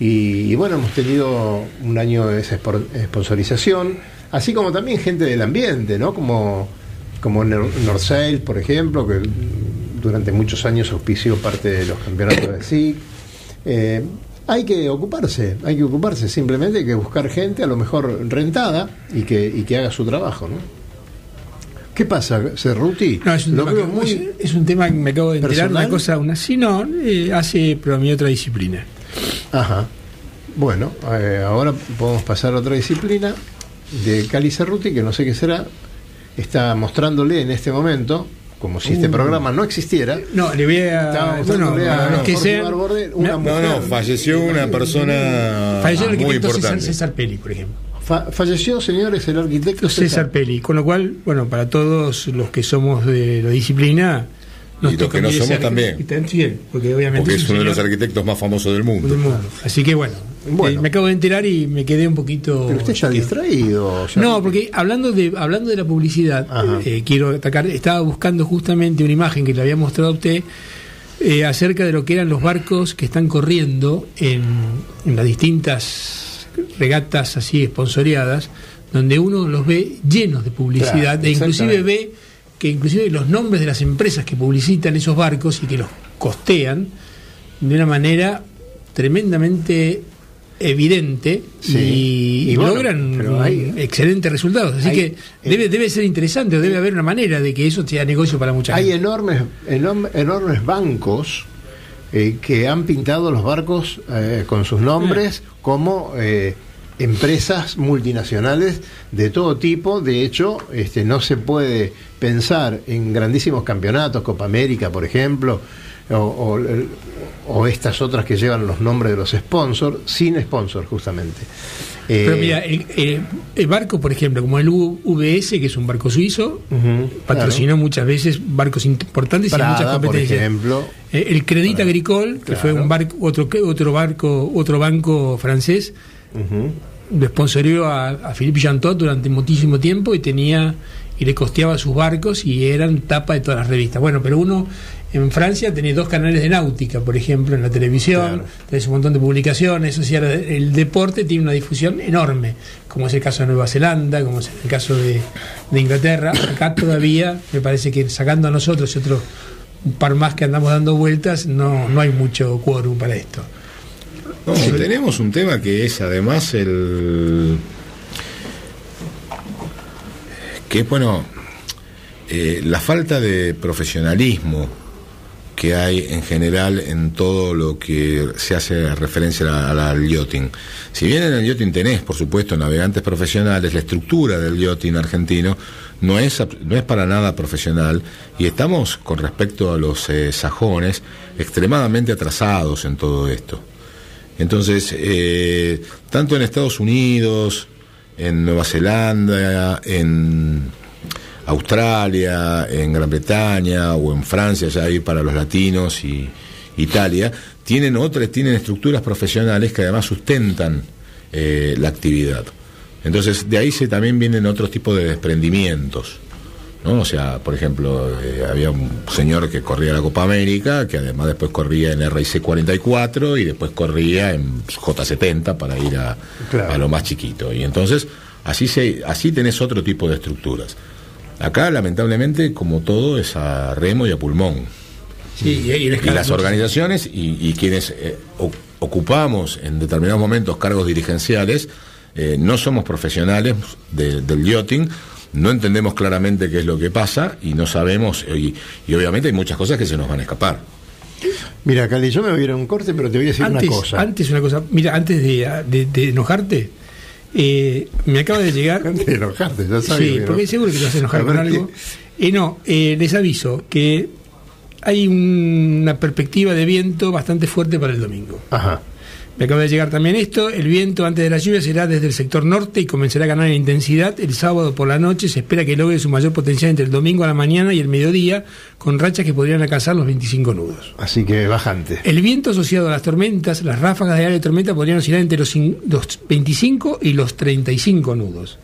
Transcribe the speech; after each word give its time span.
y, 0.00 0.54
bueno, 0.54 0.76
hemos 0.76 0.92
tenido 0.92 1.64
un 1.82 1.98
año 1.98 2.26
de 2.28 2.40
esa 2.40 2.58
sponsorización, 3.04 3.98
así 4.30 4.54
como 4.54 4.70
también 4.72 4.98
gente 5.00 5.24
del 5.24 5.42
ambiente, 5.42 5.98
¿no? 5.98 6.14
Como, 6.14 6.68
como 7.20 7.44
Nor- 7.44 7.72
Norsail, 7.84 8.40
por 8.40 8.58
ejemplo, 8.58 9.06
que 9.06 9.20
durante 10.00 10.30
muchos 10.32 10.64
años 10.66 10.92
auspició 10.92 11.36
parte 11.36 11.68
de 11.70 11.86
los 11.86 11.98
campeonatos 11.98 12.48
de 12.58 12.62
SIC. 12.62 12.96
Hay 14.48 14.64
que 14.64 14.88
ocuparse, 14.88 15.58
hay 15.62 15.76
que 15.76 15.84
ocuparse, 15.84 16.26
simplemente 16.26 16.78
hay 16.78 16.86
que 16.86 16.94
buscar 16.94 17.28
gente 17.28 17.62
a 17.62 17.66
lo 17.66 17.76
mejor 17.76 18.26
rentada 18.28 18.88
y 19.14 19.22
que, 19.22 19.46
y 19.46 19.62
que 19.62 19.76
haga 19.76 19.90
su 19.90 20.06
trabajo, 20.06 20.48
¿no? 20.48 20.56
¿Qué 21.94 22.06
pasa, 22.06 22.40
Cerruti? 22.56 23.20
No, 23.24 23.34
es 23.34 23.46
un, 23.46 23.56
Lo 23.56 23.66
tema 23.66 23.76
que, 23.76 23.86
muy... 23.86 24.30
es, 24.38 24.54
un 24.54 24.64
tema 24.64 24.86
que 24.86 24.94
me 24.94 25.10
acabo 25.10 25.32
de 25.32 25.38
enterar, 25.38 25.56
¿Personal? 25.66 25.84
una 25.84 25.90
cosa, 25.90 26.18
una 26.18 26.36
sí, 26.36 26.56
no, 26.56 26.82
eh, 26.84 27.30
hace 27.32 27.78
pero 27.82 27.96
a 27.96 27.98
mi 27.98 28.10
otra 28.10 28.28
disciplina. 28.28 28.84
Ajá. 29.52 29.86
Bueno, 30.56 30.92
eh, 31.12 31.44
ahora 31.46 31.74
podemos 31.98 32.22
pasar 32.22 32.54
a 32.54 32.58
otra 32.58 32.74
disciplina 32.74 33.34
de 34.04 34.26
Cali 34.26 34.50
Cerruti, 34.50 34.94
que 34.94 35.02
no 35.02 35.12
sé 35.12 35.26
qué 35.26 35.34
será. 35.34 35.66
Está 36.36 36.74
mostrándole 36.74 37.42
en 37.42 37.50
este 37.50 37.70
momento, 37.70 38.26
como 38.58 38.80
si 38.80 38.92
este 38.94 39.08
Uh. 39.08 39.10
programa 39.10 39.52
no 39.52 39.64
existiera. 39.64 40.18
No, 40.34 40.52
le 40.54 40.64
voy 40.64 40.78
a. 40.80 41.42
Bueno, 41.46 41.74
a 41.74 42.10
los 42.10 42.22
que 42.22 42.36
sean. 42.36 42.72
Una 43.14 43.30
No, 43.32 43.38
mujer. 43.40 43.62
No, 43.62 43.82
falleció 43.82 44.40
una 44.40 44.66
persona 44.68 45.80
Falleció 45.82 46.06
el 46.10 46.16
muy 46.16 46.24
arquitecto 46.24 46.46
César, 46.48 46.56
importante. 46.56 46.84
César 46.86 47.12
Peli, 47.12 47.36
por 47.38 47.52
ejemplo. 47.52 47.76
Fa- 48.04 48.26
falleció, 48.32 48.80
señores, 48.80 49.28
el 49.28 49.38
arquitecto 49.38 49.88
César 49.88 50.30
Peli, 50.30 50.60
con 50.60 50.76
lo 50.76 50.84
cual, 50.84 51.14
bueno, 51.24 51.46
para 51.46 51.68
todos 51.68 52.26
los 52.28 52.50
que 52.50 52.62
somos 52.62 53.04
de 53.06 53.42
la 53.42 53.50
disciplina. 53.50 54.26
Y 54.82 54.96
los 54.96 55.08
que 55.10 55.20
no 55.20 55.30
somos 55.32 55.58
también. 55.60 55.96
Y 55.98 56.04
también, 56.04 56.60
porque 56.70 56.94
obviamente. 56.94 57.20
Porque 57.22 57.34
es 57.36 57.42
es 57.42 57.48
un 57.50 57.56
uno 57.56 57.64
de 57.64 57.70
los 57.70 57.78
arquitectos 57.78 58.24
más 58.24 58.38
famosos 58.38 58.72
del 58.72 58.84
mundo. 58.84 59.08
del 59.08 59.18
mundo. 59.18 59.40
Así 59.64 59.82
que 59.82 59.94
bueno, 59.94 60.14
Bueno. 60.50 60.78
eh, 60.78 60.82
me 60.82 60.88
acabo 60.88 61.06
de 61.06 61.12
enterar 61.12 61.44
y 61.46 61.66
me 61.66 61.84
quedé 61.84 62.06
un 62.06 62.14
poquito. 62.14 62.64
Pero 62.68 62.78
usted 62.80 62.94
ya 62.94 63.08
distraído. 63.10 64.06
ya- 64.06 64.20
No, 64.22 64.42
porque 64.42 64.70
hablando 64.72 65.10
de 65.12 65.32
hablando 65.36 65.70
de 65.70 65.76
la 65.76 65.84
publicidad, 65.84 66.46
eh, 66.84 67.02
quiero 67.04 67.30
atacar, 67.30 67.66
estaba 67.66 68.00
buscando 68.00 68.44
justamente 68.44 69.02
una 69.02 69.12
imagen 69.12 69.44
que 69.44 69.52
le 69.52 69.62
había 69.62 69.76
mostrado 69.76 70.10
a 70.10 70.12
usted 70.14 70.42
eh, 71.20 71.44
acerca 71.44 71.84
de 71.84 71.90
lo 71.90 72.04
que 72.04 72.12
eran 72.14 72.28
los 72.28 72.40
barcos 72.40 72.94
que 72.94 73.04
están 73.06 73.26
corriendo 73.26 74.06
en, 74.18 74.42
en 75.04 75.16
las 75.16 75.24
distintas 75.26 76.46
regatas 76.78 77.36
así 77.36 77.64
esponsoreadas, 77.64 78.48
donde 78.92 79.18
uno 79.18 79.48
los 79.48 79.66
ve 79.66 79.96
llenos 80.08 80.44
de 80.44 80.50
publicidad 80.52 81.18
Claro, 81.20 81.22
e 81.24 81.30
inclusive 81.30 81.82
ve 81.82 82.12
que 82.58 82.68
inclusive 82.68 83.08
los 83.10 83.28
nombres 83.28 83.60
de 83.60 83.66
las 83.66 83.80
empresas 83.82 84.24
que 84.24 84.34
publicitan 84.36 84.96
esos 84.96 85.14
barcos 85.16 85.60
y 85.62 85.66
que 85.66 85.78
los 85.78 85.88
costean 86.18 86.88
de 87.60 87.74
una 87.74 87.86
manera 87.86 88.42
tremendamente 88.92 90.02
evidente 90.60 91.42
Sí. 91.60 91.78
y, 91.78 92.50
Y 92.50 92.56
bueno, 92.56 92.74
logran 92.74 93.40
hay- 93.40 93.72
excelentes 93.76 94.30
resultados. 94.32 94.74
Así 94.74 94.88
hay- 94.88 94.94
que 94.96 95.04
eh, 95.06 95.14
debe, 95.44 95.68
debe 95.68 95.88
ser 95.88 96.02
interesante 96.04 96.56
o 96.56 96.60
debe 96.60 96.76
haber 96.76 96.92
una 96.94 97.02
manera 97.04 97.40
de 97.40 97.54
que 97.54 97.66
eso 97.66 97.86
sea 97.86 98.04
negocio 98.04 98.38
para 98.40 98.52
mucha 98.52 98.74
Hay 98.74 98.86
gente. 98.86 98.98
enormes, 98.98 99.42
enorm- 99.68 100.10
enormes 100.14 100.64
bancos 100.64 101.44
eh, 102.12 102.38
que 102.40 102.66
han 102.66 102.84
pintado 102.84 103.30
los 103.30 103.44
barcos 103.44 104.00
eh, 104.10 104.44
con 104.46 104.64
sus 104.64 104.80
nombres 104.80 105.42
como 105.62 106.14
eh, 106.16 106.54
empresas 106.98 107.76
multinacionales 107.76 108.80
de 109.12 109.30
todo 109.30 109.56
tipo. 109.56 110.00
De 110.00 110.22
hecho, 110.24 110.58
este, 110.72 111.04
no 111.04 111.20
se 111.20 111.36
puede 111.36 111.92
pensar 112.18 112.80
en 112.86 113.12
grandísimos 113.12 113.62
campeonatos, 113.62 114.22
Copa 114.22 114.44
América, 114.46 114.90
por 114.90 115.04
ejemplo, 115.04 115.60
o, 116.10 116.14
o- 116.16 116.60
o 117.50 117.66
estas 117.66 118.02
otras 118.02 118.24
que 118.26 118.36
llevan 118.36 118.66
los 118.66 118.80
nombres 118.80 119.12
de 119.12 119.16
los 119.16 119.30
sponsors, 119.30 119.98
sin 120.04 120.38
sponsor, 120.40 120.84
justamente. 120.86 121.40
Eh, 122.10 122.24
Pero 122.26 122.36
mira, 122.38 122.58
el, 122.64 123.66
barco, 123.66 124.00
por 124.00 124.12
ejemplo, 124.12 124.40
como 124.42 124.58
el 124.58 124.68
UVS, 124.70 125.58
que 125.60 125.66
es 125.66 125.76
un 125.76 125.86
barco 125.86 126.10
suizo, 126.10 126.62
patrocinó 127.26 127.76
muchas 127.76 128.06
veces 128.06 128.38
barcos 128.44 128.84
importantes 128.86 129.52
y 129.52 129.54
en 129.54 129.60
muchas 129.60 129.76
Prada, 129.80 129.92
por 129.98 130.06
competencias. 130.06 130.40
ejemplo. 130.40 130.84
Eh, 131.12 131.26
el 131.30 131.44
Credit 131.44 131.80
Agricole, 131.80 132.34
que 132.38 132.44
Claro. 132.54 132.60
fue 132.60 132.72
un 132.72 132.88
barco, 132.88 133.16
otro 133.20 133.48
otro 133.64 133.92
barco, 133.92 134.50
otro 134.54 134.78
banco 134.78 135.36
francés, 135.38 135.92
Ujú. 136.34 136.72
lo 137.20 137.26
sponsorió 137.28 137.86
a, 137.86 138.10
a 138.10 138.34
Philippe 138.34 138.60
Jantot 138.60 138.98
durante 138.98 139.28
muchísimo 139.28 139.78
tiempo 139.80 140.14
y 140.14 140.18
tenía 140.18 140.74
y 141.18 141.24
le 141.24 141.34
costeaba 141.34 141.76
sus 141.78 141.94
barcos 141.94 142.44
y 142.44 142.66
eran 142.66 143.00
tapa 143.00 143.34
de 143.34 143.40
todas 143.40 143.58
las 143.60 143.68
revistas. 143.68 144.00
Bueno, 144.00 144.20
pero 144.22 144.38
uno 144.38 144.66
en 145.12 145.30
Francia 145.32 145.72
tenía 145.74 145.94
dos 145.94 146.06
canales 146.06 146.42
de 146.42 146.48
náutica, 146.50 147.00
por 147.00 147.16
ejemplo, 147.16 147.56
en 147.56 147.62
la 147.62 147.70
televisión, 147.70 148.26
Claro. 148.28 148.44
tenés 148.68 148.86
un 148.86 148.92
montón 148.92 149.14
de 149.14 149.18
publicaciones, 149.18 149.98
o 149.98 150.02
sea, 150.04 150.20
el 150.32 150.72
deporte 150.74 151.24
tiene 151.24 151.42
una 151.44 151.52
difusión 151.52 152.00
enorme, 152.00 152.54
como 152.88 153.06
es 153.08 153.14
el 153.14 153.20
caso 153.22 153.42
de 153.42 153.46
Nueva 153.48 153.66
Zelanda, 153.66 154.22
como 154.22 154.38
es 154.40 154.50
el 154.62 154.68
caso 154.70 154.94
de, 154.96 155.20
de 155.70 155.80
Inglaterra. 155.80 156.30
Acá 156.52 156.74
todavía, 156.74 157.40
me 157.52 157.60
parece 157.62 157.90
que 157.90 158.08
sacando 158.10 158.46
a 158.48 158.50
nosotros 158.52 158.94
y 158.94 158.98
otros 158.98 159.22
un 159.86 159.92
par 159.92 160.14
más 160.14 160.34
que 160.34 160.44
andamos 160.44 160.70
dando 160.70 160.94
vueltas, 160.94 161.46
no, 161.46 161.88
no 161.88 162.00
hay 162.00 162.10
mucho 162.10 162.60
quórum 162.64 162.96
para 162.98 163.16
esto. 163.16 163.42
No, 164.48 164.76
tenemos 164.76 165.20
un 165.20 165.30
tema 165.30 165.60
que 165.60 165.84
es 165.84 166.00
además 166.00 166.54
el. 166.54 167.58
que 170.68 170.80
es 170.80 170.88
bueno. 170.88 171.24
eh, 172.28 172.60
la 172.64 172.80
falta 172.80 173.20
de 173.20 173.54
profesionalismo 173.54 174.68
que 175.56 175.74
hay 175.74 176.06
en 176.10 176.22
general 176.22 176.78
en 176.78 177.10
todo 177.12 177.52
lo 177.52 177.78
que 177.80 178.28
se 178.36 178.54
hace 178.54 178.94
referencia 178.94 179.70
al 179.70 180.08
yachting. 180.08 180.50
Si 180.92 181.06
bien 181.06 181.24
en 181.24 181.32
el 181.32 181.44
yachting 181.46 181.72
tenés, 181.72 182.00
por 182.02 182.14
supuesto, 182.14 182.56
navegantes 182.56 183.02
profesionales, 183.02 183.74
la 183.74 183.80
estructura 183.80 184.38
del 184.38 184.56
yachting 184.56 184.94
argentino 184.94 185.56
no 186.00 186.16
es, 186.20 186.40
no 186.64 186.76
es 186.76 186.82
para 186.84 187.06
nada 187.06 187.34
profesional 187.34 188.02
y 188.38 188.46
estamos, 188.46 188.98
con 188.98 189.18
respecto 189.18 189.72
a 189.72 189.78
los 189.78 190.08
eh, 190.10 190.30
sajones, 190.30 191.02
extremadamente 191.36 192.12
atrasados 192.12 192.84
en 192.84 192.96
todo 192.96 193.26
esto. 193.26 193.60
Entonces, 194.38 194.94
eh, 194.96 195.82
tanto 196.10 196.36
en 196.36 196.42
Estados 196.42 196.78
Unidos, 196.80 197.66
en 198.16 198.44
Nueva 198.44 198.64
Zelanda, 198.64 199.80
en 199.84 200.70
Australia, 201.46 202.66
en 202.70 202.92
Gran 202.92 203.10
Bretaña 203.10 203.94
o 203.94 204.12
en 204.14 204.22
Francia, 204.22 204.68
ya 204.68 204.84
ahí 204.84 205.00
para 205.00 205.22
los 205.22 205.34
latinos 205.34 206.04
y 206.04 206.28
Italia, 206.76 207.32
tienen 207.64 207.96
otras, 207.96 208.28
tienen 208.30 208.54
estructuras 208.54 209.02
profesionales 209.02 209.72
que 209.72 209.82
además 209.82 210.06
sustentan 210.06 210.82
eh, 211.32 211.74
la 211.78 211.88
actividad. 211.88 212.44
Entonces, 213.04 213.48
de 213.48 213.58
ahí 213.58 213.70
se 213.70 213.88
también 213.88 214.18
vienen 214.18 214.46
otros 214.46 214.70
tipos 214.70 214.96
de 214.96 215.04
desprendimientos. 215.04 216.18
¿No? 216.84 217.00
O 217.00 217.04
sea, 217.04 217.38
por 217.38 217.54
ejemplo, 217.54 218.18
eh, 218.22 218.44
había 218.48 218.70
un 218.70 218.90
señor 219.12 219.50
que 219.50 219.62
corría 219.62 219.92
la 219.92 220.00
Copa 220.00 220.22
América, 220.22 220.86
que 220.86 220.98
además 220.98 221.26
después 221.26 221.50
corría 221.50 221.92
en 221.92 222.08
RIC 222.10 222.40
44 222.40 223.36
y 223.36 223.44
después 223.44 223.72
corría 223.72 224.32
en 224.32 224.62
J70 224.64 225.56
para 225.56 225.78
ir 225.78 225.96
a, 225.96 226.16
Claro. 226.50 226.72
a 226.72 226.78
lo 226.78 226.88
más 226.88 227.02
chiquito. 227.02 227.52
Y 227.52 227.62
entonces, 227.64 228.06
así, 228.44 228.68
se, 228.68 229.02
así 229.06 229.32
tenés 229.32 229.60
otro 229.60 229.82
tipo 229.82 230.08
de 230.08 230.14
estructuras. 230.16 230.76
Acá, 231.40 231.70
lamentablemente, 231.70 232.52
como 232.52 232.80
todo, 232.80 233.18
es 233.18 233.36
a 233.36 233.74
remo 233.74 234.06
y 234.06 234.10
a 234.12 234.16
pulmón. 234.16 234.64
Sí, 235.36 235.50
y, 235.70 235.88
las 236.10 236.30
organizaciones 236.30 237.06
y, 237.06 237.38
y 237.40 237.52
quienes 237.54 237.90
eh, 237.90 238.18
ocupamos 238.80 239.58
en 239.62 239.78
determinados 239.78 240.20
momentos 240.20 240.56
cargos 240.56 240.86
dirigenciales, 240.86 241.68
eh, 242.14 242.36
no 242.38 242.58
somos 242.58 242.84
profesionales 242.84 243.54
de- 243.92 244.20
del 244.22 244.44
yachting, 244.44 244.88
no 245.32 245.50
entendemos 245.50 245.94
claramente 245.94 246.48
qué 246.50 246.60
es 246.60 246.64
lo 246.66 246.78
que 246.78 246.90
pasa 246.90 247.36
y 247.42 247.54
no 247.54 247.66
sabemos, 247.66 248.24
y, 248.34 248.54
y 248.86 248.94
obviamente 248.94 249.28
hay 249.28 249.34
muchas 249.34 249.56
cosas 249.56 249.76
que 249.78 249.86
se 249.86 249.96
nos 249.96 250.08
van 250.08 250.20
a 250.20 250.22
escapar. 250.22 250.60
Mira, 251.64 251.88
Cali, 251.88 252.10
yo 252.10 252.22
me 252.22 252.30
voy 252.30 252.40
a 252.40 252.44
ir 252.44 252.50
a 252.50 252.56
un 252.56 252.66
corte, 252.66 252.94
pero 252.94 253.10
te 253.10 253.18
voy 253.18 253.26
a 253.26 253.30
decir 253.30 253.44
antes, 253.44 253.68
una 253.68 253.76
cosa. 253.76 254.00
antes 254.00 254.30
una 254.30 254.40
cosa, 254.40 254.62
mira, 254.70 254.94
antes 254.94 255.22
de, 255.22 255.62
de- 255.68 255.86
de 255.86 256.08
enojarte, 256.10 256.70
eh, 257.34 257.88
me 258.06 258.20
acaba 258.20 258.38
de 258.38 258.52
llegar. 258.52 258.82
Antes 258.86 259.04
de 259.06 259.14
enojarte, 259.16 259.66
ya 259.68 259.82
sabes. 259.82 260.08
Sí, 260.08 260.18
¿no? 260.20 260.26
porque 260.26 260.46
seguro 260.46 260.72
que 260.72 260.78
te 260.78 260.84
vas 260.84 260.94
a 260.94 260.98
enojar 260.98 261.20
A 261.20 261.24
con 261.24 261.36
algo. 261.36 261.70
Eh, 262.18 262.32
no, 262.32 262.58
eh, 262.64 262.96
les 262.98 263.12
aviso 263.14 263.64
que 263.68 264.08
hay 264.82 265.06
una 265.08 265.98
perspectiva 266.00 266.54
de 266.54 266.64
viento 266.64 267.12
bastante 267.12 267.46
fuerte 267.46 267.78
para 267.78 267.92
el 267.92 268.00
domingo. 268.00 268.40
Ajá. 268.50 268.80
Me 269.38 269.44
acaba 269.44 269.60
de 269.62 269.68
llegar 269.68 269.88
también 269.88 270.16
esto, 270.16 270.48
el 270.50 270.66
viento 270.66 271.06
antes 271.06 271.22
de 271.22 271.30
la 271.30 271.38
lluvia 271.38 271.62
será 271.62 271.86
desde 271.86 272.08
el 272.08 272.12
sector 272.12 272.44
norte 272.44 272.80
y 272.80 272.86
comenzará 272.86 273.24
a 273.24 273.28
ganar 273.28 273.46
en 273.46 273.52
intensidad. 273.54 274.18
El 274.18 274.34
sábado 274.34 274.74
por 274.74 274.88
la 274.88 274.98
noche 274.98 275.28
se 275.28 275.38
espera 275.40 275.64
que 275.64 275.76
logre 275.76 276.00
su 276.00 276.08
mayor 276.08 276.32
potencial 276.32 276.70
entre 276.70 276.86
el 276.86 276.90
domingo 276.90 277.22
a 277.22 277.28
la 277.28 277.34
mañana 277.34 277.72
y 277.72 277.78
el 277.78 277.86
mediodía, 277.86 278.44
con 278.78 278.98
rachas 278.98 279.24
que 279.24 279.32
podrían 279.32 279.62
alcanzar 279.62 279.94
los 279.94 280.06
25 280.06 280.54
nudos. 280.54 280.92
Así 280.98 281.24
que 281.24 281.46
bajante. 281.46 282.00
El 282.02 282.20
viento 282.20 282.50
asociado 282.50 282.88
a 282.88 282.90
las 282.90 283.02
tormentas, 283.02 283.62
las 283.62 283.78
ráfagas 283.78 284.16
de 284.18 284.24
aire 284.24 284.34
de 284.34 284.40
tormenta 284.40 284.74
podrían 284.74 284.98
oscilar 284.98 285.20
entre 285.20 285.38
los, 285.38 285.54
cin- 285.54 285.76
los 285.88 286.18
25 286.28 286.98
y 287.00 287.12
los 287.12 287.36
35 287.36 288.16
nudos. 288.16 288.58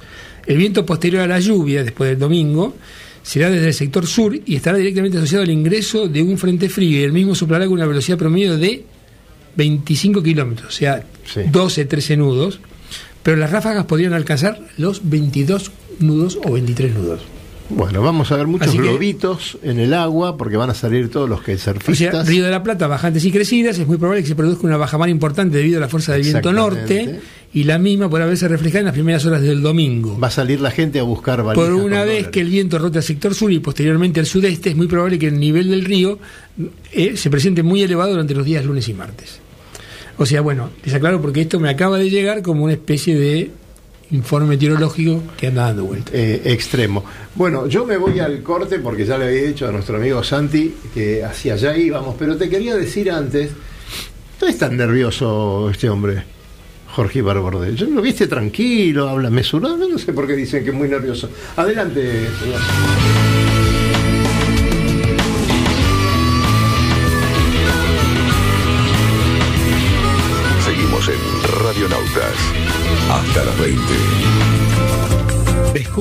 El 0.45 0.57
viento 0.57 0.85
posterior 0.85 1.23
a 1.23 1.29
la 1.29 1.39
lluvia, 1.39 1.85
después 1.85 2.11
del 2.11 2.19
domingo, 2.19 2.75
será 3.23 3.49
desde 3.49 3.69
el 3.69 3.75
sector 3.75 4.09
sur 4.09 4.37
y 4.45 4.57
estará 4.57 4.77
directamente 4.77 5.19
asociado 5.19 5.45
al 5.45 5.51
ingreso 5.51 6.09
de 6.09 6.21
un 6.21 6.37
frente 6.37 6.69
frío 6.69 6.99
y 6.99 7.05
el 7.05 7.13
mismo 7.13 7.37
soplará 7.37 7.65
con 7.67 7.75
una 7.75 7.87
velocidad 7.87 8.19
promedio 8.19 8.59
de 8.59 8.85
25 9.57 10.23
kilómetros, 10.23 10.69
o 10.69 10.77
sea, 10.77 11.05
Sí. 11.25 11.41
12, 11.51 11.85
13 11.87 12.17
nudos, 12.17 12.61
pero 13.23 13.37
las 13.37 13.51
ráfagas 13.51 13.85
podrían 13.87 14.13
alcanzar 14.13 14.61
los 14.77 15.01
22 15.09 15.71
nudos 16.01 16.39
o 16.45 16.53
23 16.53 16.95
nudos. 16.95 17.21
Bueno, 17.71 18.03
vamos 18.03 18.31
a 18.31 18.37
ver 18.37 18.47
muchos 18.47 18.71
que- 18.73 18.77
globitos 18.79 19.57
en 19.63 19.79
el 19.81 19.95
agua 19.95 20.37
porque 20.37 20.59
van 20.59 20.69
a 20.69 20.75
salir 20.75 21.11
todos 21.11 21.31
los 21.31 21.41
que 21.43 21.55
O 21.55 21.59
sea, 21.59 21.73
surfistas. 21.73 22.29
Río 22.29 22.45
de 22.45 22.51
la 22.51 22.63
Plata, 22.63 22.87
bajantes 22.89 23.25
y 23.25 23.33
crecidas, 23.33 23.79
es 23.79 23.87
muy 23.87 23.97
probable 23.97 24.21
que 24.23 24.29
se 24.29 24.35
produzca 24.35 24.67
una 24.67 24.77
bajamar 24.77 25.09
importante 25.09 25.57
debido 25.57 25.79
a 25.79 25.81
la 25.81 25.89
fuerza 25.89 26.13
del 26.13 26.23
viento 26.23 26.53
norte 26.53 27.21
y 27.55 27.65
la 27.65 27.79
misma 27.79 28.11
podrá 28.11 28.27
verse 28.27 28.49
reflejada 28.49 28.81
en 28.81 28.85
las 28.87 28.93
primeras 28.95 29.25
horas 29.25 29.41
del 29.41 29.63
domingo. 29.63 30.19
Va 30.21 30.27
a 30.27 30.31
salir 30.31 30.61
la 30.61 30.71
gente 30.73 30.99
a 31.01 31.05
buscar 31.05 31.43
Por 31.55 31.73
una 31.73 32.01
vez 32.05 32.17
dólares. 32.17 32.27
que 32.29 32.41
el 32.41 32.51
viento 32.51 32.79
rote 32.79 32.99
al 32.99 33.05
sector 33.05 33.35
sur 33.35 33.51
y 33.51 33.61
posteriormente 33.61 34.21
al 34.21 34.27
sudeste, 34.27 34.69
es 34.69 34.77
muy 34.77 34.87
probable 34.87 35.19
que 35.19 35.29
el 35.29 35.41
nivel 35.41 35.71
del 35.71 35.87
río 35.87 36.19
eh, 36.93 37.17
se 37.17 37.31
presente 37.31 37.63
muy 37.63 37.81
elevado 37.83 38.11
durante 38.11 38.35
los 38.35 38.45
días 38.45 38.63
lunes 38.67 38.87
y 38.89 38.93
martes. 38.95 39.41
O 40.17 40.27
sea, 40.27 40.41
bueno, 40.41 40.71
les 40.85 40.95
aclaro 40.95 41.21
porque 41.21 41.41
esto 41.43 41.59
me 41.61 41.69
acaba 41.71 41.99
de 41.99 42.09
llegar 42.11 42.43
como 42.43 42.65
una 42.65 42.73
especie 42.75 43.17
de 43.19 43.51
informe 44.11 44.47
meteorológico 44.49 45.23
que 45.37 45.49
anda 45.49 45.65
dando 45.65 45.85
vuelta. 45.87 46.11
eh, 46.15 46.41
extremo. 46.45 47.05
Bueno, 47.35 47.67
yo 47.67 47.85
me 47.85 47.97
voy 47.97 48.21
al 48.21 48.43
corte 48.43 48.79
porque 48.79 49.05
ya 49.05 49.19
le 49.19 49.25
había 49.27 49.43
dicho 49.43 49.67
a 49.67 49.73
nuestro 49.73 49.97
amigo 49.97 50.23
Santi 50.23 50.75
que 50.93 51.25
hacia 51.25 51.55
allá 51.55 51.77
íbamos, 51.77 52.15
pero 52.19 52.37
te 52.37 52.49
quería 52.49 52.77
decir 52.77 53.11
antes, 53.11 53.51
no 54.41 54.47
es 54.47 54.59
tan 54.59 54.77
nervioso 54.77 55.69
este 55.71 55.89
hombre, 55.89 56.23
Jorge 56.95 57.23
Barborde. 57.23 57.75
Yo 57.75 57.87
lo 57.87 58.01
viste 58.03 58.29
tranquilo, 58.29 59.09
habla 59.09 59.31
mesurado, 59.31 59.89
no 59.89 59.99
sé 59.99 60.13
por 60.13 60.27
qué 60.29 60.35
dicen 60.35 60.63
que 60.63 60.71
es 60.71 60.77
muy 60.77 60.89
nervioso. 60.89 61.29
Adelante, 61.57 62.29
señor. 62.41 62.61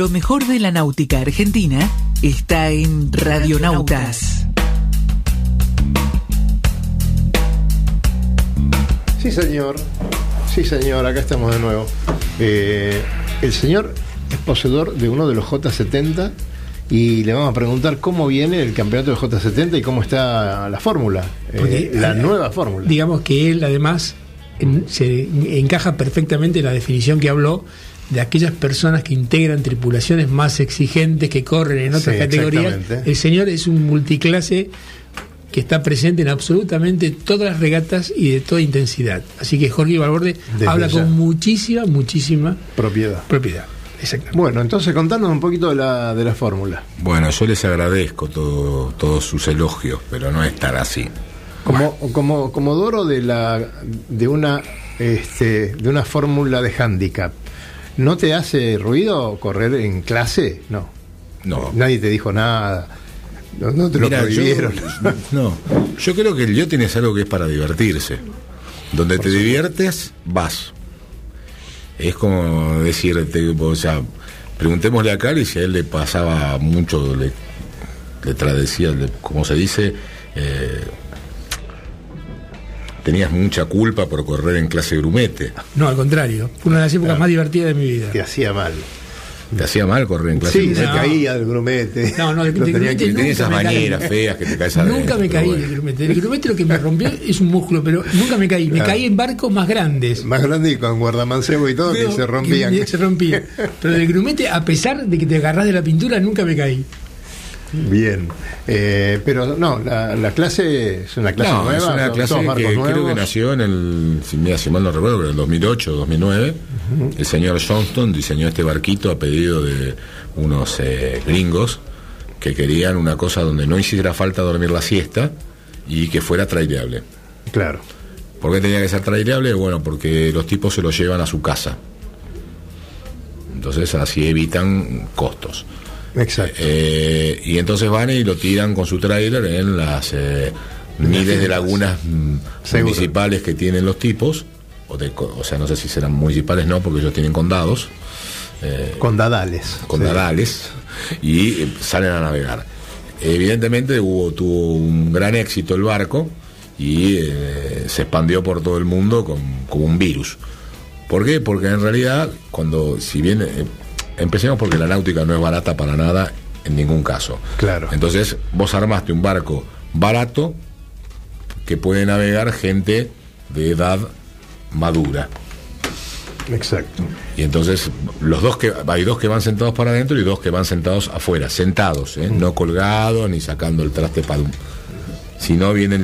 Lo 0.00 0.08
mejor 0.08 0.46
de 0.46 0.58
la 0.58 0.70
náutica 0.72 1.20
argentina 1.20 1.86
está 2.22 2.70
en 2.70 3.12
Radionautas. 3.12 4.46
Sí, 9.20 9.30
señor. 9.30 9.76
Sí, 10.54 10.64
señor, 10.64 11.04
acá 11.04 11.20
estamos 11.20 11.52
de 11.54 11.60
nuevo. 11.60 11.86
Eh, 12.38 13.02
el 13.42 13.52
señor 13.52 13.92
es 14.30 14.38
poseedor 14.38 14.94
de 14.94 15.10
uno 15.10 15.28
de 15.28 15.34
los 15.34 15.44
J70 15.44 16.30
y 16.88 17.22
le 17.24 17.34
vamos 17.34 17.50
a 17.50 17.52
preguntar 17.52 17.98
cómo 17.98 18.26
viene 18.26 18.62
el 18.62 18.72
campeonato 18.72 19.10
de 19.10 19.18
J70 19.18 19.80
y 19.80 19.82
cómo 19.82 20.00
está 20.00 20.70
la 20.70 20.80
fórmula, 20.80 21.24
eh, 21.52 21.56
Porque, 21.58 21.90
la 21.92 22.12
eh, 22.12 22.14
nueva 22.14 22.50
fórmula. 22.50 22.88
Digamos 22.88 23.20
que 23.20 23.50
él 23.50 23.62
además 23.62 24.14
en- 24.60 24.86
se 24.88 25.28
encaja 25.58 25.98
perfectamente 25.98 26.60
en 26.60 26.64
la 26.64 26.72
definición 26.72 27.20
que 27.20 27.28
habló 27.28 27.66
de 28.10 28.20
aquellas 28.20 28.52
personas 28.52 29.02
que 29.02 29.14
integran 29.14 29.62
tripulaciones 29.62 30.28
más 30.28 30.60
exigentes 30.60 31.28
que 31.30 31.44
corren 31.44 31.78
en 31.78 31.94
otras 31.94 32.14
Sí, 32.16 32.20
categorías. 32.20 32.64
exactamente. 32.74 33.10
El 33.10 33.16
señor 33.16 33.48
es 33.48 33.66
un 33.66 33.86
multiclase 33.86 34.70
que 35.52 35.60
está 35.60 35.82
presente 35.82 36.22
en 36.22 36.28
absolutamente 36.28 37.10
todas 37.10 37.50
las 37.52 37.60
regatas 37.60 38.12
y 38.16 38.30
de 38.30 38.40
toda 38.40 38.60
intensidad. 38.60 39.22
Así 39.40 39.58
que 39.58 39.68
Jorge 39.68 39.98
Valverde 39.98 40.36
Desde 40.52 40.68
habla 40.68 40.86
ya. 40.86 41.00
con 41.02 41.12
muchísima, 41.12 41.86
muchísima 41.86 42.56
Propiedad. 42.76 43.22
propiedad. 43.26 43.64
Exactamente. 44.00 44.38
Bueno, 44.38 44.60
entonces 44.60 44.94
contanos 44.94 45.28
un 45.30 45.40
poquito 45.40 45.68
de 45.70 45.74
la, 45.74 46.14
de 46.14 46.24
la 46.24 46.34
fórmula. 46.34 46.82
Bueno, 47.02 47.30
yo 47.30 47.46
les 47.46 47.64
agradezco 47.64 48.28
todo, 48.28 48.92
todos 48.96 49.24
sus 49.24 49.46
elogios, 49.48 50.00
pero 50.10 50.30
no 50.32 50.42
es 50.44 50.54
tan 50.56 50.76
así. 50.76 51.06
Como, 51.64 51.96
como 52.12 52.50
comodoro 52.50 53.04
de 53.04 53.20
la 53.20 53.60
de 54.08 54.26
una 54.28 54.62
este, 54.98 55.74
de 55.74 55.88
una 55.88 56.04
fórmula 56.04 56.62
de 56.62 56.72
handicap. 56.78 57.32
¿No 58.00 58.16
te 58.16 58.32
hace 58.34 58.78
ruido 58.78 59.38
correr 59.38 59.74
en 59.74 60.00
clase? 60.02 60.62
No. 60.70 60.88
No. 61.44 61.70
Nadie 61.74 61.98
te 61.98 62.08
dijo 62.08 62.32
nada. 62.32 62.88
No, 63.58 63.70
no 63.72 63.90
te 63.90 63.98
lo 63.98 64.06
Mira, 64.06 64.20
yo, 64.20 64.24
prohibieron. 64.36 64.74
no, 65.32 65.56
yo 65.98 66.14
creo 66.14 66.34
que 66.34 66.44
el 66.44 66.54
yachting 66.54 66.80
es 66.80 66.96
algo 66.96 67.14
que 67.14 67.22
es 67.22 67.26
para 67.26 67.46
divertirse. 67.46 68.18
Donde 68.92 69.18
te 69.18 69.28
diviertes, 69.28 70.12
vas. 70.24 70.72
Es 71.98 72.14
como 72.14 72.80
decirte, 72.80 73.46
o 73.58 73.74
sea, 73.76 74.00
preguntémosle 74.56 75.10
a 75.12 75.18
Cali 75.18 75.44
si 75.44 75.58
a 75.58 75.62
él 75.62 75.72
le 75.72 75.84
pasaba 75.84 76.56
mucho, 76.58 77.14
le, 77.14 77.30
le 78.24 78.34
tradecía, 78.34 78.92
le- 78.92 79.10
como 79.20 79.44
se 79.44 79.54
dice, 79.54 79.94
eh, 80.34 80.80
tenías 83.02 83.30
mucha 83.30 83.64
culpa 83.66 84.06
por 84.06 84.24
correr 84.24 84.56
en 84.56 84.68
clase 84.68 84.96
grumete. 84.96 85.52
No, 85.76 85.88
al 85.88 85.96
contrario. 85.96 86.50
Fue 86.62 86.70
una 86.70 86.78
de 86.80 86.86
las 86.86 86.94
épocas 86.94 87.18
más 87.18 87.28
divertidas 87.28 87.68
de 87.68 87.74
mi 87.74 87.90
vida. 87.90 88.10
Te 88.12 88.20
hacía 88.20 88.52
mal. 88.52 88.72
¿Te 89.56 89.64
hacía 89.64 89.84
mal 89.84 90.06
correr 90.06 90.34
en 90.34 90.38
clase 90.38 90.60
Sí, 90.60 90.66
grumete? 90.68 90.80
se 90.80 90.86
No. 90.86 90.94
caía 90.94 91.34
del 91.34 91.44
grumete. 91.46 92.14
No, 92.18 92.32
no, 92.34 92.44
del 92.44 92.54
tenía 92.54 92.72
grumete 92.72 93.06
no. 93.10 93.16
Tenía 93.16 93.32
esas 93.32 93.48
Nunca 93.50 93.58
me 93.58 93.64
caí. 93.64 93.74
maneras 93.90 94.08
feas 94.08 94.36
que 94.36 94.46
te 94.46 94.56
caes 94.56 94.76
adentro. 94.76 94.98
Nunca 95.00 95.16
me 95.16 95.28
caí 95.28 95.46
bueno. 95.48 95.62
del 95.62 95.70
grumete. 95.72 96.06
El 96.06 96.14
grumete 96.20 96.48
lo 96.50 96.54
que 96.56 96.64
me 96.64 96.78
rompió 96.78 97.08
es 97.26 97.40
un 97.40 97.48
músculo, 97.48 97.82
pero 97.82 98.04
nunca 98.14 98.36
me 98.38 98.46
caí. 98.46 98.66
Me 98.68 98.74
Claro. 98.74 98.86
caí 98.90 99.06
en 99.06 99.16
barcos 99.16 99.50
más 99.52 99.66
grandes. 99.66 100.24
Más 100.24 100.40
grande 100.40 100.70
y 100.70 100.76
con 100.76 101.00
guardamancebo 101.00 101.68
y 101.68 101.74
todo, 101.74 101.92
que 101.94 102.12
se 102.12 102.26
rompían. 102.28 102.72
que 102.72 102.86
se 102.86 102.96
rompía. 102.96 103.42
Pero 103.82 103.92
del 103.94 104.06
grumete, 104.06 104.48
a 104.48 104.64
pesar 104.64 105.04
de 105.04 105.18
que 105.18 105.26
te 105.26 105.36
agarrás 105.38 105.64
de 105.66 105.72
la 105.72 105.82
pintura, 105.82 106.20
nunca 106.20 106.44
me 106.44 106.54
caí. 106.54 106.84
Bien. 107.72 108.28
Eh, 108.66 109.20
pero 109.24 109.56
no, 109.56 109.78
la, 109.78 110.16
la 110.16 110.32
clase 110.32 111.04
es 111.04 111.16
una 111.16 111.32
clase 111.32 111.52
no, 111.52 111.64
nueva. 111.64 111.78
es 111.78 111.84
una 111.84 112.12
clase 112.12 112.34
que 112.56 112.74
creo 112.74 113.06
que 113.06 113.14
nació 113.14 113.52
en 113.52 113.60
el, 113.60 114.20
si, 114.24 114.36
mira, 114.36 114.58
si 114.58 114.70
mal 114.70 114.82
no 114.82 114.90
recuerdo, 114.92 115.22
en 115.24 115.30
el 115.30 115.36
2008 115.36 115.92
o 115.92 115.96
2009. 115.96 116.54
El 117.16 117.26
señor 117.26 117.60
Johnston 117.66 118.12
diseñó 118.12 118.48
este 118.48 118.62
barquito 118.62 119.10
a 119.10 119.18
pedido 119.18 119.62
de 119.62 119.94
unos 120.36 120.80
eh, 120.80 121.22
gringos 121.24 121.80
que 122.40 122.54
querían 122.54 122.96
una 122.96 123.16
cosa 123.16 123.42
donde 123.42 123.66
no 123.66 123.78
hiciera 123.78 124.14
falta 124.14 124.42
dormir 124.42 124.70
la 124.70 124.82
siesta 124.82 125.30
y 125.86 126.08
que 126.08 126.20
fuera 126.20 126.46
traileable. 126.46 127.02
Claro. 127.52 127.80
¿Por 128.40 128.52
qué 128.52 128.60
tenía 128.60 128.80
que 128.80 128.88
ser 128.88 129.02
traileable? 129.02 129.52
Bueno, 129.52 129.82
porque 129.82 130.32
los 130.32 130.46
tipos 130.46 130.74
se 130.74 130.82
lo 130.82 130.90
llevan 130.90 131.20
a 131.20 131.26
su 131.26 131.42
casa. 131.42 131.76
Entonces 133.54 133.94
así 133.94 134.26
evitan 134.26 135.08
costos. 135.14 135.66
Exacto. 136.16 136.56
Eh, 136.58 137.40
y 137.44 137.58
entonces 137.58 137.88
van 137.88 138.10
y 138.10 138.24
lo 138.24 138.36
tiran 138.36 138.74
con 138.74 138.86
su 138.86 138.98
trailer 138.98 139.44
en 139.46 139.76
las 139.76 140.12
eh, 140.12 140.52
miles 140.98 141.40
de 141.40 141.48
lagunas 141.48 141.98
mm, 142.04 142.36
Seguro. 142.64 142.94
municipales 142.94 143.42
que 143.42 143.54
tienen 143.54 143.84
los 143.84 143.98
tipos. 143.98 144.44
O, 144.88 144.96
de 144.96 145.12
o 145.16 145.44
sea, 145.44 145.56
no 145.56 145.68
sé 145.68 145.76
si 145.76 145.88
serán 145.88 146.12
municipales, 146.12 146.66
no, 146.66 146.80
porque 146.80 146.98
ellos 147.00 147.12
tienen 147.12 147.32
condados, 147.32 147.88
eh, 148.60 148.96
Con 148.98 149.16
dadales. 149.16 149.78
con 149.86 150.00
Sí. 150.00 150.06
dadales, 150.06 150.62
y 151.22 151.62
eh, 151.62 151.68
salen 151.80 152.10
a 152.10 152.20
navegar. 152.20 152.66
Evidentemente 153.20 154.00
hubo, 154.00 154.32
tuvo 154.32 154.74
un 154.74 155.12
gran 155.12 155.36
éxito 155.36 155.74
el 155.76 155.82
barco 155.82 156.28
y 156.76 157.18
eh, 157.18 157.84
se 157.86 158.02
expandió 158.02 158.42
por 158.42 158.62
todo 158.62 158.78
el 158.78 158.84
mundo 158.84 159.24
con- 159.24 159.66
como 159.68 159.84
un 159.84 159.96
virus. 159.98 160.38
¿Por 161.08 161.24
qué? 161.24 161.40
Porque 161.40 161.68
en 161.68 161.80
realidad, 161.82 162.28
cuando, 162.50 163.00
si 163.00 163.22
bien, 163.22 163.46
empecemos 164.20 164.58
porque 164.58 164.78
la 164.78 164.86
náutica 164.86 165.24
no 165.24 165.34
es 165.34 165.40
barata 165.40 165.76
para 165.76 165.96
nada 165.96 166.32
en 166.64 166.76
ningún 166.76 167.02
caso. 167.02 167.38
Claro. 167.56 167.88
Entonces, 167.92 168.36
vos 168.52 168.74
armaste 168.74 169.12
un 169.12 169.22
barco 169.22 169.64
barato 169.92 170.54
que 171.66 171.76
puede 171.76 172.06
navegar 172.06 172.52
gente 172.52 173.10
de 173.48 173.70
edad 173.70 173.98
madura. 174.72 175.28
Exacto. 176.52 177.04
Y 177.36 177.42
entonces 177.42 177.90
los 178.20 178.42
dos 178.42 178.56
que 178.56 178.72
hay 178.86 179.04
dos 179.04 179.18
que 179.18 179.28
van 179.28 179.40
sentados 179.40 179.74
para 179.74 179.90
adentro 179.90 180.18
y 180.18 180.24
dos 180.24 180.40
que 180.40 180.50
van 180.50 180.64
sentados 180.64 181.08
afuera, 181.08 181.48
sentados, 181.48 182.16
¿eh? 182.16 182.28
no 182.30 182.54
colgados 182.54 183.30
ni 183.30 183.40
sacando 183.40 183.82
el 183.82 183.92
traste 183.92 184.22
para 184.22 184.40
un. 184.40 184.50
Si 185.38 185.54
no 185.54 185.72
viene 185.72 185.96
el, 185.96 186.02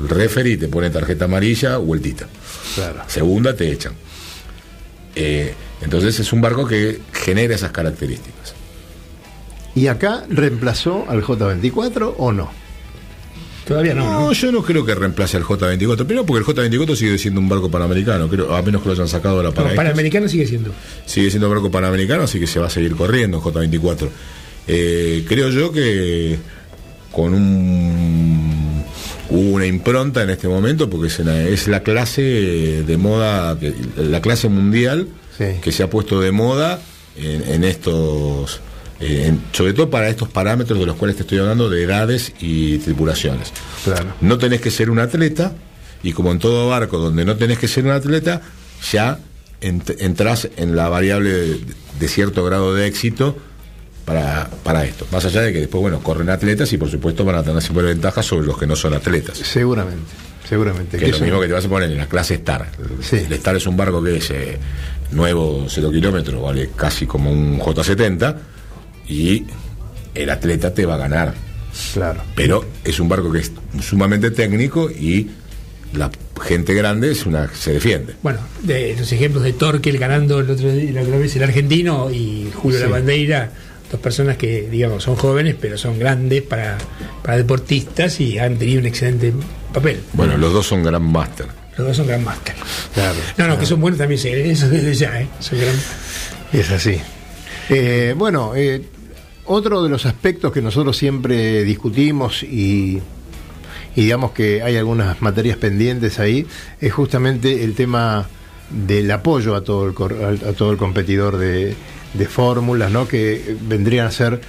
el 0.00 0.08
referee 0.08 0.54
y 0.54 0.56
te 0.56 0.68
pone 0.68 0.90
tarjeta 0.90 1.26
amarilla, 1.26 1.76
vueltita. 1.76 2.26
Claro. 2.74 3.02
Segunda 3.06 3.54
te 3.54 3.70
echan. 3.70 3.92
Eh, 5.14 5.54
entonces 5.82 6.18
es 6.20 6.32
un 6.32 6.40
barco 6.40 6.66
que 6.66 7.00
genera 7.12 7.54
esas 7.54 7.70
características. 7.72 8.54
¿Y 9.74 9.86
acá 9.86 10.24
reemplazó 10.28 11.04
al 11.08 11.22
J24 11.22 12.14
o 12.18 12.32
no? 12.32 12.50
Todavía 13.66 13.94
no. 13.94 14.04
No, 14.04 14.20
¿no? 14.20 14.32
yo 14.32 14.50
no 14.50 14.62
creo 14.64 14.84
que 14.84 14.94
reemplace 14.94 15.36
al 15.36 15.44
J24. 15.44 15.96
Primero 16.06 16.24
porque 16.26 16.50
el 16.62 16.70
J24 16.72 16.96
sigue 16.96 17.18
siendo 17.18 17.38
un 17.40 17.48
barco 17.48 17.70
panamericano, 17.70 18.26
creo, 18.28 18.54
a 18.56 18.62
menos 18.62 18.80
que 18.82 18.88
lo 18.88 18.94
hayan 18.94 19.08
sacado 19.08 19.36
ahora 19.36 19.52
para 19.52 19.70
No. 19.70 19.76
Panamericano 19.76 20.26
sigue 20.28 20.46
siendo. 20.46 20.72
sigue 21.06 21.30
siendo 21.30 21.48
barco 21.50 21.70
panamericano, 21.70 22.22
así 22.22 22.40
que 22.40 22.46
se 22.46 22.58
va 22.58 22.66
a 22.66 22.70
seguir 22.70 22.96
corriendo 22.96 23.40
J24. 23.42 24.08
Eh, 24.66 25.24
creo 25.28 25.50
yo 25.50 25.70
que 25.70 26.38
con 27.12 27.34
un 27.34 28.84
hubo 29.30 29.50
una 29.56 29.66
impronta 29.66 30.22
en 30.22 30.30
este 30.30 30.48
momento 30.48 30.88
porque 30.88 31.08
es, 31.08 31.18
una- 31.18 31.42
es 31.42 31.68
la 31.68 31.82
clase 31.82 32.22
de 32.22 32.96
moda, 32.96 33.58
la 33.96 34.20
clase 34.22 34.48
mundial 34.48 35.08
Sí. 35.38 35.44
que 35.62 35.72
se 35.72 35.82
ha 35.84 35.88
puesto 35.90 36.20
de 36.20 36.32
moda 36.32 36.80
en, 37.16 37.42
en 37.48 37.64
estos, 37.64 38.60
eh, 39.00 39.26
en- 39.28 39.42
sobre 39.52 39.72
todo 39.72 39.88
para 39.88 40.08
estos 40.08 40.28
parámetros 40.28 40.78
de 40.78 40.86
los 40.86 40.96
cuales 40.96 41.16
te 41.16 41.22
estoy 41.22 41.38
hablando 41.38 41.70
de 41.70 41.82
edades 41.84 42.32
y 42.40 42.78
tripulaciones. 42.78 43.52
Claro. 43.84 44.14
No 44.20 44.36
tenés 44.38 44.60
que 44.60 44.70
ser 44.70 44.90
un 44.90 44.98
atleta 44.98 45.52
y 46.02 46.12
como 46.12 46.32
en 46.32 46.38
todo 46.38 46.68
barco 46.68 46.98
donde 46.98 47.24
no 47.24 47.36
tenés 47.36 47.58
que 47.58 47.68
ser 47.68 47.84
un 47.84 47.92
atleta, 47.92 48.42
ya 48.92 49.18
ent- 49.60 49.96
entras 50.00 50.48
en 50.56 50.74
la 50.76 50.88
variable 50.88 51.30
de, 51.30 51.60
de 52.00 52.08
cierto 52.08 52.44
grado 52.44 52.74
de 52.74 52.86
éxito 52.86 53.36
para, 54.04 54.48
para 54.64 54.84
esto. 54.84 55.06
Más 55.12 55.24
allá 55.24 55.42
de 55.42 55.52
que 55.52 55.58
después, 55.60 55.82
bueno, 55.82 56.00
corren 56.00 56.30
atletas 56.30 56.72
y 56.72 56.78
por 56.78 56.90
supuesto 56.90 57.24
van 57.24 57.36
a 57.36 57.42
tener 57.42 57.60
siempre 57.62 57.84
ventajas 57.84 58.24
sobre 58.26 58.46
los 58.46 58.56
que 58.58 58.66
no 58.66 58.74
son 58.76 58.94
atletas. 58.94 59.38
Seguramente. 59.38 60.10
Seguramente. 60.48 60.96
Que 60.96 61.06
es 61.10 61.18
lo 61.18 61.26
mismo 61.26 61.40
que 61.42 61.46
te 61.48 61.52
vas 61.52 61.66
a 61.66 61.68
poner 61.68 61.90
en 61.90 61.98
la 61.98 62.06
clase 62.06 62.34
Star. 62.34 62.70
Sí. 63.02 63.16
El 63.16 63.32
Star 63.34 63.56
es 63.56 63.66
un 63.66 63.76
barco 63.76 64.02
que 64.02 64.16
es 64.16 64.30
eh, 64.30 64.56
nuevo, 65.10 65.66
0 65.68 65.90
kilómetros, 65.90 66.42
vale 66.42 66.70
casi 66.76 67.06
como 67.06 67.30
un 67.30 67.58
J70 67.58 68.36
y 69.08 69.44
el 70.14 70.30
atleta 70.30 70.72
te 70.74 70.86
va 70.86 70.94
a 70.94 70.98
ganar. 70.98 71.34
Claro. 71.92 72.22
Pero 72.34 72.64
es 72.84 72.98
un 73.00 73.08
barco 73.08 73.30
que 73.30 73.40
es 73.40 73.52
sumamente 73.80 74.30
técnico 74.30 74.90
y 74.90 75.28
la 75.94 76.10
gente 76.42 76.74
grande 76.74 77.10
es 77.12 77.24
una 77.26 77.48
se 77.54 77.72
defiende. 77.74 78.14
Bueno, 78.22 78.40
de 78.62 78.94
los 78.98 79.10
ejemplos 79.12 79.44
de 79.44 79.52
Torquel 79.52 79.98
ganando 79.98 80.40
el 80.40 80.50
otro 80.50 80.70
día, 80.72 80.92
la 80.92 81.02
otra 81.02 81.18
vez 81.18 81.34
el 81.36 81.42
argentino 81.42 82.10
y 82.10 82.50
Julio 82.54 82.78
Sí. 82.78 82.84
Lavandeira, 82.84 83.50
dos 83.90 84.00
personas 84.00 84.36
que, 84.36 84.68
digamos, 84.70 85.02
son 85.04 85.16
jóvenes, 85.16 85.56
pero 85.60 85.78
son 85.78 85.98
grandes 85.98 86.42
para, 86.42 86.76
para 87.22 87.36
deportistas 87.38 88.20
y 88.20 88.38
han 88.38 88.56
tenido 88.58 88.80
un 88.80 88.86
excelente 88.86 89.32
papel. 89.72 90.00
Bueno, 90.12 90.36
los 90.36 90.52
dos 90.52 90.66
son 90.66 90.82
Grand 90.82 91.04
Master. 91.10 91.46
Los 91.78 91.86
dos 91.86 91.96
son 91.96 92.06
gran 92.08 92.24
máster. 92.24 92.54
Claro. 92.92 93.18
No, 93.38 93.46
no, 93.48 93.58
que 93.58 93.64
son 93.64 93.80
buenos 93.80 93.98
también, 93.98 94.20
sí, 94.20 94.28
eso 94.28 94.68
desde 94.68 94.94
ya, 94.94 95.20
¿eh? 95.20 95.28
Son 95.40 95.58
gran... 95.58 95.74
Es 96.52 96.70
así. 96.70 96.98
Eh, 97.70 98.14
bueno, 98.16 98.52
eh, 98.56 98.82
otro 99.46 99.82
de 99.82 99.88
los 99.88 100.04
aspectos 100.04 100.52
que 100.52 100.60
nosotros 100.60 100.96
siempre 100.96 101.62
discutimos 101.64 102.42
y, 102.42 103.00
y 103.94 104.02
digamos 104.02 104.32
que 104.32 104.62
hay 104.62 104.76
algunas 104.76 105.22
materias 105.22 105.56
pendientes 105.56 106.18
ahí 106.18 106.46
es 106.80 106.92
justamente 106.92 107.62
el 107.64 107.74
tema 107.74 108.28
del 108.70 109.10
apoyo 109.10 109.54
a 109.54 109.62
todo 109.62 109.86
el, 109.86 110.44
a 110.46 110.52
todo 110.52 110.72
el 110.72 110.76
competidor 110.78 111.38
de, 111.38 111.74
de 112.14 112.26
fórmulas, 112.26 112.90
¿no? 112.90 113.06
que 113.06 113.56
vendrían 113.62 114.06
a 114.06 114.10
ser 114.10 114.40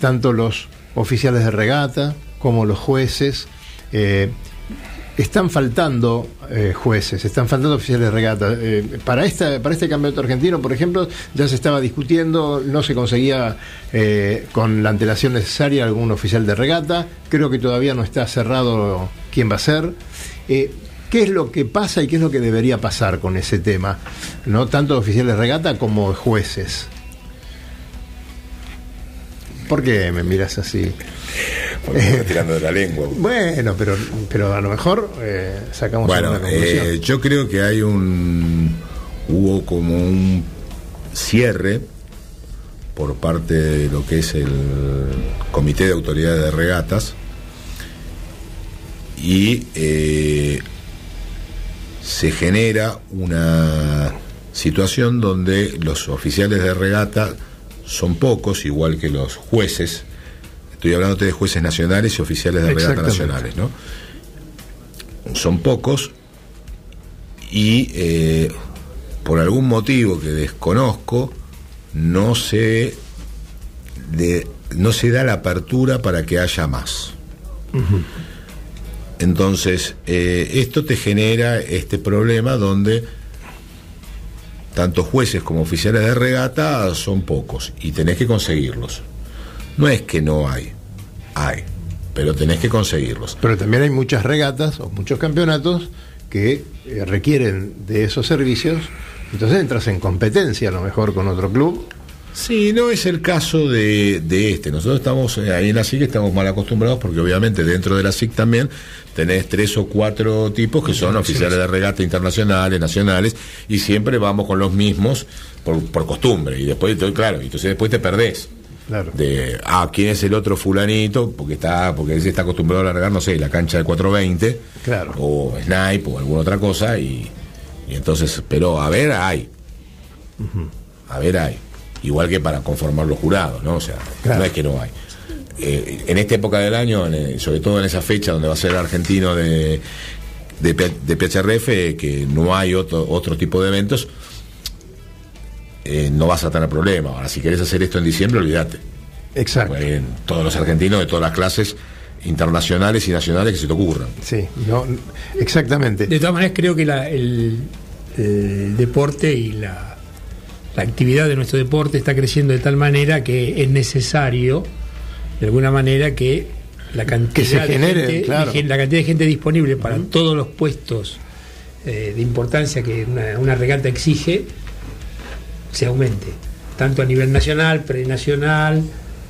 tanto 0.00 0.32
los 0.32 0.68
oficiales 0.94 1.44
de 1.44 1.50
regata 1.50 2.14
como 2.38 2.64
los 2.64 2.78
jueces. 2.78 3.48
eh, 3.92 4.30
están 5.22 5.50
faltando 5.50 6.26
eh, 6.50 6.72
jueces, 6.74 7.24
están 7.24 7.48
faltando 7.48 7.76
oficiales 7.76 8.06
de 8.06 8.10
regata. 8.10 8.52
Eh, 8.52 8.98
para, 9.04 9.24
esta, 9.24 9.60
para 9.60 9.74
este 9.74 9.88
campeonato 9.88 10.20
argentino, 10.20 10.60
por 10.60 10.72
ejemplo, 10.72 11.08
ya 11.34 11.48
se 11.48 11.54
estaba 11.54 11.80
discutiendo, 11.80 12.62
no 12.64 12.82
se 12.82 12.94
conseguía 12.94 13.56
eh, 13.92 14.46
con 14.52 14.82
la 14.82 14.90
antelación 14.90 15.32
necesaria 15.34 15.84
algún 15.84 16.10
oficial 16.10 16.46
de 16.46 16.54
regata. 16.54 17.06
Creo 17.28 17.50
que 17.50 17.58
todavía 17.58 17.94
no 17.94 18.02
está 18.02 18.26
cerrado 18.26 19.08
quién 19.32 19.50
va 19.50 19.56
a 19.56 19.60
ser. 19.60 19.92
¿Qué 20.46 21.22
es 21.22 21.28
lo 21.28 21.50
que 21.50 21.64
pasa 21.64 22.02
y 22.02 22.06
qué 22.06 22.16
es 22.16 22.22
lo 22.22 22.30
que 22.30 22.40
debería 22.40 22.78
pasar 22.78 23.18
con 23.18 23.36
ese 23.36 23.58
tema? 23.58 23.98
¿No? 24.46 24.68
Tanto 24.68 24.96
oficiales 24.96 25.34
de 25.34 25.40
regata 25.40 25.76
como 25.76 26.14
jueces. 26.14 26.86
¿Por 29.70 29.82
qué 29.84 30.10
me 30.10 30.24
miras 30.24 30.58
así? 30.58 30.90
Porque 31.86 32.00
me 32.02 32.24
tirando 32.28 32.54
de 32.54 32.60
la 32.60 32.72
lengua. 32.72 33.08
Bueno, 33.16 33.74
pero, 33.78 33.96
pero 34.28 34.52
a 34.52 34.60
lo 34.60 34.68
mejor 34.68 35.08
eh, 35.20 35.60
sacamos 35.70 36.08
Bueno, 36.08 36.30
una 36.32 36.40
conclusión. 36.40 36.86
eh, 36.86 36.98
yo 37.00 37.20
creo 37.20 37.48
que 37.48 37.62
hay 37.62 37.80
un. 37.80 38.74
Hubo 39.28 39.64
como 39.64 39.96
un 39.96 40.44
cierre 41.14 41.80
por 42.96 43.14
parte 43.14 43.54
de 43.54 43.88
lo 43.90 44.04
que 44.04 44.18
es 44.18 44.34
el 44.34 44.48
Comité 45.52 45.86
de 45.86 45.92
Autoridades 45.92 46.42
de 46.42 46.50
Regatas 46.50 47.14
y 49.22 49.66
eh, 49.76 50.58
se 52.02 52.32
genera 52.32 52.98
una 53.12 54.12
situación 54.52 55.20
donde 55.20 55.78
los 55.80 56.08
oficiales 56.08 56.60
de 56.62 56.74
regata 56.74 57.34
son 57.90 58.14
pocos, 58.14 58.64
igual 58.64 58.98
que 58.98 59.08
los 59.10 59.34
jueces. 59.36 60.04
Estoy 60.72 60.94
hablando 60.94 61.16
de 61.16 61.32
jueces 61.32 61.60
nacionales 61.62 62.18
y 62.18 62.22
oficiales 62.22 62.62
de 62.62 62.68
regata 62.74 62.92
Exactamente. 63.02 63.18
nacionales, 63.26 63.56
¿no? 63.56 63.70
son 65.34 65.58
pocos 65.60 66.12
y 67.50 67.90
eh, 67.94 68.50
por 69.22 69.38
algún 69.38 69.66
motivo 69.68 70.18
que 70.20 70.28
desconozco 70.28 71.32
no 71.94 72.34
se 72.34 72.94
de- 74.12 74.46
no 74.76 74.92
se 74.92 75.10
da 75.10 75.24
la 75.24 75.34
apertura 75.34 76.00
para 76.00 76.24
que 76.24 76.38
haya 76.38 76.66
más. 76.68 77.12
Entonces, 79.18 79.94
eh, 80.06 80.50
esto 80.54 80.84
te 80.84 80.96
genera 80.96 81.60
este 81.60 81.98
problema 81.98 82.52
donde 82.56 83.04
tanto 84.74 85.02
jueces 85.02 85.42
como 85.42 85.62
oficiales 85.62 86.02
de 86.02 86.14
regata 86.14 86.94
son 86.94 87.22
pocos 87.22 87.72
y 87.80 87.92
tenés 87.92 88.16
que 88.16 88.26
conseguirlos. 88.26 89.02
No 89.76 89.88
es 89.88 90.02
que 90.02 90.20
no 90.22 90.48
hay, 90.48 90.72
hay, 91.34 91.64
pero 92.14 92.34
tenés 92.34 92.58
que 92.58 92.68
conseguirlos. 92.68 93.36
Pero 93.40 93.56
también 93.56 93.82
hay 93.82 93.90
muchas 93.90 94.24
regatas 94.24 94.80
o 94.80 94.90
muchos 94.90 95.18
campeonatos 95.18 95.88
que 96.28 96.64
eh, 96.86 97.04
requieren 97.04 97.86
de 97.86 98.04
esos 98.04 98.26
servicios. 98.26 98.82
Entonces 99.32 99.60
entras 99.60 99.86
en 99.88 100.00
competencia 100.00 100.68
a 100.68 100.72
lo 100.72 100.80
mejor 100.80 101.14
con 101.14 101.28
otro 101.28 101.50
club 101.50 101.86
Sí, 102.32 102.72
no 102.72 102.90
es 102.90 103.06
el 103.06 103.20
caso 103.20 103.68
de, 103.68 104.20
de 104.20 104.52
este. 104.52 104.70
Nosotros 104.70 105.00
estamos 105.00 105.36
eh, 105.38 105.54
ahí 105.54 105.70
en 105.70 105.76
la 105.76 105.84
SIC, 105.84 106.02
estamos 106.02 106.32
mal 106.32 106.46
acostumbrados 106.46 106.98
porque 106.98 107.20
obviamente 107.20 107.64
dentro 107.64 107.96
de 107.96 108.02
la 108.02 108.12
SIC 108.12 108.34
también 108.34 108.70
tenés 109.14 109.48
tres 109.48 109.76
o 109.76 109.86
cuatro 109.86 110.52
tipos 110.52 110.84
que 110.84 110.94
son 110.94 111.16
oficiales 111.16 111.58
de 111.58 111.66
regata 111.66 112.02
internacionales, 112.02 112.80
nacionales, 112.80 113.36
y 113.68 113.78
siempre 113.80 114.18
vamos 114.18 114.46
con 114.46 114.58
los 114.58 114.72
mismos 114.72 115.26
por, 115.64 115.84
por 115.86 116.06
costumbre. 116.06 116.58
Y 116.58 116.66
después, 116.66 116.96
claro, 117.12 117.40
entonces 117.40 117.70
después 117.70 117.90
te 117.90 117.98
perdés. 117.98 118.48
Claro. 118.86 119.12
De, 119.14 119.60
ah, 119.64 119.88
¿quién 119.92 120.08
es 120.08 120.22
el 120.24 120.34
otro 120.34 120.56
fulanito? 120.56 121.30
Porque 121.30 121.54
está 121.54 121.94
porque 121.94 122.16
está 122.16 122.42
acostumbrado 122.42 122.82
a 122.82 122.92
largar, 122.92 123.12
no 123.12 123.20
sé, 123.20 123.38
la 123.38 123.48
cancha 123.48 123.78
de 123.78 123.84
420. 123.84 124.60
Claro. 124.84 125.14
O 125.18 125.56
Snipe 125.62 126.10
o 126.10 126.18
alguna 126.18 126.40
otra 126.40 126.58
cosa. 126.58 126.98
Y, 126.98 127.30
y 127.88 127.94
entonces, 127.94 128.42
pero 128.48 128.80
a 128.80 128.90
ver, 128.90 129.12
hay. 129.12 129.48
A 131.08 131.18
ver, 131.20 131.38
hay. 131.38 131.56
Igual 132.02 132.28
que 132.28 132.40
para 132.40 132.60
conformar 132.60 133.06
los 133.06 133.18
jurados, 133.18 133.62
¿no? 133.62 133.76
O 133.76 133.80
sea, 133.80 133.96
Claro. 134.22 134.38
no 134.40 134.44
es 134.46 134.52
que 134.52 134.62
no 134.62 134.80
hay. 134.80 134.90
Eh, 135.58 136.04
en 136.06 136.16
esta 136.18 136.36
época 136.36 136.58
del 136.58 136.74
año, 136.74 137.06
en, 137.06 137.14
eh, 137.14 137.38
sobre 137.38 137.60
todo 137.60 137.78
en 137.78 137.84
esa 137.84 138.00
fecha 138.00 138.32
donde 138.32 138.48
va 138.48 138.54
a 138.54 138.56
ser 138.56 138.70
el 138.70 138.78
argentino 138.78 139.34
de, 139.34 139.80
de, 140.60 140.74
P- 140.74 140.92
de 141.06 141.16
PHRF, 141.16 141.66
que 141.98 142.26
no 142.28 142.56
hay 142.56 142.74
otro, 142.74 143.06
otro 143.08 143.36
tipo 143.36 143.62
de 143.62 143.68
eventos, 143.68 144.08
eh, 145.84 146.10
no 146.12 146.26
vas 146.26 146.44
a 146.44 146.50
tener 146.50 146.68
problema. 146.68 147.10
Ahora, 147.10 147.28
si 147.28 147.40
querés 147.40 147.60
hacer 147.60 147.82
esto 147.82 147.98
en 147.98 148.04
diciembre, 148.04 148.40
olvídate. 148.40 148.78
Exacto. 149.34 149.74
Todos 150.26 150.44
los 150.44 150.56
argentinos 150.56 151.00
de 151.00 151.06
todas 151.06 151.22
las 151.22 151.32
clases 151.32 151.76
internacionales 152.24 153.06
y 153.08 153.12
nacionales 153.12 153.54
que 153.54 153.60
se 153.60 153.66
te 153.66 153.72
ocurran. 153.72 154.08
Sí, 154.22 154.46
no, 154.66 154.86
exactamente. 155.38 156.06
De 156.06 156.18
todas 156.18 156.34
maneras, 156.34 156.52
creo 156.54 156.74
que 156.74 156.84
la- 156.84 157.08
el, 157.08 157.58
el 158.18 158.76
deporte 158.76 159.32
y 159.32 159.52
la, 159.52 159.89
la 160.76 160.82
actividad 160.82 161.28
de 161.28 161.36
nuestro 161.36 161.58
deporte 161.58 161.98
está 161.98 162.14
creciendo 162.14 162.52
de 162.52 162.60
tal 162.60 162.76
manera 162.76 163.24
que 163.24 163.62
es 163.62 163.68
necesario, 163.70 164.62
de 165.40 165.46
alguna 165.46 165.70
manera, 165.70 166.14
que 166.14 166.46
la 166.94 167.06
cantidad, 167.06 167.34
Que 167.34 167.44
se 167.44 167.60
genere, 167.60 168.02
de, 168.02 168.12
gente, 168.12 168.26
claro. 168.26 168.52
la 168.54 168.76
cantidad 168.76 169.00
de 169.00 169.04
gente 169.04 169.26
disponible 169.26 169.76
para 169.76 169.98
todos 169.98 170.36
los 170.36 170.48
puestos 170.48 171.18
eh, 171.86 172.12
de 172.14 172.22
importancia 172.22 172.82
que 172.82 173.04
una, 173.04 173.38
una 173.38 173.54
regata 173.54 173.88
exige 173.88 174.44
se 175.72 175.86
aumente, 175.86 176.26
tanto 176.76 177.02
a 177.02 177.04
nivel 177.04 177.32
nacional, 177.32 177.84
prenacional, 177.84 178.82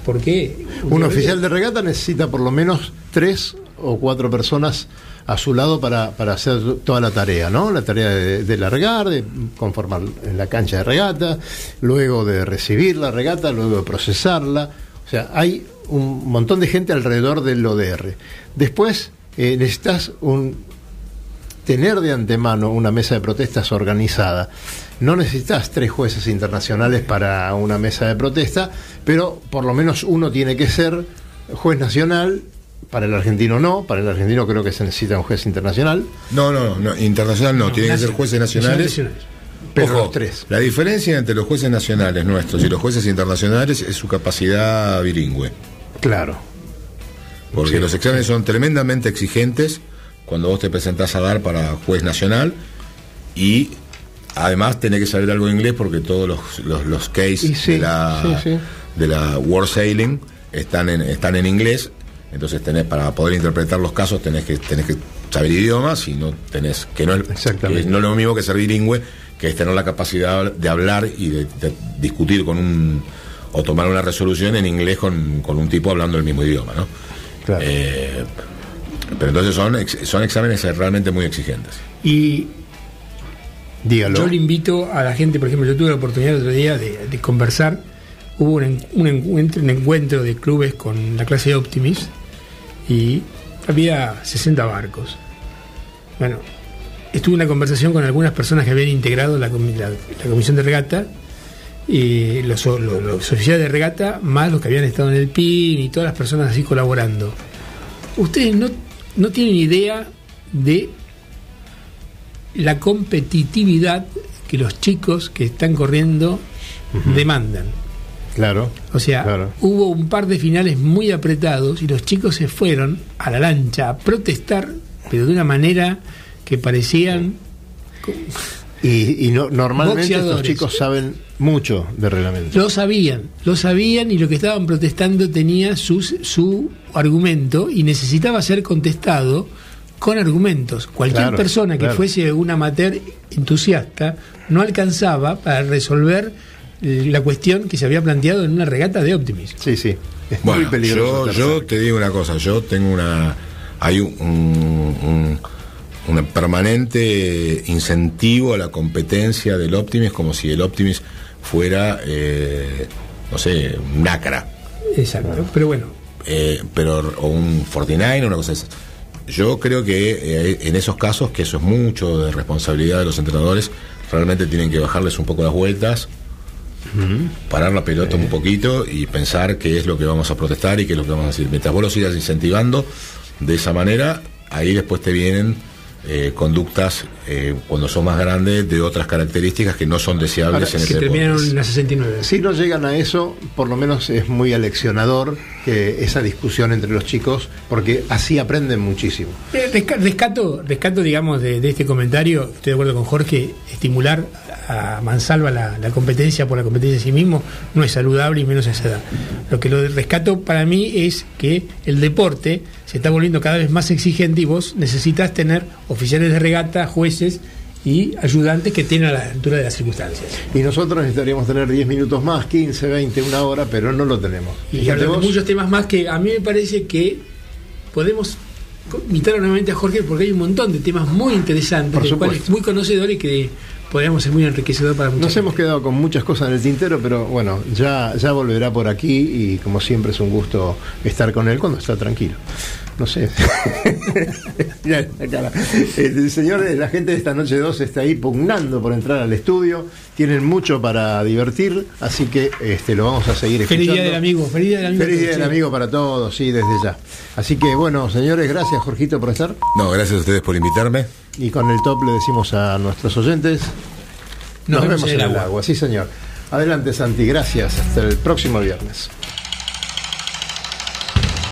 porque 0.05 0.57
Un 0.85 1.03
oficial 1.03 1.41
de 1.41 1.49
regata 1.49 1.83
necesita 1.83 2.29
por 2.29 2.41
lo 2.41 2.51
menos 2.51 2.93
tres 3.13 3.57
o 3.77 3.99
cuatro 3.99 4.31
personas 4.31 4.89
a 5.27 5.39
su 5.39 5.55
lado 5.55 5.81
para, 5.81 6.11
para 6.13 6.35
hacer 6.35 6.77
toda 6.85 7.01
la 7.01 7.11
tarea, 7.11 7.51
¿no? 7.51 7.71
La 7.71 7.83
tarea 7.83 8.11
de, 8.11 8.45
de 8.45 8.57
largar, 8.57 9.09
de 9.09 9.25
conformar 9.57 10.03
la 10.35 10.47
cancha 10.47 10.79
de 10.79 10.85
regata, 10.85 11.39
luego 11.81 12.25
de 12.25 12.45
recibir 12.45 12.97
la 12.97 13.11
regata, 13.11 13.53
luego 13.53 13.79
de 13.79 13.83
procesarla. 13.83 14.71
O 15.07 15.11
sea, 15.11 15.31
hay 15.35 15.67
un 15.89 16.31
montón 16.31 16.61
de 16.61 16.67
gente 16.67 16.93
alrededor 16.93 17.43
del 17.43 17.65
ODR. 17.65 18.15
Después 18.55 19.11
eh, 19.37 19.57
necesitas 19.57 20.13
un, 20.21 20.65
tener 21.65 22.01
de 22.01 22.13
antemano 22.13 22.71
una 22.71 22.91
mesa 22.91 23.15
de 23.15 23.21
protestas 23.21 23.73
organizada. 23.73 24.49
No 25.01 25.17
necesitas 25.17 25.71
tres 25.71 25.91
jueces 25.91 26.27
internacionales 26.27 27.03
para 27.03 27.55
una 27.55 27.79
mesa 27.79 28.07
de 28.07 28.17
protesta, 28.17 28.71
pero 29.05 29.41
por 29.51 29.65
lo 29.65 29.75
menos 29.75 30.05
uno 30.05 30.31
tiene 30.31 30.57
que 30.57 30.69
ser 30.69 31.07
juez 31.55 31.79
nacional. 31.79 32.43
Para 32.89 33.07
el 33.07 33.15
argentino 33.15 33.61
no, 33.61 33.85
para 33.85 34.01
el 34.01 34.09
argentino 34.09 34.47
creo 34.47 34.65
que 34.65 34.73
se 34.73 34.85
necesita 34.85 35.17
un 35.17 35.23
juez 35.23 35.47
internacional, 35.47 36.05
No, 36.33 36.51
no, 36.51 36.77
no, 36.77 36.97
internacional 36.97 37.57
no, 37.57 37.71
tienen 37.71 37.93
que 37.93 37.99
ser 37.99 38.11
jueces 38.11 38.41
nacionales. 38.41 39.01
pero 39.75 39.87
Ojo, 39.87 39.99
los 40.05 40.11
tres. 40.11 40.47
La 40.49 40.59
diferencia 40.59 41.17
entre 41.17 41.35
los 41.35 41.47
jueces 41.47 41.71
nacionales 41.71 42.25
nuestros 42.25 42.65
y 42.65 42.69
los 42.69 42.81
jueces 42.81 43.07
internacionales 43.07 43.83
es 43.83 43.95
su 43.97 44.09
capacidad 44.09 45.01
bilingüe. 45.03 45.53
Claro. 46.01 46.37
Porque 47.55 47.79
los 47.81 47.95
exámenes 47.95 48.27
son 48.27 48.45
tremendamente 48.45 49.09
exigentes 49.09 49.81
cuando 50.25 50.49
vos 50.49 50.61
te 50.61 50.71
presentás 50.71 51.15
a 51.17 51.21
dar 51.21 51.41
para 51.41 51.77
juez 51.87 52.03
nacional 52.03 52.55
y 53.35 53.71
además 54.35 54.79
tenés 54.81 55.01
que 55.01 55.07
saber 55.07 55.31
algo 55.31 55.47
de 55.47 55.53
inglés 55.53 55.75
porque 55.77 56.01
todos 56.01 56.29
los, 56.29 56.61
los, 56.61 56.87
los 56.87 57.09
cases 57.09 57.59
sí, 57.59 57.73
de, 57.73 57.79
la, 57.81 58.23
sí, 58.23 58.51
sí. 58.51 58.59
de 58.97 59.07
la 59.09 59.39
World 59.39 59.69
Sailing 59.69 60.21
están 60.53 60.89
en, 60.89 61.03
están 61.03 61.37
en 61.37 61.47
inglés. 61.47 61.91
Entonces 62.33 62.63
tenés 62.63 62.85
para 62.85 63.13
poder 63.15 63.35
interpretar 63.37 63.81
los 63.81 63.93
casos 63.93 64.23
tenés 64.23 64.45
que 64.45 64.57
tenés 64.57 64.87
que 64.87 64.97
saber 65.31 65.51
idiomas 65.51 66.07
y 66.09 66.15
no 66.15 66.33
tenés 66.51 66.87
que 66.95 67.05
no 67.07 67.15
es, 67.15 67.29
Exactamente. 67.29 67.83
que 67.85 67.91
no 67.91 67.97
es 67.99 68.03
lo 68.03 68.15
mismo 68.15 68.35
que 68.35 68.43
ser 68.43 68.57
bilingüe 68.57 69.01
que 69.39 69.49
es 69.49 69.57
tener 69.57 69.75
la 69.75 69.85
capacidad 69.85 70.53
de 70.53 70.69
hablar 70.69 71.09
y 71.19 71.29
de, 71.31 71.45
de 71.45 71.73
discutir 71.99 72.45
con 72.45 72.59
un 72.59 73.03
o 73.53 73.63
tomar 73.65 73.89
una 73.89 74.01
resolución 74.03 74.55
en 74.55 74.65
inglés 74.67 74.97
con, 74.99 75.41
con 75.41 75.59
un 75.59 75.69
tipo 75.69 75.91
hablando 75.91 76.17
el 76.19 76.23
mismo 76.25 76.45
idioma, 76.45 76.73
¿no? 76.77 76.87
Claro. 77.45 77.65
Eh, 77.67 78.25
pero 79.19 79.31
entonces 79.31 79.55
son, 79.55 79.75
ex- 79.77 79.99
son 80.05 80.23
exámenes 80.23 80.63
realmente 80.77 81.11
muy 81.11 81.25
exigentes. 81.25 81.75
Y 82.05 82.47
Dígalo. 83.83 84.19
Yo 84.19 84.27
le 84.27 84.37
invito 84.37 84.93
a 84.93 85.03
la 85.03 85.15
gente, 85.15 85.39
por 85.39 85.49
ejemplo, 85.49 85.67
yo 85.67 85.75
tuve 85.77 85.89
la 85.89 85.95
oportunidad 85.95 86.35
el 86.35 86.41
otro 86.43 86.53
día 86.53 86.77
de, 86.77 87.07
de 87.11 87.19
conversar, 87.21 87.81
hubo 88.39 88.57
un, 88.57 88.79
un 88.93 89.07
encuentro, 89.07 89.63
un 89.63 89.71
encuentro 89.71 90.23
de 90.23 90.37
clubes 90.37 90.75
con 90.75 91.17
la 91.17 91.25
clase 91.25 91.49
de 91.51 91.55
Optimis 91.57 92.09
y 92.91 93.23
había 93.69 94.23
60 94.25 94.65
barcos. 94.67 95.17
Bueno, 96.19 96.39
estuve 97.13 97.35
en 97.37 97.41
una 97.41 97.49
conversación 97.49 97.93
con 97.93 98.05
algunas 98.05 98.33
personas 98.33 98.65
que 98.65 98.73
habían 98.73 98.89
integrado 98.89 99.39
la, 99.39 99.49
la- 99.49 99.91
la 99.91 100.31
comisión 100.31 100.57
de 100.57 100.63
regata 100.63 101.07
y 101.89 102.43
los, 102.43 102.67
los- 102.67 103.03
los 103.03 103.33
oficiales 103.33 103.63
de 103.63 103.69
regata, 103.69 104.19
más 104.23 104.53
los 104.53 104.61
que 104.61 104.69
habían 104.69 104.85
estado 104.85 105.11
en 105.11 105.17
el 105.17 105.29
PIN 105.29 105.79
y 105.81 105.89
todas 105.89 106.09
las 106.09 106.19
personas 106.19 106.51
así 106.51 106.63
colaborando. 106.63 107.33
Ustedes 108.17 108.55
no, 108.55 108.69
no 109.17 109.31
tienen 109.31 109.55
idea 109.55 110.07
de 110.53 110.91
la 112.55 112.79
competitividad 112.81 114.07
que 114.49 114.59
los 114.59 114.81
chicos 114.81 115.31
que 115.31 115.45
están 115.45 115.75
corriendo 115.75 116.41
demandan. 117.15 117.67
Claro. 118.35 118.71
O 118.93 118.99
sea, 119.01 119.23
Claro. 119.25 119.51
hubo 119.61 119.89
un 119.89 120.09
par 120.09 120.27
de 120.27 120.39
finales 120.39 120.79
muy 120.79 121.11
apretados 121.11 121.83
y 121.83 121.87
los 121.89 122.05
chicos 122.05 122.37
se 122.37 122.49
fueron 122.49 122.99
a 123.19 123.31
la 123.31 123.39
lancha 123.41 123.89
a 123.89 123.99
protestar, 123.99 124.69
pero 125.11 125.27
de 125.27 125.33
una 125.33 125.45
manera 125.45 125.99
que 126.45 126.57
parecían 126.59 127.35
Y, 128.83 129.27
y 129.27 129.31
no- 129.31 129.51
normalmente 129.51 130.15
estos 130.15 130.43
chicos 130.43 130.75
saben 130.79 131.15
mucho 131.39 131.87
de 131.99 132.09
reglamento. 132.09 132.59
Lo 132.59 132.71
sabían, 132.71 133.25
lo 133.45 133.55
sabían 133.55 134.11
y 134.11 134.17
lo 134.17 134.27
que 134.27 134.37
estaban 134.37 134.65
protestando 134.67 135.29
tenía 135.29 135.77
sus, 135.77 136.15
su 136.23 136.71
argumento 136.95 137.69
y 137.69 137.83
necesitaba 137.83 138.41
ser 138.41 138.63
contestado 138.63 139.47
con 139.99 140.17
argumentos. 140.19 140.87
Cualquier 140.87 141.25
Claro, 141.25 141.37
persona 141.37 141.75
que 141.75 141.81
claro. 141.81 141.95
fuese 141.95 142.33
un 142.33 142.49
amateur 142.51 142.99
entusiasta 143.33 144.17
no 144.49 144.63
alcanzaba 144.63 145.37
para 145.41 145.63
resolver 145.63 146.33
la 146.83 147.21
cuestión 147.21 147.69
que 147.69 147.77
se 147.77 147.85
había 147.85 148.03
planteado 148.03 148.45
en 148.45 148.53
una 148.53 148.65
regata 148.65 149.03
de 149.03 149.15
Optimism. 149.15 149.57
Sí, 149.59 149.77
sí. 149.77 149.97
Es 150.31 150.43
Bueno, 150.43 150.63
muy 150.63 150.71
peligroso. 150.71 151.31
yo, 151.33 151.65
te 151.65 151.79
digo 151.79 151.97
una 151.97 152.11
cosa, 152.11 152.37
yo 152.37 152.63
tengo 152.63 152.93
una... 152.93 153.37
Hay 153.81 154.01
un, 154.01 154.15
un, 154.21 155.41
un 156.09 156.25
permanente 156.27 157.63
incentivo 157.67 158.55
a 158.55 158.59
la 158.59 158.69
competencia 158.69 159.57
del 159.57 159.75
Optimis 159.75 160.13
como 160.13 160.35
si 160.35 160.51
el 160.51 160.61
Optimis 160.61 161.03
fuera, 161.43 162.01
eh, 162.07 162.87
no 163.33 163.39
sé, 163.39 163.77
un 163.97 164.07
Acra. 164.07 164.47
Exacto. 164.97 165.45
Pero 165.55 165.67
bueno, 165.69 165.87
eh, 166.27 166.63
pero 166.75 167.15
o 167.19 167.29
un 167.29 167.65
49 167.73 168.25
o 168.25 168.27
una 168.27 168.37
cosa 168.37 168.53
así. 168.53 168.67
Yo 169.27 169.59
creo 169.61 169.85
que 169.85 170.11
eh, 170.51 170.59
en 170.63 170.77
esos 170.77 170.97
casos, 170.97 171.31
que 171.31 171.43
eso 171.43 171.59
es 171.59 171.63
mucho 171.63 172.19
de 172.19 172.33
responsabilidad 172.33 172.99
de 172.99 173.05
los 173.05 173.19
entrenadores, 173.19 173.71
realmente 174.11 174.47
tienen 174.47 174.71
que 174.71 174.79
bajarles 174.79 175.19
un 175.19 175.25
poco 175.25 175.43
las 175.43 175.53
vueltas, 175.53 176.09
parar 177.49 177.73
la 177.73 177.85
pelota 177.85 178.17
un 178.17 178.29
poquito 178.29 178.85
y 178.87 179.07
pensar 179.07 179.59
qué 179.59 179.79
es 179.79 179.87
lo 179.87 179.97
que 179.99 180.05
vamos 180.05 180.31
a 180.31 180.37
protestar 180.37 180.81
y 180.81 180.87
qué 180.87 180.95
es 180.95 180.99
lo 180.99 181.05
que 181.05 181.11
vamos 181.11 181.25
a 181.25 181.29
decir. 181.29 181.49
Mientras 181.51 181.73
vos 181.73 181.83
lo 181.83 181.91
sigas 181.91 182.15
incentivando 182.15 182.85
de 183.39 183.55
esa 183.55 183.73
manera, 183.73 184.23
ahí 184.51 184.75
después 184.75 185.01
te 185.01 185.13
vienen 185.13 185.57
eh, 186.07 186.33
conductas 186.35 187.05
eh, 187.33 187.55
cuando 187.69 187.87
son 187.87 188.05
más 188.07 188.19
grandes 188.19 188.69
de 188.69 188.81
otras 188.81 189.07
características 189.07 189.77
que 189.77 189.87
no 189.87 189.99
son 190.01 190.19
deseables 190.19 190.65
Ahora, 190.75 190.81
en 190.83 190.87
que 190.87 190.93
ese 190.95 190.99
terminaron 191.01 191.43
en 191.45 191.55
la 191.55 191.63
69. 191.65 192.19
Si 192.25 192.41
no 192.41 192.51
llegan 192.53 192.85
a 192.85 192.97
eso, 192.97 193.37
por 193.55 193.69
lo 193.69 193.77
menos 193.77 194.11
es 194.11 194.29
muy 194.29 194.53
aleccionador 194.53 195.39
que 195.65 196.03
esa 196.03 196.23
discusión 196.23 196.73
entre 196.73 196.91
los 196.91 197.05
chicos, 197.05 197.49
porque 197.69 198.03
así 198.09 198.39
aprenden 198.41 198.81
muchísimo. 198.81 199.31
Eh, 199.53 199.71
resca- 199.73 199.97
Rescato, 199.97 200.63
rescato, 200.67 201.03
digamos, 201.03 201.41
de, 201.41 201.61
de 201.61 201.69
este 201.71 201.87
comentario, 201.87 202.45
estoy 202.53 202.71
de 202.71 202.75
acuerdo 202.75 202.95
con 202.95 203.05
Jorge, 203.05 203.51
estimular 203.73 204.25
a 204.69 205.01
mansalva 205.03 205.51
la, 205.51 205.79
la 205.79 205.91
competencia 205.91 206.47
por 206.49 206.57
la 206.59 206.65
competencia 206.65 206.97
en 206.97 207.03
sí 207.03 207.13
mismo 207.13 207.43
no 207.75 207.83
es 207.85 207.93
saludable 207.93 208.41
y 208.41 208.45
menos 208.45 208.67
a 208.67 208.71
esa 208.73 208.89
edad. 208.89 209.01
Lo 209.51 209.59
que 209.61 209.69
lo 209.69 209.87
rescato 209.89 210.41
para 210.41 210.65
mí 210.65 210.93
es 210.97 211.27
que 211.39 211.65
el 211.87 212.01
deporte 212.01 212.63
se 212.87 212.99
está 212.99 213.11
volviendo 213.11 213.41
cada 213.41 213.57
vez 213.59 213.71
más 213.71 213.91
exigente 213.91 214.41
y 214.43 214.45
vos 214.45 214.75
necesitas 214.77 215.35
tener 215.35 215.65
oficiales 215.89 216.33
de 216.33 216.39
regata, 216.39 216.87
jueces 216.87 217.20
y 217.85 218.15
ayudantes 218.21 218.73
que 218.73 218.83
estén 218.83 219.05
a 219.05 219.13
la 219.13 219.31
altura 219.31 219.57
de 219.59 219.65
las 219.65 219.75
circunstancias. 219.75 220.27
Y 220.55 220.59
nosotros 220.59 220.99
necesitaríamos 221.01 221.47
tener 221.47 221.67
10 221.69 221.87
minutos 221.87 222.23
más, 222.23 222.47
15, 222.47 222.89
20, 222.89 223.23
una 223.23 223.43
hora, 223.43 223.67
pero 223.71 223.93
no 223.93 224.05
lo 224.05 224.19
tenemos. 224.19 224.55
Y 224.73 224.89
hablar 224.91 225.11
de 225.13 225.27
muchos 225.27 225.45
temas 225.45 225.71
más 225.71 225.87
que 225.87 226.09
a 226.09 226.19
mí 226.19 226.31
me 226.37 226.41
parece 226.41 226.85
que 226.87 227.19
podemos 227.95 228.37
invitar 229.09 229.39
nuevamente 229.39 229.73
a 229.73 229.75
Jorge 229.75 230.03
porque 230.03 230.25
hay 230.25 230.33
un 230.33 230.39
montón 230.41 230.73
de 230.73 230.81
temas 230.81 231.09
muy 231.09 231.35
interesantes, 231.35 231.95
Por 231.95 232.03
de 232.03 232.17
cuales 232.17 232.37
supuesto. 232.39 232.53
muy 232.53 232.61
conocedor 232.61 233.11
y 233.11 233.17
que 233.17 233.49
podríamos 233.91 234.23
ser 234.23 234.33
muy 234.33 234.45
enriquecedor 234.45 234.95
para 234.97 235.11
muchos. 235.11 235.23
Nos 235.27 235.37
hemos 235.37 235.55
quedado 235.55 235.83
con 235.83 235.95
muchas 235.95 236.23
cosas 236.23 236.49
en 236.49 236.55
el 236.55 236.61
tintero, 236.61 237.01
pero 237.03 237.25
bueno, 237.27 237.61
ya, 237.75 238.15
ya 238.17 238.33
volverá 238.33 238.73
por 238.73 238.89
aquí 238.89 239.19
y 239.19 239.59
como 239.59 239.81
siempre 239.81 240.13
es 240.13 240.21
un 240.21 240.31
gusto 240.31 240.77
estar 241.05 241.33
con 241.33 241.49
él 241.49 241.59
cuando 241.59 241.79
está 241.79 241.97
tranquilo. 241.97 242.35
No 243.01 243.07
sé. 243.07 243.31
El 245.97 246.31
señor, 246.31 246.61
la 246.77 246.89
gente 246.89 247.13
de 247.13 247.17
esta 247.17 247.33
noche 247.33 247.57
2 247.59 247.81
está 247.81 248.01
ahí 248.03 248.15
pugnando 248.15 248.83
por 248.83 248.93
entrar 248.93 249.21
al 249.23 249.33
estudio. 249.33 249.87
Tienen 250.15 250.45
mucho 250.45 250.83
para 250.83 251.25
divertir, 251.25 251.87
así 252.01 252.27
que 252.27 252.51
este, 252.61 252.95
lo 252.95 253.07
vamos 253.07 253.27
a 253.29 253.35
seguir 253.35 253.67
Feliz 253.67 253.89
escuchando. 253.89 253.95
día 253.95 254.03
del 254.05 254.15
amigo, 254.17 254.47
feliz 254.47 254.69
día 254.69 254.79
del 254.81 254.87
amigo. 254.89 255.05
Feliz 255.05 255.19
día 255.21 255.33
Sí. 255.33 255.39
del 255.41 255.49
amigo 255.49 255.71
para 255.71 255.91
todos, 255.91 256.37
sí, 256.37 256.51
desde 256.53 256.69
ya. 256.85 256.99
Así 257.37 257.57
que 257.57 257.75
bueno, 257.75 258.11
señores, 258.11 258.47
gracias 258.51 258.83
Jorgito 258.83 259.19
por 259.19 259.31
estar. 259.31 259.55
No, 259.79 259.91
gracias 259.91 260.19
a 260.19 260.21
ustedes 260.21 260.43
por 260.43 260.55
invitarme. 260.55 261.07
Y 261.39 261.49
con 261.51 261.71
el 261.71 261.79
top 261.83 262.03
le 262.05 262.13
decimos 262.13 262.53
a 262.53 262.77
nuestros 262.79 263.17
oyentes. 263.17 263.63
Nos, 264.67 264.83
vemos, 264.83 265.03
en 265.05 265.21
el 265.23 265.37
agua. 265.39 265.63
Sí, 265.63 265.75
señor. 265.75 266.07
Adelante, 266.51 266.93
Santi. 266.93 267.25
Gracias. 267.25 267.79
Hasta 267.79 268.03
el 268.03 268.19
próximo 268.19 268.61
viernes. 268.61 269.09